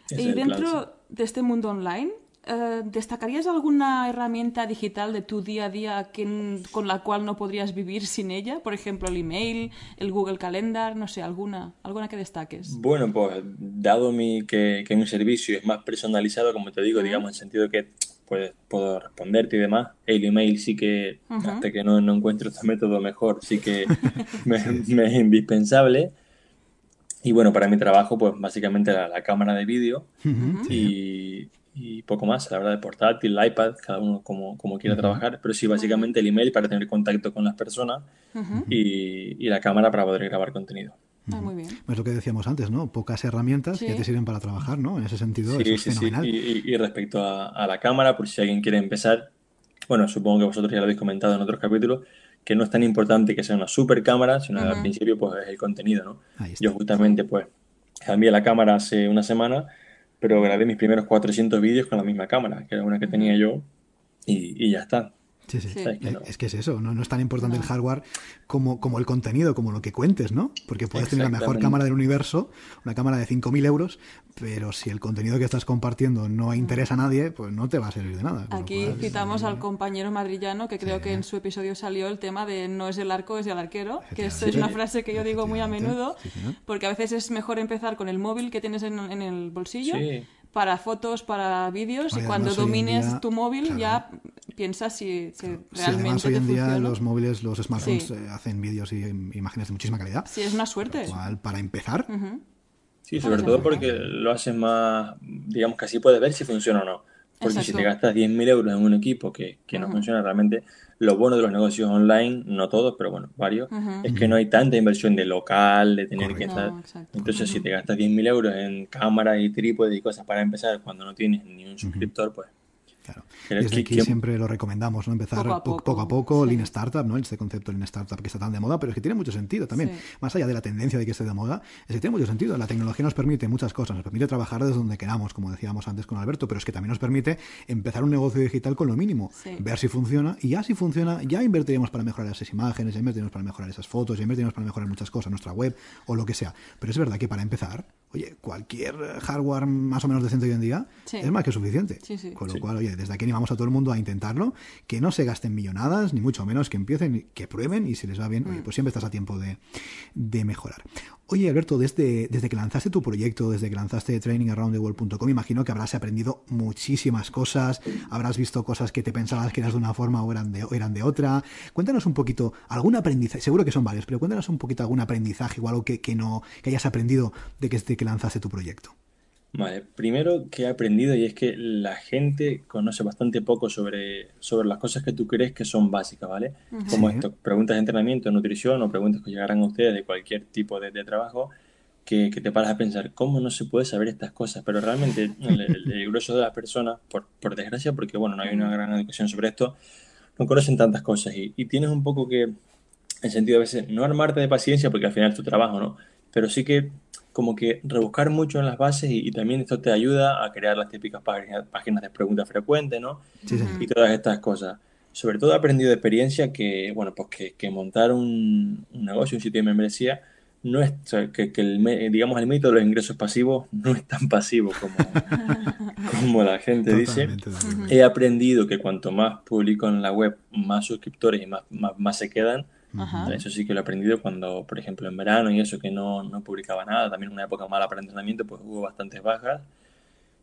y 0.10 0.32
dentro 0.32 0.94
de 1.10 1.24
este 1.24 1.42
mundo 1.42 1.70
online, 1.70 2.12
eh, 2.48 2.82
¿destacarías 2.86 3.48
alguna 3.48 4.08
herramienta 4.08 4.68
digital 4.68 5.14
de 5.14 5.22
tu 5.22 5.42
día 5.42 5.66
a 5.66 5.70
día 5.70 6.10
que, 6.14 6.62
con 6.72 6.88
la 6.88 7.00
cual 7.02 7.26
no 7.26 7.36
podrías 7.36 7.74
vivir 7.74 8.06
sin 8.06 8.30
ella? 8.30 8.60
Por 8.62 8.74
ejemplo, 8.74 9.10
el 9.10 9.18
email, 9.18 9.72
el 9.98 10.12
Google 10.12 10.38
Calendar, 10.38 10.96
no 10.96 11.08
sé, 11.08 11.24
alguna, 11.24 11.74
alguna 11.82 12.08
que 12.08 12.18
destaques. 12.18 12.80
Bueno, 12.80 13.12
pues 13.12 13.42
dado 13.58 14.12
mi, 14.12 14.46
que, 14.46 14.84
que 14.88 14.96
mi 14.96 15.08
servicio 15.08 15.58
es 15.58 15.66
más 15.66 15.84
personalizado, 15.84 16.54
como 16.54 16.72
te 16.72 16.84
digo, 16.84 17.02
digamos, 17.02 17.30
en 17.30 17.34
el 17.34 17.40
sentido 17.40 17.70
que 17.70 17.94
pues, 18.28 18.54
puedo 18.68 19.00
responderte 19.00 19.56
y 19.58 19.60
demás, 19.60 19.90
el 20.06 20.24
email 20.24 20.60
sí 20.60 20.76
que, 20.76 21.20
hasta 21.30 21.72
que 21.72 21.84
no, 21.84 22.00
no 22.00 22.14
encuentro 22.14 22.50
otro 22.50 22.62
método 22.64 23.00
mejor, 23.02 23.40
sí 23.42 23.60
que 23.60 23.86
me, 24.46 24.60
me 24.88 25.08
es 25.08 25.14
indispensable. 25.14 26.12
Y 27.26 27.32
bueno, 27.32 27.52
para 27.52 27.68
mi 27.68 27.76
trabajo, 27.76 28.20
pues 28.20 28.34
básicamente 28.38 28.94
la, 28.94 29.08
la 29.08 29.24
cámara 29.24 29.56
de 29.56 29.66
vídeo 29.66 30.06
y, 30.70 31.50
y, 31.74 32.04
poco 32.04 32.28
más, 32.28 32.52
la 32.52 32.60
verdad, 32.60 32.74
de 32.74 32.78
portátil, 32.78 33.36
el 33.36 33.48
iPad, 33.48 33.74
cada 33.84 33.98
uno 33.98 34.22
como, 34.22 34.56
como 34.60 34.78
quiera 34.78 34.96
trabajar, 34.96 35.40
pero 35.42 35.52
sí, 35.52 35.66
básicamente 35.66 36.20
el 36.20 36.28
email 36.28 36.52
para 36.52 36.70
tener 36.70 36.88
contacto 36.88 37.34
con 37.34 37.44
las 37.44 37.56
personas 37.56 38.04
y, 38.70 39.44
y, 39.44 39.50
la 39.50 39.60
cámara 39.60 39.90
para 39.90 40.06
poder 40.06 40.26
grabar 40.26 40.52
contenido. 40.52 40.94
Ah, 41.34 41.42
muy 41.42 41.56
bien. 41.56 41.70
Es 41.90 41.98
lo 41.98 42.04
que 42.04 42.12
decíamos 42.12 42.46
antes, 42.46 42.70
¿no? 42.70 42.92
Pocas 42.92 43.26
herramientas 43.26 43.80
que 43.80 43.96
te 43.96 44.04
sirven 44.04 44.24
para 44.24 44.40
trabajar, 44.40 44.78
¿no? 44.78 45.00
En 45.00 45.06
ese 45.06 45.18
sentido, 45.18 45.58
sí, 45.58 45.74
es 45.74 45.82
sí, 45.82 45.90
fenomenal. 45.90 46.24
Sí. 46.26 46.62
Y, 46.64 46.74
y, 46.74 46.78
respecto 46.78 47.24
a, 47.24 47.48
a, 47.48 47.66
la 47.66 47.80
cámara, 47.80 48.16
por 48.16 48.28
si 48.28 48.42
alguien 48.42 48.62
quiere 48.62 48.78
empezar, 48.78 49.32
bueno, 49.88 50.08
supongo 50.08 50.42
que 50.42 50.46
vosotros 50.46 50.72
ya 50.72 50.78
lo 50.78 50.84
habéis 50.84 51.00
comentado 51.00 51.34
en 51.34 51.42
otros 51.42 51.60
capítulos, 51.60 52.02
que 52.46 52.56
no 52.56 52.64
es 52.64 52.70
tan 52.70 52.84
importante 52.84 53.36
que 53.36 53.44
sea 53.44 53.56
una 53.56 53.68
super 53.68 54.02
cámara, 54.04 54.40
sino 54.40 54.62
al 54.62 54.82
principio 54.82 55.18
pues 55.18 55.44
es 55.44 55.50
el 55.50 55.58
contenido, 55.58 56.04
¿no? 56.06 56.22
Yo 56.62 56.72
justamente 56.72 57.24
pues 57.24 57.48
cambié 58.06 58.30
la 58.32 58.44
cámara 58.44 58.76
hace 58.76 59.10
una 59.10 59.24
semana, 59.24 59.66
pero 60.20 60.42
grabé 60.42 60.66
mis 60.66 60.78
primeros 60.78 61.06
400 61.06 61.60
vídeos 61.60 61.88
con 61.88 61.98
la 61.98 62.04
misma 62.04 62.28
cámara, 62.28 62.66
que 62.68 62.76
era 62.76 62.84
una 62.84 63.00
que 63.00 63.08
tenía 63.08 63.36
yo, 63.36 63.62
y, 64.28 64.64
y 64.64 64.72
ya 64.72 64.82
está. 64.82 65.12
Sí, 65.48 65.62
sí. 65.62 65.70
Es, 66.26 66.38
que 66.38 66.48
es 66.48 66.54
eso, 66.54 66.80
¿no? 66.82 66.94
no 66.94 67.02
es 67.02 67.10
tan 67.10 67.22
importante 67.22 67.58
el 67.58 67.64
hardware 67.64 68.04
como, 68.48 68.80
como 68.80 69.00
el 69.00 69.06
contenido, 69.06 69.56
como 69.56 69.72
lo 69.72 69.82
que 69.82 69.92
cuentes, 69.92 70.32
¿no? 70.32 70.52
Porque 70.68 70.88
puedes 70.88 71.10
tener 71.10 71.26
la 71.26 71.38
mejor 71.38 71.60
cámara 71.60 71.84
del 71.84 71.94
universo, 71.94 72.50
una 72.84 72.96
cámara 72.96 73.18
de 73.18 73.28
5.000 73.28 73.66
euros, 73.66 74.00
pero 74.40 74.72
si 74.72 74.90
el 74.90 75.00
contenido 75.00 75.38
que 75.38 75.46
estás 75.46 75.66
compartiendo 75.66 76.28
no 76.30 76.54
interesa 76.54 76.96
a 76.96 76.98
nadie, 76.98 77.32
pues 77.32 77.52
no 77.54 77.70
te 77.70 77.80
va 77.80 77.88
a 77.88 77.92
servir 77.92 78.18
de 78.18 78.24
nada. 78.24 78.48
Aquí 78.50 78.88
citamos 79.00 79.44
al 79.44 79.60
compañero 79.60 80.12
madrillano, 80.12 80.68
que 80.68 80.80
creo 80.80 81.02
que 81.02 81.14
en 81.14 81.24
su 81.24 81.38
episodio 81.38 81.76
salió 81.76 82.08
el 82.08 82.20
tema 82.20 82.46
de 82.46 82.68
no 82.68 82.88
es 82.90 82.98
el 82.98 83.12
arco, 83.12 83.38
es 83.38 83.48
el 83.48 83.58
arquero, 83.58 84.02
que 84.16 84.26
es 84.26 84.42
una 84.56 84.70
frase 84.70 85.04
que 85.04 85.14
yo 85.14 85.24
digo 85.24 85.48
muy 85.48 85.60
a 85.60 85.68
menudo, 85.68 86.16
porque 86.66 86.86
a 86.86 86.90
veces 86.90 87.12
es 87.12 87.32
mejor 87.32 87.60
empezar 87.60 87.96
con 87.96 88.10
el 88.10 88.20
móvil 88.20 88.52
que 88.52 88.62
tienes 88.62 88.84
en, 88.84 89.00
en 89.00 89.22
el 89.22 89.52
bolsillo 89.52 89.96
para 90.56 90.78
fotos, 90.78 91.22
para 91.22 91.70
vídeos, 91.70 92.16
y 92.16 92.22
cuando 92.22 92.56
domines 92.56 93.20
tu 93.20 93.30
móvil 93.30 93.76
ya 93.78 94.10
piensas 94.56 94.98
si, 94.98 95.34
realmente 95.40 95.82
además 95.82 96.26
hoy 96.26 96.36
en 96.36 96.48
día 96.48 96.80
los 96.80 97.02
móviles, 97.02 97.44
los 97.44 97.60
smartphones 97.60 98.12
eh, 98.12 98.28
hacen 98.30 98.62
vídeos 98.62 98.92
y 98.94 99.04
imágenes 99.04 99.68
de 99.68 99.74
muchísima 99.74 99.98
calidad. 99.98 100.26
Sí, 100.28 100.42
es 100.42 100.54
una 100.54 100.66
suerte. 100.66 101.06
Igual, 101.06 101.40
para 101.40 101.60
empezar. 101.60 102.06
Sí, 103.02 103.22
sobre 103.22 103.44
todo 103.44 103.62
porque 103.62 103.92
lo 103.94 104.32
haces 104.32 104.56
más, 104.56 105.16
digamos 105.22 105.78
que 105.78 105.86
así 105.86 106.00
puedes 106.00 106.20
ver 106.20 106.34
si 106.34 106.44
funciona 106.44 106.82
o 106.82 106.86
no. 106.86 107.04
Porque 107.40 107.62
si 107.62 107.74
te 107.74 107.84
gastas 107.84 108.16
10.000 108.16 108.48
euros 108.48 108.74
en 108.74 108.82
un 108.82 108.94
equipo 108.94 109.32
que, 109.32 109.60
que 109.68 109.78
no 109.78 109.92
funciona 109.92 110.22
realmente, 110.22 110.64
lo 111.00 111.18
bueno 111.18 111.36
de 111.36 111.42
los 111.42 111.52
negocios 111.52 111.90
online, 111.90 112.44
no 112.46 112.70
todos, 112.70 112.96
pero 112.98 113.12
bueno, 113.12 113.30
varios, 113.36 113.70
es 114.04 114.14
que 114.14 114.28
no 114.28 114.38
hay 114.38 114.46
tanta 114.46 114.78
inversión 114.78 115.16
de 115.16 115.26
local, 115.26 115.96
de 115.96 116.08
tener 116.08 116.34
que 116.36 116.46
estar. 116.46 116.72
Entonces, 117.14 117.50
si 117.50 117.60
te 117.60 117.70
gastas 117.70 117.98
10.000 117.98 118.28
euros 118.28 118.56
en 118.56 118.86
cámaras 118.86 119.40
y 119.40 119.50
trípodes 119.50 119.96
y 119.96 120.02
cosas 120.02 120.26
para 120.26 120.42
empezar 120.42 120.82
cuando 120.82 121.04
no 121.04 121.14
tienes 121.14 121.44
ni 121.44 121.66
un 121.66 121.78
suscriptor, 121.78 122.34
pues 122.34 122.48
Claro. 123.06 123.24
Desde 123.50 123.82
aquí 123.82 124.02
siempre 124.02 124.38
lo 124.38 124.48
recomendamos, 124.48 125.08
¿no? 125.08 125.14
Empezar 125.14 125.44
poco 125.44 125.54
a 125.54 125.64
poco, 125.64 125.84
poco, 125.84 126.02
a 126.02 126.08
poco 126.08 126.46
Lean 126.46 126.62
Startup, 126.62 127.06
¿no? 127.06 127.18
Este 127.18 127.38
concepto 127.38 127.72
Lean 127.72 127.84
Startup 127.84 128.20
que 128.20 128.28
está 128.28 128.40
tan 128.40 128.52
de 128.52 128.60
moda, 128.60 128.80
pero 128.80 128.92
es 128.92 128.96
que 128.96 129.02
tiene 129.02 129.16
mucho 129.16 129.32
sentido 129.32 129.68
también. 129.68 129.92
Más 130.22 130.36
allá 130.36 130.48
de 130.48 130.54
la 130.54 130.62
tendencia 130.62 130.98
de 130.98 131.06
que 131.06 131.12
esté 131.12 131.24
de 131.24 131.34
moda, 131.34 131.62
es 131.88 131.96
que 131.96 132.02
tiene 132.02 132.12
mucho 132.12 132.26
sentido. 132.26 132.58
La 132.58 132.68
tecnología 132.68 133.04
nos 133.04 133.14
permite 133.14 133.48
muchas 133.48 133.74
cosas, 133.74 133.96
nos 133.96 134.04
permite 134.04 134.28
trabajar 134.28 134.64
desde 134.64 134.78
donde 134.78 134.98
queramos, 134.98 135.34
como 135.34 135.52
decíamos 135.52 135.88
antes 135.88 136.06
con 136.06 136.18
Alberto, 136.18 136.48
pero 136.48 136.58
es 136.58 136.66
que 136.66 136.72
también 136.72 136.90
nos 136.90 137.00
permite 137.00 137.38
empezar 137.68 138.04
un 138.04 138.10
negocio 138.10 138.42
digital 138.42 138.76
con 138.76 138.88
lo 138.88 138.96
mínimo, 138.96 139.32
ver 139.60 139.78
si 139.78 139.88
funciona 139.88 140.38
y 140.42 140.50
ya 140.50 140.64
si 140.64 140.74
funciona, 140.74 141.22
ya 141.24 141.44
invertiremos 141.44 141.90
para 141.90 142.04
mejorar 142.04 142.32
esas 142.32 142.52
imágenes, 142.52 142.94
ya 142.94 143.00
invertiremos 143.00 143.32
para 143.32 143.44
mejorar 143.44 143.70
esas 143.70 143.88
fotos, 143.88 144.18
ya 144.18 144.24
invertiremos 144.24 144.54
para 144.54 144.66
mejorar 144.66 144.90
muchas 144.90 145.12
cosas, 145.12 145.30
nuestra 145.30 145.52
web 145.52 145.76
o 146.06 146.16
lo 146.16 146.26
que 146.26 146.34
sea. 146.34 146.54
Pero 146.80 146.92
es 146.92 146.98
verdad 146.98 147.18
que 147.18 147.28
para 147.28 147.42
empezar, 147.42 147.86
oye, 148.14 148.36
cualquier 148.42 148.96
hardware 149.22 149.66
más 149.66 150.04
o 150.04 150.08
menos 150.08 150.24
decente 150.24 150.46
hoy 150.46 150.54
en 150.54 150.62
día 150.62 150.88
es 151.12 151.32
más 151.32 151.44
que 151.44 151.52
suficiente. 151.52 152.00
Con 152.34 152.48
lo 152.48 152.60
cual, 152.60 152.78
oye, 152.78 152.95
desde 152.96 153.14
aquí 153.14 153.26
animamos 153.26 153.52
a 153.52 153.56
todo 153.56 153.66
el 153.66 153.72
mundo 153.72 153.92
a 153.92 153.98
intentarlo, 153.98 154.54
que 154.88 155.02
no 155.02 155.12
se 155.12 155.26
gasten 155.26 155.54
millonadas, 155.56 156.14
ni 156.14 156.22
mucho 156.22 156.46
menos, 156.46 156.70
que 156.70 156.78
empiecen, 156.78 157.28
que 157.34 157.48
prueben 157.48 157.88
y 157.88 157.96
si 157.96 158.08
les 158.08 158.20
va 158.20 158.28
bien, 158.28 158.46
oye, 158.48 158.60
mm. 158.60 158.64
pues 158.64 158.76
siempre 158.76 158.90
estás 158.90 159.04
a 159.04 159.10
tiempo 159.10 159.38
de, 159.40 159.58
de 160.14 160.46
mejorar. 160.46 160.84
Oye, 161.28 161.50
Alberto, 161.50 161.80
desde, 161.80 162.28
desde 162.28 162.50
que 162.50 162.56
lanzaste 162.56 162.92
tu 162.92 163.02
proyecto, 163.02 163.50
desde 163.50 163.68
que 163.68 163.76
lanzaste 163.76 164.20
trainingaroundtheworld.com, 164.20 165.28
imagino 165.28 165.64
que 165.64 165.72
habrás 165.72 165.96
aprendido 165.96 166.44
muchísimas 166.50 167.32
cosas, 167.32 167.82
habrás 168.12 168.38
visto 168.38 168.64
cosas 168.64 168.92
que 168.92 169.02
te 169.02 169.12
pensabas 169.12 169.52
que 169.52 169.62
eras 169.62 169.74
de 169.74 169.80
una 169.80 169.96
forma 169.96 170.22
o 170.22 170.32
eran 170.32 170.52
de, 170.52 170.68
eran 170.72 170.94
de 170.94 171.02
otra. 171.02 171.44
Cuéntanos 171.74 172.06
un 172.06 172.14
poquito, 172.14 172.54
algún 172.68 172.96
aprendizaje, 172.96 173.42
seguro 173.42 173.66
que 173.66 173.72
son 173.72 173.84
varios, 173.84 174.06
pero 174.06 174.20
cuéntanos 174.20 174.50
un 174.50 174.60
poquito 174.60 174.84
algún 174.84 175.00
aprendizaje 175.00 175.60
o 175.62 175.68
algo 175.68 175.84
que, 175.84 176.00
que 176.00 176.14
no, 176.14 176.44
que 176.62 176.70
hayas 176.70 176.86
aprendido 176.86 177.34
de 177.60 177.70
que, 177.70 177.80
desde 177.80 177.98
que 177.98 178.06
lanzaste 178.06 178.40
tu 178.40 178.50
proyecto. 178.50 178.96
Vale, 179.58 179.84
primero 179.96 180.50
que 180.50 180.64
he 180.64 180.68
aprendido 180.68 181.16
y 181.16 181.26
es 181.26 181.34
que 181.34 181.56
la 181.56 181.96
gente 181.96 182.64
conoce 182.68 183.04
bastante 183.04 183.42
poco 183.42 183.70
sobre, 183.70 184.28
sobre 184.40 184.68
las 184.68 184.80
cosas 184.80 185.04
que 185.04 185.14
tú 185.14 185.28
crees 185.28 185.54
que 185.54 185.64
son 185.64 185.92
básicas, 185.92 186.30
¿vale? 186.30 186.54
Como 186.90 187.10
esto, 187.10 187.32
preguntas 187.32 187.76
de 187.76 187.80
entrenamiento, 187.80 188.32
nutrición 188.32 188.82
o 188.82 188.90
preguntas 188.90 189.22
que 189.24 189.32
llegarán 189.32 189.60
a 189.60 189.66
ustedes 189.66 189.94
de 189.94 190.04
cualquier 190.04 190.46
tipo 190.46 190.80
de, 190.80 190.92
trabajo, 191.04 191.52
que, 192.04 192.30
que, 192.32 192.42
te 192.42 192.52
paras 192.52 192.72
a 192.72 192.78
pensar, 192.78 193.12
¿cómo 193.14 193.40
no 193.40 193.50
se 193.50 193.66
puede 193.66 193.86
saber 193.86 194.10
estas 194.10 194.32
cosas? 194.32 194.64
Pero 194.66 194.82
realmente 194.82 195.32
el, 195.42 196.08
grueso 196.10 196.36
de 196.36 196.42
las 196.42 196.54
personas, 196.54 197.00
por, 197.10 197.26
por, 197.40 197.56
desgracia, 197.56 197.94
porque 197.94 198.18
bueno, 198.18 198.36
no 198.36 198.44
hay 198.44 198.54
una 198.54 198.70
gran 198.70 198.94
educación 198.94 199.30
sobre 199.30 199.50
esto, 199.50 199.76
no 200.38 200.48
conocen 200.48 200.76
tantas 200.76 201.02
cosas 201.02 201.36
y, 201.36 201.54
y 201.56 201.66
tienes 201.66 201.90
un 201.90 202.04
poco 202.04 202.28
que, 202.28 202.50
en 203.22 203.32
sentido 203.32 203.58
a 203.58 203.62
veces, 203.62 203.88
no 203.90 204.04
armarte 204.04 204.42
de 204.42 204.50
paciencia 204.50 204.90
porque 204.90 205.06
al 205.06 205.14
final 205.14 205.30
es 205.30 205.36
tu 205.36 205.44
trabajo, 205.44 205.80
¿no? 205.80 205.98
Pero 206.32 206.50
sí 206.50 206.66
que 206.66 206.92
como 207.36 207.54
que 207.54 207.82
rebuscar 207.84 208.30
mucho 208.30 208.60
en 208.60 208.66
las 208.66 208.78
bases 208.78 209.10
y, 209.12 209.30
también 209.32 209.60
esto 209.60 209.82
te 209.82 209.92
ayuda 209.92 210.46
a 210.46 210.54
crear 210.54 210.78
las 210.78 210.88
típicas 210.88 211.22
páginas, 211.22 211.66
páginas 211.70 212.02
de 212.02 212.10
preguntas 212.10 212.48
frecuentes, 212.48 213.02
¿no? 213.02 213.20
Y 213.78 213.88
todas 213.88 214.12
estas 214.12 214.40
cosas. 214.40 214.80
Sobre 215.12 215.38
todo 215.38 215.52
he 215.52 215.56
aprendido 215.58 215.90
de 215.90 215.96
experiencia 215.96 216.54
que, 216.54 216.94
bueno, 216.96 217.14
pues 217.14 217.28
que, 217.28 217.54
que 217.58 217.70
montar 217.70 218.14
un, 218.14 218.86
un, 218.90 219.06
negocio, 219.06 219.36
un 219.38 219.42
sitio 219.42 219.60
de 219.60 219.66
membresía, 219.66 220.22
no 220.64 220.82
es, 220.82 220.94
que, 221.34 221.52
que, 221.52 221.60
el, 221.60 222.10
digamos, 222.10 222.40
el 222.40 222.48
mito 222.48 222.70
de 222.70 222.76
los 222.76 222.84
ingresos 222.84 223.18
pasivos 223.18 223.68
no 223.74 223.92
es 223.92 224.06
tan 224.06 224.30
pasivo 224.30 224.72
como, 224.80 224.96
como 226.22 226.42
la 226.42 226.60
gente 226.60 226.96
dice. 226.96 227.28
He 227.90 228.02
aprendido 228.02 228.66
que 228.66 228.80
cuanto 228.80 229.12
más 229.12 229.42
publico 229.42 229.90
en 229.90 230.02
la 230.02 230.14
web, 230.14 230.38
más 230.54 230.86
suscriptores 230.86 231.42
y 231.42 231.48
más, 231.48 231.64
más, 231.98 232.18
se 232.18 232.30
quedan. 232.30 232.66
Eso 233.34 233.50
sí 233.50 233.66
que 233.66 233.74
lo 233.74 233.80
he 233.80 233.82
aprendido 233.82 234.22
cuando, 234.22 234.66
por 234.66 234.80
ejemplo, 234.80 235.08
en 235.08 235.18
verano 235.18 235.52
y 235.52 235.60
eso 235.60 235.80
que 235.80 235.92
no, 235.92 236.24
no 236.24 236.42
publicaba 236.42 236.86
nada, 236.86 237.10
también 237.10 237.32
una 237.32 237.44
época 237.46 237.68
mala 237.68 237.88
para 237.88 238.02
entrenamiento, 238.02 238.46
pues 238.46 238.62
hubo 238.64 238.82
bastantes 238.82 239.22
bajas. 239.22 239.62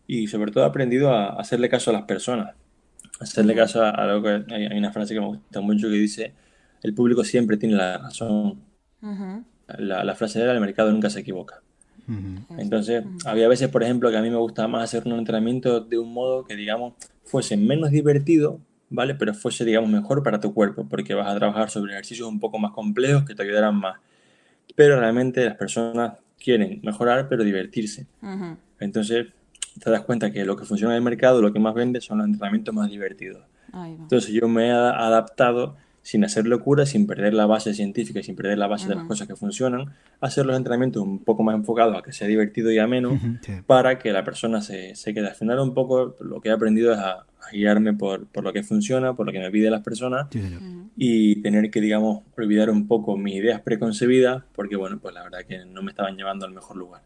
Y 0.06 0.26
sobre 0.26 0.50
todo 0.52 0.64
he 0.64 0.66
aprendido 0.66 1.12
a 1.12 1.40
hacerle 1.40 1.68
caso 1.68 1.90
a 1.90 1.94
las 1.94 2.02
personas. 2.02 2.54
Hacerle 3.20 3.54
caso 3.54 3.82
a, 3.82 3.90
algo 3.90 4.22
que 4.22 4.54
hay, 4.54 4.66
una 4.78 4.92
frase 4.92 5.14
que 5.14 5.20
me 5.20 5.26
gusta 5.26 5.60
mucho 5.60 5.88
que 5.88 5.94
dice, 5.94 6.32
el 6.82 6.94
público 6.94 7.24
siempre 7.24 7.56
tiene 7.56 7.76
la 7.76 7.98
razón 7.98 8.60
la, 9.78 10.14
frase 10.14 10.40
era 10.40 10.52
el 10.52 10.60
mercado 10.60 10.90
nunca 10.90 11.10
se 11.10 11.20
equivoca. 11.20 11.62
Entonces, 12.58 13.04
había 13.24 13.48
veces, 13.48 13.68
por 13.68 13.82
ejemplo, 13.82 14.10
que 14.10 14.16
a 14.16 14.22
mí 14.22 14.28
me 14.28 14.36
gustaba 14.36 14.68
más 14.68 14.84
hacer 14.84 15.06
un 15.06 15.18
entrenamiento 15.18 15.80
de 15.80 15.98
un 15.98 16.12
modo 16.12 16.44
que, 16.44 16.56
digamos, 16.56 16.94
fuese 17.24 17.56
menos 17.56 17.90
divertido, 17.90 18.60
¿vale? 18.92 19.14
Pero 19.14 19.34
fuese, 19.34 19.64
digamos, 19.64 19.90
mejor 19.90 20.22
para 20.22 20.38
tu 20.38 20.54
cuerpo, 20.54 20.86
porque 20.88 21.14
vas 21.14 21.26
a 21.26 21.36
trabajar 21.36 21.70
sobre 21.70 21.92
ejercicios 21.92 22.28
un 22.28 22.38
poco 22.38 22.58
más 22.58 22.72
complejos 22.72 23.24
que 23.24 23.34
te 23.34 23.42
ayudarán 23.42 23.76
más. 23.76 23.98
Pero 24.76 25.00
realmente 25.00 25.44
las 25.44 25.56
personas 25.56 26.14
quieren 26.38 26.80
mejorar, 26.82 27.28
pero 27.28 27.42
divertirse. 27.42 28.06
Entonces, 28.78 29.28
te 29.82 29.90
das 29.90 30.02
cuenta 30.02 30.30
que 30.30 30.44
lo 30.44 30.56
que 30.56 30.64
funciona 30.64 30.92
en 30.94 30.98
el 30.98 31.02
mercado, 31.02 31.40
lo 31.40 31.52
que 31.52 31.58
más 31.58 31.74
vende 31.74 32.00
son 32.00 32.18
los 32.18 32.26
entrenamientos 32.26 32.74
más 32.74 32.90
divertidos. 32.90 33.42
Entonces, 33.74 34.30
yo 34.30 34.46
me 34.48 34.68
he 34.68 34.70
adaptado 34.70 35.76
sin 36.02 36.24
hacer 36.24 36.46
locura, 36.46 36.84
sin 36.84 37.06
perder 37.06 37.32
la 37.32 37.46
base 37.46 37.72
científica 37.74 38.20
y 38.20 38.22
sin 38.24 38.34
perder 38.34 38.58
la 38.58 38.66
base 38.66 38.88
de 38.88 38.96
las 38.96 39.04
cosas 39.04 39.28
que 39.28 39.36
funcionan, 39.36 39.94
hacer 40.20 40.44
los 40.44 40.56
entrenamientos 40.56 41.00
un 41.02 41.20
poco 41.20 41.44
más 41.44 41.54
enfocados 41.54 41.96
a 41.96 42.02
que 42.02 42.12
sea 42.12 42.26
divertido 42.26 42.72
y 42.72 42.78
ameno 42.78 43.18
para 43.66 43.98
que 44.00 44.12
la 44.12 44.24
persona 44.24 44.60
se, 44.60 44.96
se, 44.96 45.14
quede. 45.14 45.28
Al 45.28 45.36
final 45.36 45.60
un 45.60 45.74
poco 45.74 46.16
lo 46.20 46.40
que 46.40 46.48
he 46.48 46.52
aprendido 46.52 46.92
es 46.92 46.98
a, 46.98 47.24
guiarme 47.50 47.92
por, 47.92 48.26
por, 48.26 48.44
lo 48.44 48.52
que 48.52 48.62
funciona, 48.62 49.14
por 49.14 49.26
lo 49.26 49.32
que 49.32 49.40
me 49.40 49.50
piden 49.50 49.72
las 49.72 49.82
personas 49.82 50.28
y 50.96 51.36
tener 51.42 51.70
que, 51.70 51.80
digamos, 51.80 52.22
olvidar 52.36 52.70
un 52.70 52.86
poco 52.86 53.16
mis 53.16 53.36
ideas 53.36 53.60
preconcebidas 53.60 54.42
porque, 54.54 54.76
bueno, 54.76 54.98
pues 55.00 55.14
la 55.14 55.22
verdad 55.22 55.40
que 55.46 55.64
no 55.64 55.82
me 55.82 55.90
estaban 55.90 56.16
llevando 56.16 56.46
al 56.46 56.52
mejor 56.52 56.76
lugar. 56.76 57.02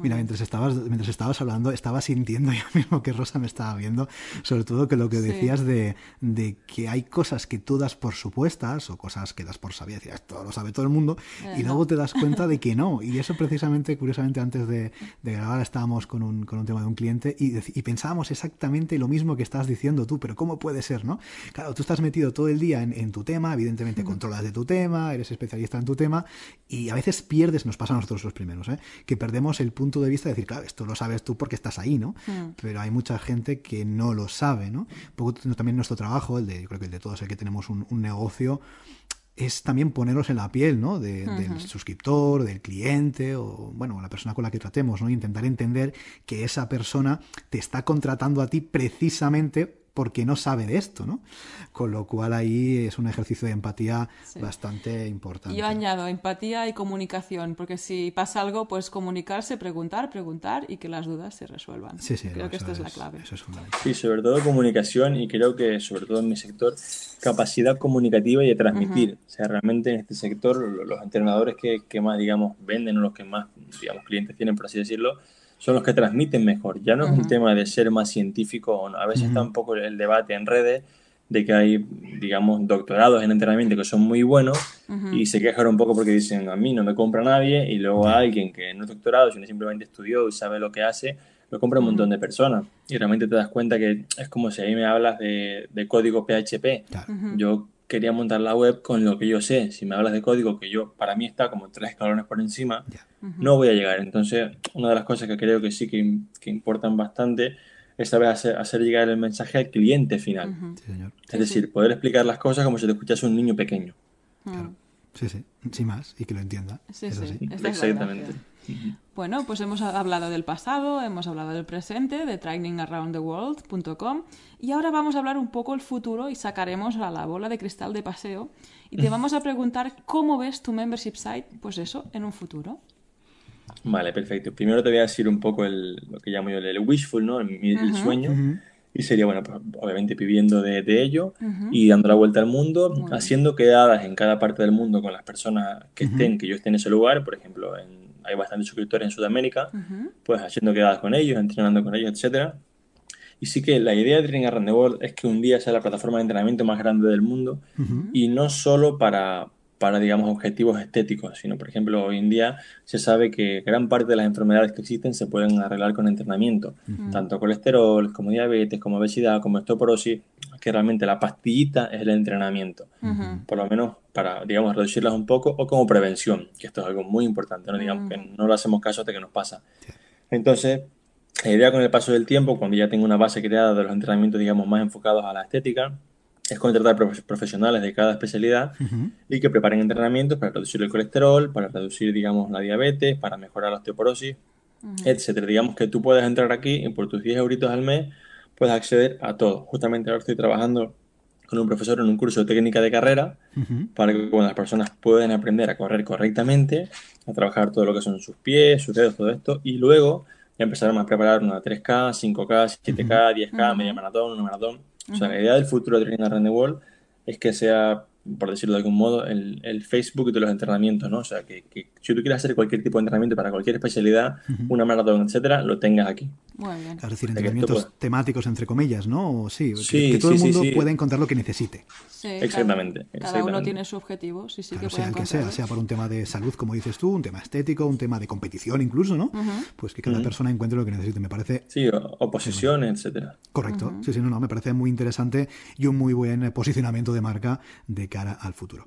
Mira, 0.00 0.16
mientras 0.16 0.40
estabas, 0.40 0.74
mientras 0.74 1.08
estabas 1.08 1.40
hablando, 1.40 1.70
estaba 1.70 2.00
sintiendo 2.00 2.52
yo 2.52 2.64
mismo 2.74 3.02
que 3.02 3.12
Rosa 3.12 3.38
me 3.38 3.46
estaba 3.46 3.74
viendo, 3.74 4.08
sobre 4.42 4.64
todo 4.64 4.88
que 4.88 4.96
lo 4.96 5.08
que 5.08 5.20
decías 5.20 5.64
de, 5.64 5.96
de, 6.20 6.56
que 6.66 6.88
hay 6.88 7.02
cosas 7.02 7.46
que 7.46 7.58
tú 7.58 7.78
das 7.78 7.96
por 7.96 8.14
supuestas 8.14 8.90
o 8.90 8.96
cosas 8.96 9.34
que 9.34 9.44
das 9.44 9.58
por 9.58 9.72
sabidas, 9.72 10.06
esto 10.06 10.42
lo 10.42 10.52
sabe 10.52 10.72
todo 10.72 10.84
el 10.84 10.90
mundo, 10.90 11.16
y 11.56 11.62
luego 11.62 11.86
te 11.86 11.96
das 11.96 12.14
cuenta 12.14 12.46
de 12.46 12.58
que 12.58 12.74
no. 12.74 13.00
Y 13.06 13.18
eso 13.18 13.34
precisamente, 13.36 13.96
curiosamente, 13.96 14.40
antes 14.40 14.66
de, 14.66 14.92
de 15.22 15.32
grabar 15.32 15.60
estábamos 15.62 16.06
con 16.06 16.22
un, 16.22 16.44
con 16.44 16.58
un, 16.58 16.66
tema 16.66 16.80
de 16.80 16.86
un 16.86 16.94
cliente 16.94 17.36
y, 17.38 17.56
y, 17.56 17.82
pensábamos 17.82 18.30
exactamente 18.30 18.98
lo 18.98 19.06
mismo 19.06 19.36
que 19.36 19.42
estás 19.56 19.66
diciendo 19.68 20.06
tú, 20.06 20.20
pero 20.20 20.36
¿cómo 20.36 20.58
puede 20.58 20.82
ser, 20.82 21.04
no? 21.04 21.18
Claro, 21.52 21.74
tú 21.74 21.82
estás 21.82 22.00
metido 22.00 22.32
todo 22.32 22.48
el 22.48 22.58
día 22.58 22.82
en, 22.82 22.92
en 22.92 23.12
tu 23.12 23.24
tema, 23.24 23.52
evidentemente 23.54 24.04
controlas 24.04 24.42
de 24.42 24.52
tu 24.52 24.64
tema, 24.64 25.14
eres 25.14 25.30
especialista 25.30 25.78
en 25.78 25.84
tu 25.84 25.96
tema, 25.96 26.24
y 26.68 26.90
a 26.90 26.94
veces 26.94 27.22
pierdes, 27.22 27.64
nos 27.64 27.76
pasa 27.76 27.94
a 27.94 27.96
nosotros 27.96 28.24
los 28.24 28.32
primeros, 28.32 28.68
¿eh? 28.68 28.78
que 29.06 29.16
perdemos 29.16 29.60
el 29.60 29.72
punto 29.72 30.00
de 30.00 30.10
vista 30.10 30.28
de 30.28 30.34
decir, 30.34 30.46
claro, 30.46 30.64
esto 30.64 30.84
lo 30.84 30.94
sabes 30.94 31.22
tú 31.22 31.36
porque 31.36 31.54
estás 31.54 31.78
ahí, 31.78 31.98
¿no? 31.98 32.14
Hmm. 32.26 32.50
Pero 32.60 32.80
hay 32.80 32.90
mucha 32.90 33.18
gente 33.18 33.60
que 33.60 33.84
no 33.84 34.14
lo 34.14 34.28
sabe, 34.28 34.70
¿no? 34.70 34.86
poco, 35.14 35.34
también 35.56 35.76
nuestro 35.76 35.96
trabajo, 35.96 36.38
el 36.38 36.46
de, 36.46 36.62
yo 36.62 36.68
creo 36.68 36.80
que 36.80 36.86
el 36.86 36.92
de 36.92 37.00
todos, 37.00 37.22
el 37.22 37.28
que 37.28 37.36
tenemos 37.36 37.70
un, 37.70 37.86
negocio, 37.90 38.60
es 39.36 39.62
también 39.62 39.90
poneros 39.92 40.30
en 40.30 40.36
la 40.36 40.50
piel, 40.50 40.80
¿no? 40.80 40.98
Del 40.98 41.60
suscriptor, 41.60 42.44
del 42.44 42.60
cliente 42.62 43.36
o, 43.36 43.72
bueno, 43.74 44.00
la 44.00 44.08
persona 44.08 44.34
con 44.34 44.42
la 44.42 44.50
que 44.50 44.58
tratemos, 44.58 45.02
¿no? 45.02 45.10
Intentar 45.10 45.44
entender 45.44 45.94
que 46.24 46.42
esa 46.44 46.68
persona 46.68 47.20
te 47.50 47.58
está 47.58 47.84
contratando 47.84 48.40
a 48.40 48.48
ti 48.48 48.62
precisamente 48.62 49.85
porque 49.96 50.26
no 50.26 50.36
sabe 50.36 50.66
de 50.66 50.76
esto, 50.76 51.06
¿no? 51.06 51.20
Con 51.72 51.90
lo 51.90 52.06
cual 52.06 52.34
ahí 52.34 52.84
es 52.86 52.98
un 52.98 53.06
ejercicio 53.06 53.46
de 53.46 53.52
empatía 53.52 54.10
bastante 54.38 55.08
importante. 55.08 55.56
Yo 55.56 55.64
añado 55.64 56.06
empatía 56.06 56.68
y 56.68 56.74
comunicación, 56.74 57.54
porque 57.54 57.78
si 57.78 58.10
pasa 58.10 58.42
algo, 58.42 58.68
pues 58.68 58.90
comunicarse, 58.90 59.56
preguntar, 59.56 60.10
preguntar 60.10 60.66
y 60.68 60.76
que 60.76 60.90
las 60.90 61.06
dudas 61.06 61.34
se 61.34 61.46
resuelvan. 61.46 61.98
Sí, 61.98 62.18
sí, 62.18 62.28
creo 62.28 62.50
que 62.50 62.56
esta 62.56 62.72
es, 62.72 62.78
la 62.78 62.90
clave. 62.90 63.20
Eso 63.22 63.36
es 63.36 63.42
fundamental. 63.42 63.80
Sí, 63.82 63.94
sobre 63.94 64.20
todo 64.20 64.38
comunicación 64.44 65.16
y 65.16 65.28
creo 65.28 65.56
que 65.56 65.80
sobre 65.80 66.04
todo 66.04 66.20
en 66.20 66.28
mi 66.28 66.36
sector, 66.36 66.74
capacidad 67.20 67.78
comunicativa 67.78 68.44
y 68.44 68.48
de 68.48 68.54
transmitir. 68.54 69.16
O 69.26 69.30
sea, 69.30 69.48
realmente 69.48 69.94
en 69.94 70.00
este 70.00 70.14
sector 70.14 70.58
los 70.86 71.02
entrenadores 71.02 71.56
que, 71.56 71.78
que 71.88 72.02
más, 72.02 72.18
digamos, 72.18 72.54
venden 72.60 72.98
o 72.98 73.00
los 73.00 73.14
que 73.14 73.24
más, 73.24 73.46
digamos, 73.80 74.04
clientes 74.04 74.36
tienen, 74.36 74.56
por 74.56 74.66
así 74.66 74.76
decirlo, 74.76 75.20
son 75.58 75.74
los 75.74 75.82
que 75.82 75.92
transmiten 75.92 76.44
mejor. 76.44 76.82
Ya 76.82 76.96
no 76.96 77.06
es 77.06 77.10
un 77.10 77.26
tema 77.26 77.54
de 77.54 77.66
ser 77.66 77.90
más 77.90 78.10
científico 78.10 78.76
o 78.76 78.88
no. 78.88 78.98
A 78.98 79.06
veces 79.06 79.28
está 79.28 79.42
un 79.42 79.52
poco 79.52 79.74
el 79.74 79.96
debate 79.96 80.34
en 80.34 80.46
redes 80.46 80.82
de 81.28 81.44
que 81.44 81.52
hay, 81.52 81.78
digamos, 82.20 82.66
doctorados 82.66 83.22
en 83.22 83.32
entrenamiento 83.32 83.74
que 83.76 83.84
son 83.84 84.00
muy 84.00 84.22
buenos 84.22 84.58
y 85.12 85.26
se 85.26 85.40
quejan 85.40 85.66
un 85.66 85.76
poco 85.76 85.94
porque 85.94 86.12
dicen, 86.12 86.48
a 86.48 86.56
mí 86.56 86.72
no 86.72 86.84
me 86.84 86.94
compra 86.94 87.22
nadie 87.22 87.70
y 87.72 87.78
luego 87.78 88.06
alguien 88.06 88.52
que 88.52 88.72
no 88.74 88.84
es 88.84 88.88
doctorado, 88.88 89.32
sino 89.32 89.44
simplemente 89.46 89.84
estudió 89.84 90.28
y 90.28 90.32
sabe 90.32 90.60
lo 90.60 90.70
que 90.70 90.82
hace, 90.82 91.16
lo 91.50 91.58
compra 91.58 91.80
un 91.80 91.86
montón 91.86 92.10
de 92.10 92.18
personas. 92.18 92.64
Y 92.88 92.96
realmente 92.96 93.26
te 93.26 93.34
das 93.34 93.48
cuenta 93.48 93.78
que 93.78 94.04
es 94.16 94.28
como 94.28 94.50
si 94.50 94.62
ahí 94.62 94.74
me 94.74 94.84
hablas 94.84 95.18
de, 95.18 95.86
código 95.88 96.26
PHP. 96.26 96.84
Yo 97.36 97.66
quería 97.88 98.12
montar 98.12 98.40
la 98.40 98.54
web 98.54 98.82
con 98.82 99.04
lo 99.04 99.18
que 99.18 99.26
yo 99.26 99.40
sé. 99.40 99.72
Si 99.72 99.84
me 99.84 99.96
hablas 99.96 100.12
de 100.12 100.22
código 100.22 100.60
que 100.60 100.70
yo, 100.70 100.92
para 100.92 101.16
mí 101.16 101.26
está 101.26 101.50
como 101.50 101.68
tres 101.70 101.90
escalones 101.90 102.24
por 102.24 102.40
encima, 102.40 102.84
no 103.38 103.56
voy 103.56 103.68
a 103.68 103.72
llegar. 103.72 104.00
Entonces, 104.00 104.50
una 104.74 104.90
de 104.90 104.94
las 104.94 105.04
cosas 105.04 105.28
que 105.28 105.36
creo 105.36 105.60
que 105.60 105.70
sí 105.70 105.88
que, 105.88 106.18
que 106.40 106.50
importan 106.50 106.96
bastante 106.96 107.56
es 107.98 108.08
saber 108.10 108.28
hacer, 108.28 108.56
hacer, 108.56 108.82
llegar 108.82 109.08
el 109.08 109.16
mensaje 109.16 109.58
al 109.58 109.70
cliente 109.70 110.18
final. 110.18 110.54
Es 111.28 111.40
decir, 111.40 111.72
poder 111.72 111.92
explicar 111.92 112.26
las 112.26 112.38
cosas 112.38 112.64
como 112.64 112.78
si 112.78 112.86
te 112.86 112.92
escuchase 112.92 113.26
un 113.26 113.34
niño 113.34 113.56
pequeño. 113.56 113.94
Claro. 114.44 114.74
Sí, 115.14 115.30
sí, 115.30 115.44
sin 115.72 115.86
más, 115.86 116.14
y 116.18 116.26
que 116.26 116.34
lo 116.34 116.40
entienda. 116.40 116.78
Sí, 116.92 117.10
sí, 117.10 117.38
exactamente. 117.64 118.34
Bueno, 119.14 119.44
pues 119.46 119.60
hemos 119.60 119.80
hablado 119.80 120.28
del 120.28 120.44
pasado, 120.44 121.00
hemos 121.00 121.26
hablado 121.26 121.50
del 121.50 121.64
presente, 121.64 122.26
de 122.26 122.36
trainingaroundtheworld.com 122.36 124.22
y 124.60 124.72
ahora 124.72 124.90
vamos 124.90 125.14
a 125.14 125.20
hablar 125.20 125.38
un 125.38 125.48
poco 125.48 125.72
del 125.72 125.80
futuro 125.80 126.28
y 126.28 126.34
sacaremos 126.34 126.96
a 126.96 127.10
la 127.10 127.24
bola 127.24 127.48
de 127.48 127.58
cristal 127.58 127.92
de 127.92 128.02
paseo 128.02 128.50
y 128.90 128.96
te 128.98 129.08
vamos 129.10 129.32
a 129.32 129.40
preguntar 129.40 129.96
cómo 130.04 130.36
ves 130.36 130.62
tu 130.62 130.72
membership 130.72 131.14
site, 131.14 131.46
pues 131.60 131.78
eso, 131.78 132.04
en 132.12 132.24
un 132.24 132.32
futuro. 132.32 132.80
Vale, 133.86 134.12
perfecto. 134.12 134.52
Primero 134.52 134.82
te 134.82 134.90
voy 134.90 134.98
a 134.98 135.02
decir 135.02 135.28
un 135.28 135.38
poco 135.38 135.64
el, 135.64 135.96
lo 136.10 136.18
que 136.18 136.30
llamo 136.30 136.50
yo 136.50 136.58
el, 136.58 136.78
wishful, 136.80 137.24
¿no? 137.24 137.40
El, 137.40 137.94
sueño. 137.94 138.60
Y 138.92 139.02
sería, 139.02 139.26
bueno, 139.26 139.42
pues, 139.42 139.60
obviamente 139.80 140.14
viviendo 140.14 140.62
de, 140.62 141.02
ello 141.02 141.34
y 141.70 141.88
dando 141.88 142.08
la 142.08 142.14
vuelta 142.14 142.40
al 142.40 142.46
mundo, 142.46 143.06
haciendo 143.12 143.54
quedadas 143.54 144.04
en 144.04 144.14
cada 144.14 144.38
parte 144.38 144.62
del 144.62 144.72
mundo 144.72 145.02
con 145.02 145.12
las 145.12 145.22
personas 145.22 145.84
que 145.94 146.04
estén, 146.04 146.38
que 146.38 146.46
yo 146.46 146.56
esté 146.56 146.68
en 146.68 146.76
ese 146.76 146.90
lugar. 146.90 147.22
Por 147.24 147.34
ejemplo, 147.34 147.74
hay 147.74 148.34
bastantes 148.34 148.66
suscriptores 148.66 149.06
en 149.06 149.10
Sudamérica, 149.12 149.70
pues 150.24 150.40
haciendo 150.40 150.74
quedadas 150.74 150.98
con 150.98 151.14
ellos, 151.14 151.38
entrenando 151.38 151.84
con 151.84 151.94
ellos, 151.94 152.10
etcétera. 152.12 152.56
Y 153.38 153.46
sí 153.46 153.60
que 153.60 153.78
la 153.78 153.94
idea 153.94 154.20
de 154.20 154.26
Training 154.26 154.46
Around 154.46 154.66
the 154.66 154.72
World 154.72 154.98
es 155.02 155.12
que 155.12 155.26
un 155.26 155.42
día 155.42 155.60
sea 155.60 155.74
la 155.74 155.80
plataforma 155.80 156.18
de 156.18 156.22
entrenamiento 156.22 156.64
más 156.64 156.78
grande 156.78 157.08
del 157.08 157.20
mundo 157.20 157.60
y 158.12 158.28
no 158.28 158.48
solo 158.48 158.96
para, 158.96 159.48
para, 159.78 159.98
digamos, 159.98 160.30
objetivos 160.30 160.80
estéticos, 160.80 161.38
sino, 161.38 161.58
por 161.58 161.68
ejemplo, 161.68 162.04
hoy 162.04 162.18
en 162.18 162.30
día 162.30 162.56
se 162.84 162.98
sabe 162.98 163.30
que 163.30 163.60
gran 163.60 163.88
parte 163.88 164.06
de 164.06 164.16
las 164.16 164.26
enfermedades 164.26 164.72
que 164.72 164.80
existen 164.80 165.12
se 165.12 165.26
pueden 165.26 165.60
arreglar 165.60 165.92
con 165.92 166.08
entrenamiento, 166.08 166.74
tanto 167.12 167.38
colesterol 167.38 168.12
como 168.12 168.30
diabetes, 168.30 168.80
como 168.80 168.96
obesidad, 168.96 169.40
como 169.42 169.58
osteoporosis, 169.58 170.20
que 170.60 170.72
realmente 170.72 171.04
la 171.04 171.20
pastillita 171.20 171.86
es 171.86 172.02
el 172.02 172.08
entrenamiento, 172.08 172.86
por 173.46 173.58
lo 173.58 173.68
menos 173.68 173.96
para, 174.12 174.44
digamos, 174.44 174.74
reducirlas 174.74 175.12
un 175.12 175.26
poco 175.26 175.54
o 175.56 175.66
como 175.66 175.86
prevención, 175.86 176.48
que 176.58 176.66
esto 176.66 176.80
es 176.80 176.86
algo 176.86 177.04
muy 177.04 177.24
importante, 177.24 177.70
no 177.70 177.78
digamos 177.78 178.08
que 178.08 178.16
no 178.16 178.46
lo 178.46 178.54
hacemos 178.54 178.80
caso 178.80 179.02
hasta 179.02 179.12
que 179.12 179.20
nos 179.20 179.30
pasa. 179.30 179.62
Entonces, 180.30 180.80
la 181.44 181.50
idea 181.50 181.70
con 181.70 181.82
el 181.82 181.90
paso 181.90 182.12
del 182.12 182.24
tiempo, 182.24 182.58
cuando 182.58 182.76
ya 182.76 182.88
tengo 182.88 183.04
una 183.04 183.18
base 183.18 183.42
creada 183.42 183.74
de 183.74 183.82
los 183.82 183.92
entrenamientos, 183.92 184.40
digamos, 184.40 184.66
más 184.66 184.80
enfocados 184.80 185.24
a 185.24 185.34
la 185.34 185.42
estética, 185.42 185.92
es 186.48 186.58
contratar 186.58 186.96
profesionales 186.96 187.82
de 187.82 187.92
cada 187.92 188.12
especialidad 188.12 188.72
y 189.28 189.40
que 189.40 189.50
preparen 189.50 189.80
entrenamientos 189.80 190.38
para 190.38 190.52
reducir 190.52 190.82
el 190.82 190.88
colesterol, 190.88 191.52
para 191.52 191.68
reducir, 191.68 192.12
digamos, 192.12 192.50
la 192.50 192.60
diabetes, 192.60 193.18
para 193.18 193.36
mejorar 193.36 193.72
la 193.72 193.78
osteoporosis, 193.78 194.36
etcétera. 195.04 195.46
Digamos 195.46 195.74
que 195.74 195.88
tú 195.88 196.00
puedes 196.00 196.24
entrar 196.24 196.52
aquí 196.52 196.84
y 196.84 196.88
por 196.90 197.08
tus 197.08 197.22
10 197.22 197.38
euritos 197.38 197.70
al 197.70 197.82
mes 197.82 198.12
puedes 198.56 198.74
acceder 198.74 199.18
a 199.22 199.36
todo. 199.36 199.60
Justamente 199.62 200.10
ahora 200.10 200.20
estoy 200.20 200.36
trabajando 200.36 200.94
con 201.46 201.58
un 201.58 201.66
profesor 201.66 202.00
en 202.00 202.06
un 202.06 202.16
curso 202.16 202.40
de 202.40 202.54
técnica 202.54 202.80
de 202.80 202.90
carrera 202.90 203.36
para 203.94 204.12
que 204.12 204.30
cuando 204.30 204.48
las 204.48 204.54
personas 204.54 204.90
puedan 204.90 205.30
aprender 205.30 205.70
a 205.70 205.76
correr 205.76 206.04
correctamente, 206.04 206.88
a 207.26 207.32
trabajar 207.32 207.72
todo 207.72 207.84
lo 207.84 207.94
que 207.94 208.00
son 208.00 208.20
sus 208.20 208.36
pies, 208.36 208.82
sus 208.82 208.94
dedos, 208.94 209.16
todo 209.16 209.30
esto, 209.30 209.60
y 209.62 209.72
luego 209.78 210.26
ya 210.58 210.64
empezaron 210.64 210.98
a 210.98 211.06
preparar 211.06 211.42
una 211.42 211.60
3K, 211.62 212.10
5K, 212.10 212.78
7K, 212.82 213.50
10K, 213.50 213.76
media 213.76 213.94
maratón, 213.94 214.32
una 214.32 214.42
maratón. 214.42 214.78
O 215.12 215.14
sea, 215.14 215.28
la 215.28 215.40
idea 215.40 215.54
del 215.54 215.66
futuro 215.66 215.98
de 215.98 216.04
Training 216.04 216.24
Around 216.24 216.46
the 216.46 216.50
World 216.50 216.80
es 217.26 217.38
que 217.38 217.52
sea 217.52 218.04
por 218.38 218.50
decirlo 218.50 218.74
de 218.74 218.78
algún 218.78 218.96
modo, 218.96 219.26
el, 219.26 219.60
el, 219.62 219.84
Facebook 219.84 220.32
de 220.32 220.40
los 220.40 220.50
entrenamientos, 220.50 221.10
¿no? 221.10 221.18
O 221.18 221.24
sea, 221.24 221.44
que, 221.44 221.62
que, 221.62 221.90
si 222.00 222.14
tú 222.14 222.22
quieres 222.22 222.36
hacer 222.36 222.54
cualquier 222.54 222.82
tipo 222.82 222.98
de 222.98 223.02
entrenamiento 223.02 223.36
para 223.36 223.50
cualquier 223.50 223.76
especialidad, 223.76 224.36
una 224.68 224.84
maratón, 224.84 225.22
etcétera, 225.22 225.62
lo 225.62 225.78
tengas 225.78 226.08
aquí. 226.08 226.28
Muy 226.56 226.74
bien. 226.80 226.98
Es 227.02 227.10
decir, 227.10 227.28
entrenamientos 227.28 227.84
puede... 227.84 227.96
temáticos, 227.98 228.46
entre 228.46 228.66
comillas, 228.66 229.06
¿no? 229.06 229.48
Sí, 229.50 229.74
sí 229.76 230.12
que, 230.12 230.18
todo 230.18 230.32
sí, 230.36 230.46
el 230.46 230.54
mundo 230.54 230.74
pueda 230.74 230.90
encontrar 230.90 231.20
lo 231.20 231.26
que 231.26 231.34
necesite. 231.34 231.84
Sí, 232.08 232.28
exactamente, 232.28 233.00
cada, 233.00 233.10
exactamente. 233.12 233.18
cada, 233.18 233.44
uno 233.44 233.62
tiene 233.62 233.84
su 233.84 233.96
objetivo, 233.96 234.48
sí, 234.48 234.62
sí 234.62 234.70
claro, 234.70 234.88
que 234.88 234.94
sea 234.94 235.08
el 235.08 235.14
que 235.14 235.26
sea, 235.26 235.50
sea 235.50 235.66
por 235.66 235.78
un 235.78 235.86
tema 235.86 236.08
de 236.08 236.24
salud, 236.24 236.54
como 236.54 236.74
dices 236.74 236.96
tú, 236.96 237.10
un 237.10 237.22
tema 237.22 237.40
estético, 237.40 237.86
un 237.86 237.98
tema 237.98 238.18
de 238.18 238.26
competición 238.26 238.80
incluso, 238.80 239.16
¿no? 239.16 239.26
Uh 239.26 239.38
-huh. 239.38 239.64
Pues 239.76 239.92
que 239.92 240.00
cada 240.02 240.16
uh 240.16 240.20
-huh. 240.20 240.24
persona 240.24 240.50
encuentre 240.50 240.78
lo 240.78 240.84
que 240.84 240.92
necesite, 240.92 241.20
me 241.20 241.28
parece. 241.28 241.64
Sí, 241.68 241.86
o, 241.88 241.98
o 241.98 242.30
posiciones, 242.30 242.98
etcétera. 242.98 243.36
Correcto, 243.52 243.86
uh 243.86 243.90
-huh. 243.90 244.04
sí, 244.04 244.12
sí, 244.14 244.20
no, 244.20 244.30
no, 244.30 244.40
me 244.40 244.48
parece 244.48 244.72
muy 244.72 244.88
interesante 244.88 245.48
y 245.76 245.86
un 245.86 245.96
muy 245.96 246.14
buen 246.14 246.50
posicionamiento 246.52 247.12
de 247.12 247.20
marca 247.20 247.60
de 247.86 248.08
cara 248.16 248.32
al 248.32 248.54
futuro. 248.54 248.86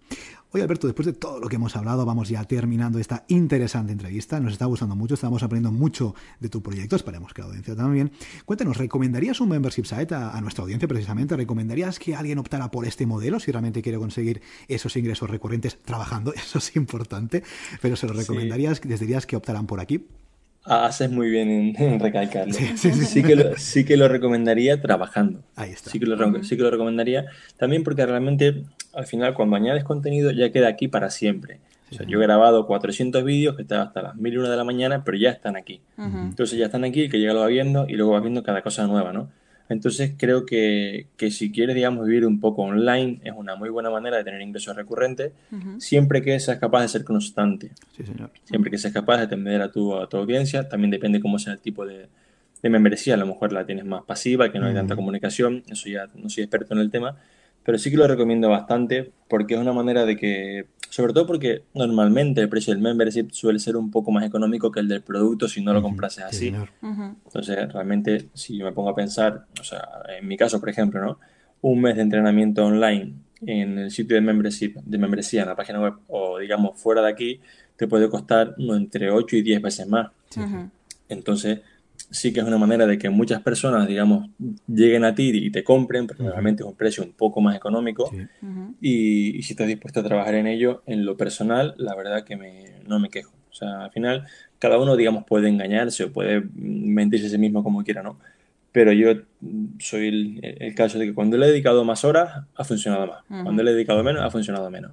Oye, 0.52 0.64
Alberto, 0.64 0.88
después 0.88 1.06
de 1.06 1.14
todo 1.14 1.40
lo 1.40 1.48
que 1.48 1.58
hemos 1.58 1.76
hablado, 1.76 2.04
vamos 2.08 2.28
ya 2.30 2.44
terminando 2.44 2.98
esta 2.98 3.24
interesante 3.28 3.92
entrevista. 3.92 4.40
Nos 4.40 4.54
está 4.54 4.66
gustando 4.66 4.96
mucho, 4.96 5.14
estamos 5.14 5.44
aprendiendo 5.44 5.78
mucho 5.78 6.16
de 6.40 6.50
tu 6.50 6.64
proyecto, 6.64 6.96
esperemos 6.96 7.32
que 7.32 7.42
la 7.42 7.50
audiencia 7.50 7.76
también. 7.76 8.12
Cuéntanos, 8.46 8.78
¿recomendarías 8.78 9.40
un 9.42 9.50
membership 9.50 9.86
site 9.86 10.16
a, 10.16 10.32
a 10.32 10.42
nuestra 10.42 10.64
audiencia 10.64 10.88
precisamente? 10.88 11.38
¿Recomendarías 11.38 12.00
que 12.00 12.16
alguien 12.16 12.40
optara 12.40 12.72
por 12.72 12.88
este 12.88 13.06
modelo 13.06 13.40
si 13.40 13.52
realmente 13.52 13.84
quiere 13.84 14.00
conseguir 14.00 14.42
esos 14.68 14.98
ingresos 14.98 15.30
recurrentes 15.30 15.78
trabajando? 15.84 16.34
Eso 16.36 16.58
es 16.58 16.76
importante, 16.76 17.44
pero 17.80 17.96
¿se 17.96 18.08
lo 18.08 18.14
recomendarías? 18.14 18.80
Sí. 18.82 18.90
¿Les 18.90 19.00
dirías 19.00 19.28
que 19.28 19.36
optaran 19.36 19.68
por 19.68 19.80
aquí? 19.80 20.08
Haces 20.70 21.10
muy 21.10 21.30
bien 21.30 21.50
en, 21.50 21.82
en 21.82 22.00
recalcarlo. 22.00 22.54
Sí, 22.54 22.68
sí, 22.76 22.92
sí, 22.94 23.06
sí, 23.06 23.24
que 23.24 23.36
lo, 23.36 23.58
sí 23.58 23.86
que 23.86 23.98
lo 23.98 24.08
recomendaría 24.08 24.80
trabajando. 24.82 25.42
Ahí 25.56 25.72
está. 25.72 25.90
Sí 25.90 26.00
que, 26.00 26.06
lo, 26.06 26.44
sí 26.44 26.56
que 26.58 26.64
lo 26.64 26.70
recomendaría. 26.70 27.26
También 27.58 27.84
porque 27.84 28.06
realmente, 28.06 28.64
al 28.94 29.06
final, 29.06 29.34
cuando 29.34 29.56
añades 29.56 29.84
contenido, 29.84 30.32
ya 30.32 30.52
queda 30.52 30.68
aquí 30.68 30.88
para 30.88 31.10
siempre. 31.10 31.60
O 31.92 31.96
sea, 31.96 32.06
yo 32.06 32.20
he 32.20 32.22
grabado 32.22 32.68
400 32.68 33.24
vídeos 33.24 33.56
que 33.56 33.64
están 33.64 33.80
hasta 33.82 34.04
las 34.04 34.16
1000 34.16 34.34
y 34.34 34.38
1 34.38 34.50
de 34.52 34.58
la 34.58 34.64
mañana, 34.64 35.04
pero 35.04 35.18
ya 35.18 35.32
están 35.32 35.56
aquí. 35.56 35.82
Uh 35.98 36.04
-huh. 36.04 36.24
Entonces 36.30 36.60
ya 36.60 36.66
están 36.66 36.84
aquí, 36.84 37.02
el 37.06 37.10
que 37.10 37.18
llega 37.18 37.34
lo 37.34 37.40
va 37.40 37.48
viendo 37.48 37.88
y 37.90 37.94
luego 37.94 38.12
va 38.12 38.20
viendo 38.20 38.44
cada 38.44 38.62
cosa 38.62 38.86
nueva, 38.86 39.12
¿no? 39.12 39.32
Entonces 39.70 40.14
creo 40.18 40.46
que, 40.46 41.06
que, 41.16 41.30
si 41.30 41.52
quieres, 41.52 41.76
digamos, 41.76 42.08
vivir 42.08 42.26
un 42.26 42.40
poco 42.40 42.64
online, 42.64 43.22
es 43.24 43.34
una 43.36 43.56
muy 43.56 43.70
buena 43.70 43.92
manera 43.92 44.18
de 44.18 44.24
tener 44.24 44.42
ingresos 44.42 44.76
recurrentes, 44.76 45.32
uh 45.52 45.56
-huh. 45.56 45.80
siempre 45.80 46.24
que 46.24 46.40
seas 46.40 46.58
capaz 46.58 46.82
de 46.82 46.88
ser 46.88 47.04
constante. 47.04 47.70
Sí, 47.96 48.04
señor. 48.04 48.32
Siempre 48.44 48.72
que 48.72 48.80
seas 48.80 48.94
capaz 48.94 49.18
de 49.18 49.24
atender 49.24 49.62
a 49.62 49.72
tu, 49.72 49.96
a 49.96 50.10
tu 50.10 50.18
audiencia, 50.18 50.68
también 50.68 50.90
depende 50.90 51.22
cómo 51.22 51.38
sea 51.38 51.54
el 51.54 51.60
tipo 51.60 51.86
de, 51.86 52.08
de 52.64 52.70
membresía, 52.70 53.14
a 53.14 53.18
lo 53.18 53.28
mejor 53.28 53.54
la 53.54 53.66
tienes 53.66 53.86
más 53.86 54.04
pasiva, 54.04 54.52
que 54.52 54.58
no 54.58 54.66
hay 54.66 54.72
uh 54.72 54.76
-huh. 54.76 54.80
tanta 54.80 54.96
comunicación, 54.96 55.64
eso 55.70 55.88
ya 55.88 56.08
no 56.16 56.30
soy 56.30 56.44
experto 56.44 56.74
en 56.74 56.80
el 56.80 56.90
tema, 56.90 57.16
pero 57.64 57.78
sí 57.78 57.92
que 57.92 57.98
lo 57.98 58.08
recomiendo 58.08 58.50
bastante 58.50 59.12
porque 59.28 59.54
es 59.54 59.60
una 59.60 59.74
manera 59.74 60.04
de 60.06 60.16
que, 60.18 60.66
sobre 60.90 61.14
todo 61.14 61.26
porque 61.28 61.64
normalmente 61.74 62.42
el 62.42 62.50
precio 62.50 62.74
del 62.74 62.82
membership 62.82 63.30
suele 63.32 63.60
ser 63.60 63.78
un 63.78 63.92
poco 63.92 64.12
más 64.12 64.26
económico 64.26 64.72
que 64.72 64.80
el 64.80 64.88
del 64.88 65.02
producto 65.02 65.48
si 65.48 65.62
no 65.62 65.74
lo 65.74 65.82
comprases 65.82 66.24
así. 66.24 66.50
Uh 66.50 66.88
-huh. 66.88 67.16
Entonces, 67.26 67.72
realmente, 67.72 68.30
si 68.34 68.58
yo 68.58 68.66
me 68.66 68.72
pongo 68.72 68.90
a 68.90 68.96
pensar, 68.96 69.46
o 69.60 69.64
sea, 69.64 69.88
en 70.18 70.28
mi 70.28 70.36
caso, 70.36 70.60
por 70.60 70.70
ejemplo, 70.70 71.02
¿no? 71.02 71.20
Un 71.62 71.82
mes 71.82 71.96
de 71.96 72.02
entrenamiento 72.02 72.66
online 72.66 73.14
en 73.46 73.78
el 73.78 73.92
sitio 73.92 74.16
de 74.16 74.22
membership, 74.22 74.76
de 74.84 74.98
membresía 74.98 75.44
en 75.44 75.50
la 75.50 75.56
página 75.56 75.80
web 75.80 75.94
o 76.08 76.40
digamos 76.40 76.80
fuera 76.82 77.02
de 77.02 77.10
aquí, 77.10 77.40
te 77.76 77.88
puede 77.88 78.10
costar 78.10 78.56
no, 78.58 78.76
entre 78.76 79.12
8 79.12 79.38
y 79.38 79.42
10 79.42 79.62
veces 79.62 79.88
más. 79.88 80.08
Uh 80.36 80.42
-huh. 80.42 80.70
Entonces, 81.08 81.60
sí 82.12 82.34
que 82.34 82.40
es 82.40 82.46
una 82.46 82.58
manera 82.58 82.86
de 82.88 82.98
que 82.98 83.10
muchas 83.10 83.42
personas, 83.42 83.88
digamos, 83.88 84.30
lleguen 84.68 85.04
a 85.04 85.14
ti 85.14 85.32
y 85.34 85.52
te 85.52 85.64
compren, 85.64 86.08
porque 86.08 86.24
uh 86.24 86.26
-huh. 86.28 86.32
realmente 86.32 86.64
es 86.64 86.70
un 86.70 86.76
precio 86.76 87.04
un 87.04 87.14
poco 87.14 87.42
más 87.42 87.56
económico. 87.56 88.10
Sí. 88.12 88.18
Uh 88.42 88.46
-huh. 88.46 88.76
y, 88.82 89.38
y, 89.38 89.44
si 89.44 89.54
estás 89.54 89.68
dispuesto 89.68 90.00
a 90.00 90.04
trabajar 90.04 90.36
en 90.36 90.48
ello, 90.48 90.82
en 90.86 91.06
lo 91.06 91.16
personal, 91.18 91.76
la 91.78 91.96
verdad 91.96 92.24
que 92.24 92.36
me, 92.36 92.82
no 92.88 93.00
me 93.00 93.10
quejo. 93.10 93.32
O 93.52 93.54
sea, 93.54 93.86
al 93.86 93.92
final, 93.92 94.26
cada 94.60 94.78
uno, 94.80 94.96
digamos, 94.96 95.24
puede 95.26 95.50
engañarse 95.50 96.06
o 96.06 96.12
puede 96.12 96.44
mentirse 96.56 97.28
a 97.28 97.30
sí 97.30 97.38
mismo 97.38 97.64
como 97.64 97.84
quiera, 97.84 98.02
¿no? 98.04 98.20
Pero 98.72 98.92
yo 98.94 99.10
soy 99.80 100.08
el, 100.08 100.40
el 100.44 100.76
caso 100.76 101.00
de 101.00 101.08
que 101.08 101.14
cuando 101.14 101.38
le 101.38 101.48
he 101.48 101.50
dedicado 101.50 101.84
más 101.84 102.06
horas, 102.06 102.46
ha 102.56 102.64
funcionado 102.64 103.08
más. 103.08 103.24
Uh 103.30 103.34
-huh. 103.34 103.44
Cuando 103.44 103.64
le 103.64 103.72
he 103.72 103.74
dedicado 103.74 104.04
menos, 104.04 104.22
ha 104.22 104.30
funcionado 104.30 104.70
menos. 104.70 104.92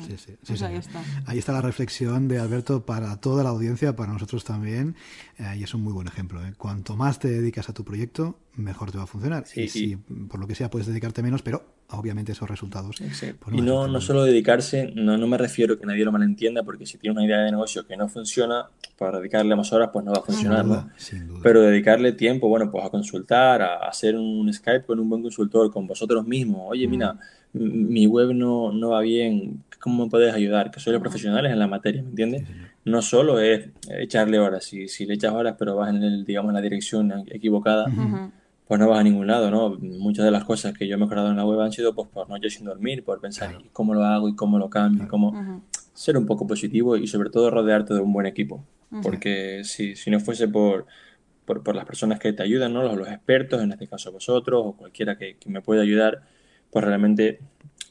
Sí, 0.00 0.16
sí, 0.16 0.16
sí, 0.18 0.36
pues 0.46 0.62
ahí, 0.62 0.76
está. 0.76 1.02
ahí 1.26 1.38
está 1.38 1.52
la 1.52 1.62
reflexión 1.62 2.28
de 2.28 2.38
Alberto 2.38 2.84
para 2.84 3.16
toda 3.16 3.42
la 3.44 3.50
audiencia, 3.50 3.96
para 3.96 4.12
nosotros 4.12 4.44
también, 4.44 4.96
eh, 5.38 5.56
y 5.58 5.62
es 5.62 5.74
un 5.74 5.82
muy 5.82 5.92
buen 5.92 6.06
ejemplo. 6.06 6.44
¿eh? 6.44 6.52
Cuanto 6.56 6.96
más 6.96 7.18
te 7.18 7.28
dedicas 7.28 7.68
a 7.68 7.72
tu 7.72 7.84
proyecto, 7.84 8.38
mejor 8.54 8.90
te 8.90 8.98
va 8.98 9.04
a 9.04 9.06
funcionar. 9.06 9.46
Sí, 9.46 9.62
y 9.62 9.68
si 9.68 9.96
por 9.96 10.40
lo 10.40 10.46
que 10.46 10.54
sea 10.54 10.70
puedes 10.70 10.86
dedicarte 10.86 11.22
menos, 11.22 11.42
pero 11.42 11.64
obviamente 11.90 12.32
esos 12.32 12.48
resultados. 12.48 12.96
Pues, 12.98 13.34
y 13.52 13.60
no, 13.60 13.86
no 13.86 14.00
solo 14.00 14.24
dedicarse, 14.24 14.92
no, 14.94 15.16
no 15.16 15.26
me 15.26 15.38
refiero 15.38 15.74
a 15.74 15.78
que 15.78 15.86
nadie 15.86 16.04
lo 16.04 16.12
malentienda, 16.12 16.62
porque 16.62 16.86
si 16.86 16.98
tiene 16.98 17.12
una 17.12 17.24
idea 17.24 17.38
de 17.38 17.50
negocio 17.50 17.86
que 17.86 17.96
no 17.96 18.08
funciona, 18.08 18.68
para 18.98 19.18
dedicarle 19.18 19.54
más 19.54 19.72
horas, 19.72 19.90
pues 19.92 20.04
no 20.04 20.12
va 20.12 20.18
a 20.18 20.22
funcionar. 20.22 20.60
Sin 20.60 20.68
duda, 20.68 20.82
¿no? 20.82 20.92
sin 20.96 21.28
duda. 21.28 21.40
Pero 21.42 21.60
dedicarle 21.62 22.12
tiempo, 22.12 22.48
bueno, 22.48 22.70
pues 22.70 22.84
a 22.84 22.90
consultar, 22.90 23.62
a 23.62 23.88
hacer 23.88 24.16
un 24.16 24.52
Skype 24.52 24.84
con 24.84 24.98
un 24.98 25.08
buen 25.08 25.22
consultor, 25.22 25.70
con 25.70 25.86
vosotros 25.86 26.26
mismos. 26.26 26.62
Oye, 26.68 26.88
mira, 26.88 27.12
mm. 27.12 27.18
Mi 27.52 28.06
web 28.06 28.32
no, 28.34 28.72
no 28.72 28.90
va 28.90 29.00
bien, 29.00 29.62
¿cómo 29.80 30.04
me 30.04 30.10
puedes 30.10 30.34
ayudar? 30.34 30.70
Que 30.70 30.80
soy 30.80 30.92
los 30.92 31.00
profesionales 31.02 31.52
en 31.52 31.58
la 31.58 31.66
materia, 31.66 32.02
¿me 32.02 32.10
entiendes? 32.10 32.44
No 32.84 33.02
solo 33.02 33.40
es 33.40 33.68
echarle 33.98 34.38
horas, 34.38 34.64
si, 34.64 34.88
si 34.88 35.06
le 35.06 35.14
echas 35.14 35.32
horas 35.32 35.56
pero 35.58 35.74
vas 35.76 35.90
en 35.90 36.02
el, 36.02 36.24
digamos, 36.24 36.50
en 36.50 36.54
la 36.54 36.60
dirección 36.60 37.12
equivocada, 37.30 37.86
Uh 37.86 37.90
-huh. 37.90 38.30
pues 38.68 38.80
no 38.80 38.88
vas 38.88 38.98
a 39.00 39.02
ningún 39.04 39.26
lado, 39.26 39.50
¿no? 39.50 39.76
Muchas 39.78 40.24
de 40.24 40.30
las 40.30 40.44
cosas 40.44 40.72
que 40.76 40.86
yo 40.88 40.96
he 40.96 40.98
mejorado 40.98 41.30
en 41.30 41.36
la 41.36 41.44
web 41.46 41.60
han 41.60 41.72
sido 41.72 41.94
pues 41.94 42.08
por 42.08 42.28
noches 42.28 42.54
sin 42.54 42.66
dormir, 42.66 43.04
por 43.04 43.20
pensar 43.20 43.50
Claro. 43.50 43.64
cómo 43.72 43.94
lo 43.94 44.04
hago 44.04 44.28
y 44.28 44.34
cómo 44.36 44.58
lo 44.58 44.68
cambio, 44.68 45.04
y 45.04 45.06
cómo 45.08 45.62
ser 45.94 46.16
un 46.18 46.26
poco 46.26 46.46
positivo 46.46 46.96
y 46.96 47.06
sobre 47.06 47.30
todo 47.30 47.50
rodearte 47.50 47.94
de 47.94 48.00
un 48.00 48.12
buen 48.12 48.26
equipo. 48.26 48.62
Porque 49.02 49.62
si, 49.64 49.94
si 49.96 50.10
no 50.10 50.20
fuese 50.20 50.46
por, 50.48 50.86
por, 51.44 51.62
por 51.62 51.74
las 51.74 51.84
personas 51.84 52.18
que 52.18 52.32
te 52.32 52.42
ayudan, 52.42 52.72
¿no? 52.74 52.82
Los, 52.82 52.96
los 52.96 53.08
expertos, 53.08 53.62
en 53.62 53.72
este 53.72 53.86
caso 53.86 54.10
vosotros 54.12 54.62
o 54.64 54.72
cualquiera 54.72 55.16
que, 55.16 55.36
que 55.38 55.48
me 55.48 55.60
pueda 55.60 55.82
ayudar, 55.82 56.22
pues 56.76 56.84
realmente 56.84 57.40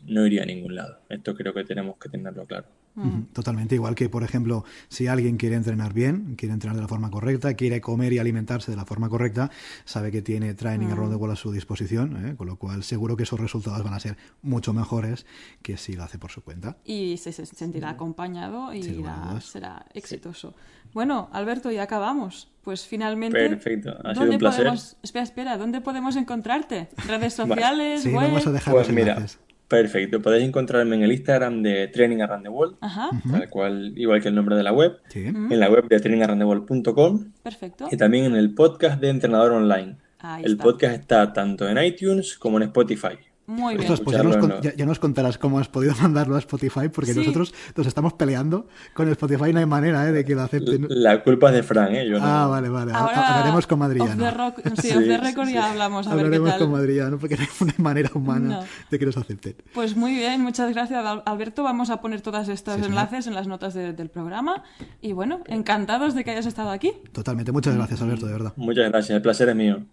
no 0.05 0.27
iría 0.27 0.43
a 0.43 0.45
ningún 0.45 0.75
lado. 0.75 0.99
Esto 1.09 1.33
creo 1.33 1.55
que 1.55 1.63
tenemos 1.63 1.97
que 1.97 2.07
tenerlo 2.07 2.45
claro. 2.45 2.67
Ujú, 2.97 3.25
Totalmente, 3.33 3.75
igual 3.75 3.93
que, 3.95 4.07
por 4.09 4.23
ejemplo, 4.23 4.63
si 4.87 5.07
alguien 5.07 5.37
quiere 5.37 5.55
entrenar 5.55 5.93
bien, 5.93 6.35
quiere 6.37 6.53
entrenar 6.53 6.75
de 6.77 6.81
la 6.81 6.87
forma 6.87 7.11
correcta, 7.11 7.53
quiere 7.55 7.81
comer 7.81 8.13
y 8.13 8.19
alimentarse 8.19 8.71
de 8.71 8.77
la 8.77 8.85
forma 8.85 9.09
correcta, 9.09 9.51
sabe 9.83 10.11
que 10.11 10.21
tiene 10.21 10.53
Training 10.53 10.87
Around 10.87 11.09
the 11.11 11.15
World 11.17 11.33
a 11.33 11.35
su 11.35 11.51
disposición, 11.51 12.25
¿eh? 12.25 12.35
con 12.35 12.47
lo 12.47 12.55
cual 12.57 12.83
seguro 12.83 13.17
que 13.17 13.23
esos 13.23 13.39
resultados 13.39 13.83
van 13.83 13.93
a 13.93 13.99
ser 13.99 14.15
mucho 14.41 14.73
mejores 14.73 15.25
que 15.61 15.75
si 15.77 15.93
lo 15.95 16.03
hace 16.03 16.17
por 16.17 16.31
su 16.31 16.41
cuenta. 16.43 16.77
Y 16.85 17.17
se, 17.17 17.31
se 17.33 17.45
sentirá 17.45 17.89
acompañado 17.89 18.73
y 18.73 18.79
irá- 18.81 19.41
será 19.41 19.85
exitoso. 19.93 20.53
Bueno, 20.93 21.29
Alberto, 21.33 21.71
ya 21.71 21.83
acabamos. 21.83 22.49
Pues 22.63 22.87
finalmente. 22.87 23.37
Perfecto, 23.49 23.89
ha 23.91 24.13
sido 24.13 24.13
¿dónde 24.13 24.35
un 24.37 24.39
placer. 24.39 24.61
podemos- 24.65 24.97
Espera, 25.03 25.23
espera, 25.23 25.57
¿dónde 25.57 25.81
podemos 25.81 26.15
encontrarte? 26.15 26.87
¿Redes 27.07 27.33
sociales? 27.35 28.01
Sí, 28.03 28.09
web? 28.09 28.27
vamos 28.27 28.47
a 28.47 28.51
dejar 28.51 28.73
Pues 28.73 28.87
los 28.87 28.95
mira, 28.95 29.13
enlaces. 29.13 29.39
Perfecto. 29.67 30.21
Podéis 30.21 30.43
encontrarme 30.47 30.95
en 30.95 31.03
el 31.03 31.11
Instagram 31.11 31.61
de 31.63 31.87
Training 31.87 32.21
Around 32.21 32.43
the 32.43 32.49
World, 32.49 32.75
Ajá, 32.81 33.09
tal 33.29 33.49
cual, 33.49 33.93
igual 33.97 34.21
que 34.21 34.27
el 34.29 34.35
nombre 34.35 34.55
de 34.55 34.63
la 34.63 34.71
web, 34.73 34.97
Sí. 35.09 35.25
en 35.25 35.59
la 35.59 35.69
web 35.69 35.87
de 35.87 35.99
trainingaroundtheworld.com 35.99 37.31
perfecto. 37.43 37.87
y 37.91 37.97
también 37.97 38.25
en 38.25 38.35
el 38.35 38.53
podcast 38.53 38.99
de 39.01 39.09
Entrenador 39.09 39.51
Online. 39.53 39.97
Ahí 40.19 40.43
el 40.43 40.53
está. 40.53 40.63
podcast 40.63 40.93
está 40.95 41.33
tanto 41.33 41.67
en 41.69 41.77
iTunes 41.83 42.37
como 42.37 42.57
en 42.57 42.63
Spotify. 42.63 43.17
Muy 43.47 43.75
bien. 43.77 43.81
Ostras, 43.81 44.01
pues 44.01 44.17
ya 44.17 44.23
nos, 44.23 44.61
ya, 44.61 44.73
ya 44.75 44.85
nos 44.87 44.97
contarás 44.97 45.37
cómo 45.37 45.59
has 45.59 45.67
podido 45.67 45.93
mandarlo 46.01 46.35
a 46.35 46.39
Spotify, 46.39 46.89
porque 46.89 47.13
Sí. 47.13 47.19
nosotros 47.19 47.53
nos 47.75 47.85
estamos 47.85 48.13
peleando 48.13 48.67
con 48.95 49.07
Spotify, 49.09 49.53
no 49.53 49.59
hay 49.59 49.65
manera 49.67 50.07
¿eh? 50.07 50.11
de 50.11 50.25
que 50.25 50.33
lo 50.33 50.41
acepten. 50.41 50.87
La 50.89 51.23
culpa 51.23 51.49
es 51.49 51.55
de 51.57 51.63
Fran, 51.63 51.93
¿eh? 51.95 52.07
Yo 52.09 52.19
no. 52.19 52.25
Ah, 52.25 52.47
vale, 52.47 52.69
vale. 52.69 52.91
Ahora, 52.93 53.27
Hablaremos 53.37 53.67
con 53.67 53.81
Off 53.81 53.89
the, 53.93 53.99
Madriano. 53.99 54.31
rock, 54.37 54.61
sí, 54.81 54.89
Sí, 54.89 54.97
off 54.97 55.03
the 55.03 55.17
record 55.17 55.47
sí. 55.47 55.53
ya 55.53 55.69
hablamos, 55.71 56.07
a 56.07 56.09
ver 56.15 56.17
qué 56.19 56.23
Hablaremos 56.25 56.49
tal. 56.49 56.59
con 56.59 56.71
Madriano, 56.71 57.17
porque 57.19 57.35
no 57.59 57.67
hay 57.67 57.73
manera 57.77 58.09
humana 58.15 58.47
No. 58.61 58.63
de 58.89 58.99
que 58.99 59.05
nos 59.05 59.17
acepten. 59.17 59.55
Pues 59.73 59.95
muy 59.95 60.15
bien, 60.15 60.41
muchas 60.41 60.73
gracias 60.73 61.05
Al- 61.05 61.21
Alberto. 61.25 61.61
Vamos 61.63 61.89
a 61.91 62.01
poner 62.01 62.21
todos 62.21 62.49
estos 62.49 62.73
Sí, 62.75 62.81
señor. 62.81 62.89
enlaces 62.97 63.27
en 63.27 63.35
las 63.35 63.47
notas 63.47 63.73
de- 63.75 63.93
del 63.93 64.09
programa. 64.09 64.63
Y 65.01 65.13
bueno, 65.13 65.41
encantados 65.45 66.15
de 66.15 66.23
que 66.23 66.31
hayas 66.31 66.47
estado 66.47 66.71
aquí. 66.71 66.93
Totalmente. 67.11 67.51
Muchas 67.51 67.75
gracias, 67.75 68.01
Alberto, 68.01 68.25
de 68.25 68.33
verdad. 68.33 68.53
Muchas 68.55 68.89
gracias, 68.89 69.15
el 69.15 69.21
placer 69.21 69.49
es 69.49 69.55
mío. 69.55 69.83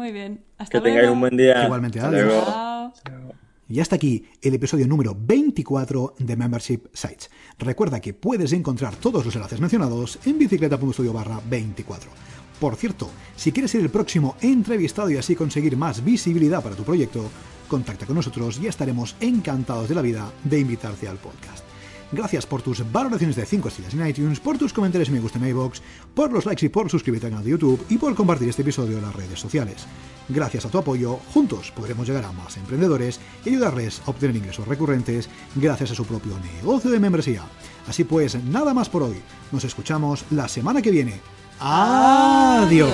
Muy 0.00 0.12
bien. 0.12 0.42
Hasta 0.56 0.78
Que 0.78 0.82
tengáis 0.82 1.10
un 1.10 1.20
buen 1.20 1.36
día. 1.36 1.62
Igualmente, 1.66 2.00
Hasta 2.00 2.08
adiós. 2.08 2.24
luego. 2.26 2.46
Chao. 2.46 3.34
Y 3.68 3.80
hasta 3.80 3.96
aquí 3.96 4.24
el 4.40 4.54
episodio 4.54 4.88
número 4.88 5.14
24 5.14 6.14
de 6.18 6.36
Membership 6.36 6.86
Sites. 6.94 7.30
Recuerda 7.58 8.00
que 8.00 8.14
puedes 8.14 8.54
encontrar 8.54 8.96
todos 8.96 9.26
los 9.26 9.36
enlaces 9.36 9.60
mencionados 9.60 10.18
en 10.24 10.38
bicicleta.studio 10.38 11.12
barra 11.12 11.38
24. 11.50 12.10
Por 12.58 12.76
cierto, 12.76 13.10
si 13.36 13.52
quieres 13.52 13.72
ser 13.72 13.82
el 13.82 13.90
próximo 13.90 14.36
entrevistado 14.40 15.10
y 15.10 15.18
así 15.18 15.36
conseguir 15.36 15.76
más 15.76 16.02
visibilidad 16.02 16.62
para 16.62 16.74
tu 16.76 16.82
proyecto, 16.82 17.28
contacta 17.68 18.06
con 18.06 18.16
nosotros 18.16 18.58
y 18.58 18.68
estaremos 18.68 19.16
encantados 19.20 19.86
de 19.90 19.94
la 19.96 20.02
vida 20.02 20.32
de 20.44 20.60
invitarte 20.60 21.08
al 21.08 21.18
podcast. 21.18 21.69
Gracias 22.12 22.44
por 22.44 22.60
tus 22.60 22.90
valoraciones 22.90 23.36
de 23.36 23.46
5 23.46 23.68
estrellas 23.68 23.94
en 23.94 24.06
iTunes, 24.06 24.40
por 24.40 24.58
tus 24.58 24.72
comentarios 24.72 25.08
y 25.08 25.12
me 25.12 25.20
gusta 25.20 25.38
en 25.38 25.46
iVoox, 25.48 25.80
por 26.14 26.32
los 26.32 26.44
likes 26.44 26.66
y 26.66 26.68
por 26.68 26.90
suscribirte 26.90 27.26
al 27.26 27.32
canal 27.32 27.44
de 27.44 27.52
YouTube 27.52 27.86
y 27.88 27.98
por 27.98 28.14
compartir 28.14 28.48
este 28.48 28.62
episodio 28.62 28.98
en 28.98 29.02
las 29.02 29.14
redes 29.14 29.38
sociales. 29.38 29.86
Gracias 30.28 30.64
a 30.64 30.68
tu 30.68 30.78
apoyo, 30.78 31.18
juntos 31.32 31.70
podremos 31.70 32.06
llegar 32.06 32.24
a 32.24 32.32
más 32.32 32.56
emprendedores 32.56 33.20
y 33.44 33.50
ayudarles 33.50 34.02
a 34.06 34.10
obtener 34.10 34.36
ingresos 34.36 34.66
recurrentes 34.66 35.28
gracias 35.54 35.92
a 35.92 35.94
su 35.94 36.04
propio 36.04 36.34
negocio 36.56 36.90
de 36.90 37.00
membresía. 37.00 37.42
Así 37.86 38.04
pues, 38.04 38.42
nada 38.44 38.74
más 38.74 38.88
por 38.88 39.02
hoy. 39.02 39.20
Nos 39.52 39.64
escuchamos 39.64 40.24
la 40.30 40.48
semana 40.48 40.82
que 40.82 40.90
viene. 40.90 41.20
Adiós. 41.60 42.92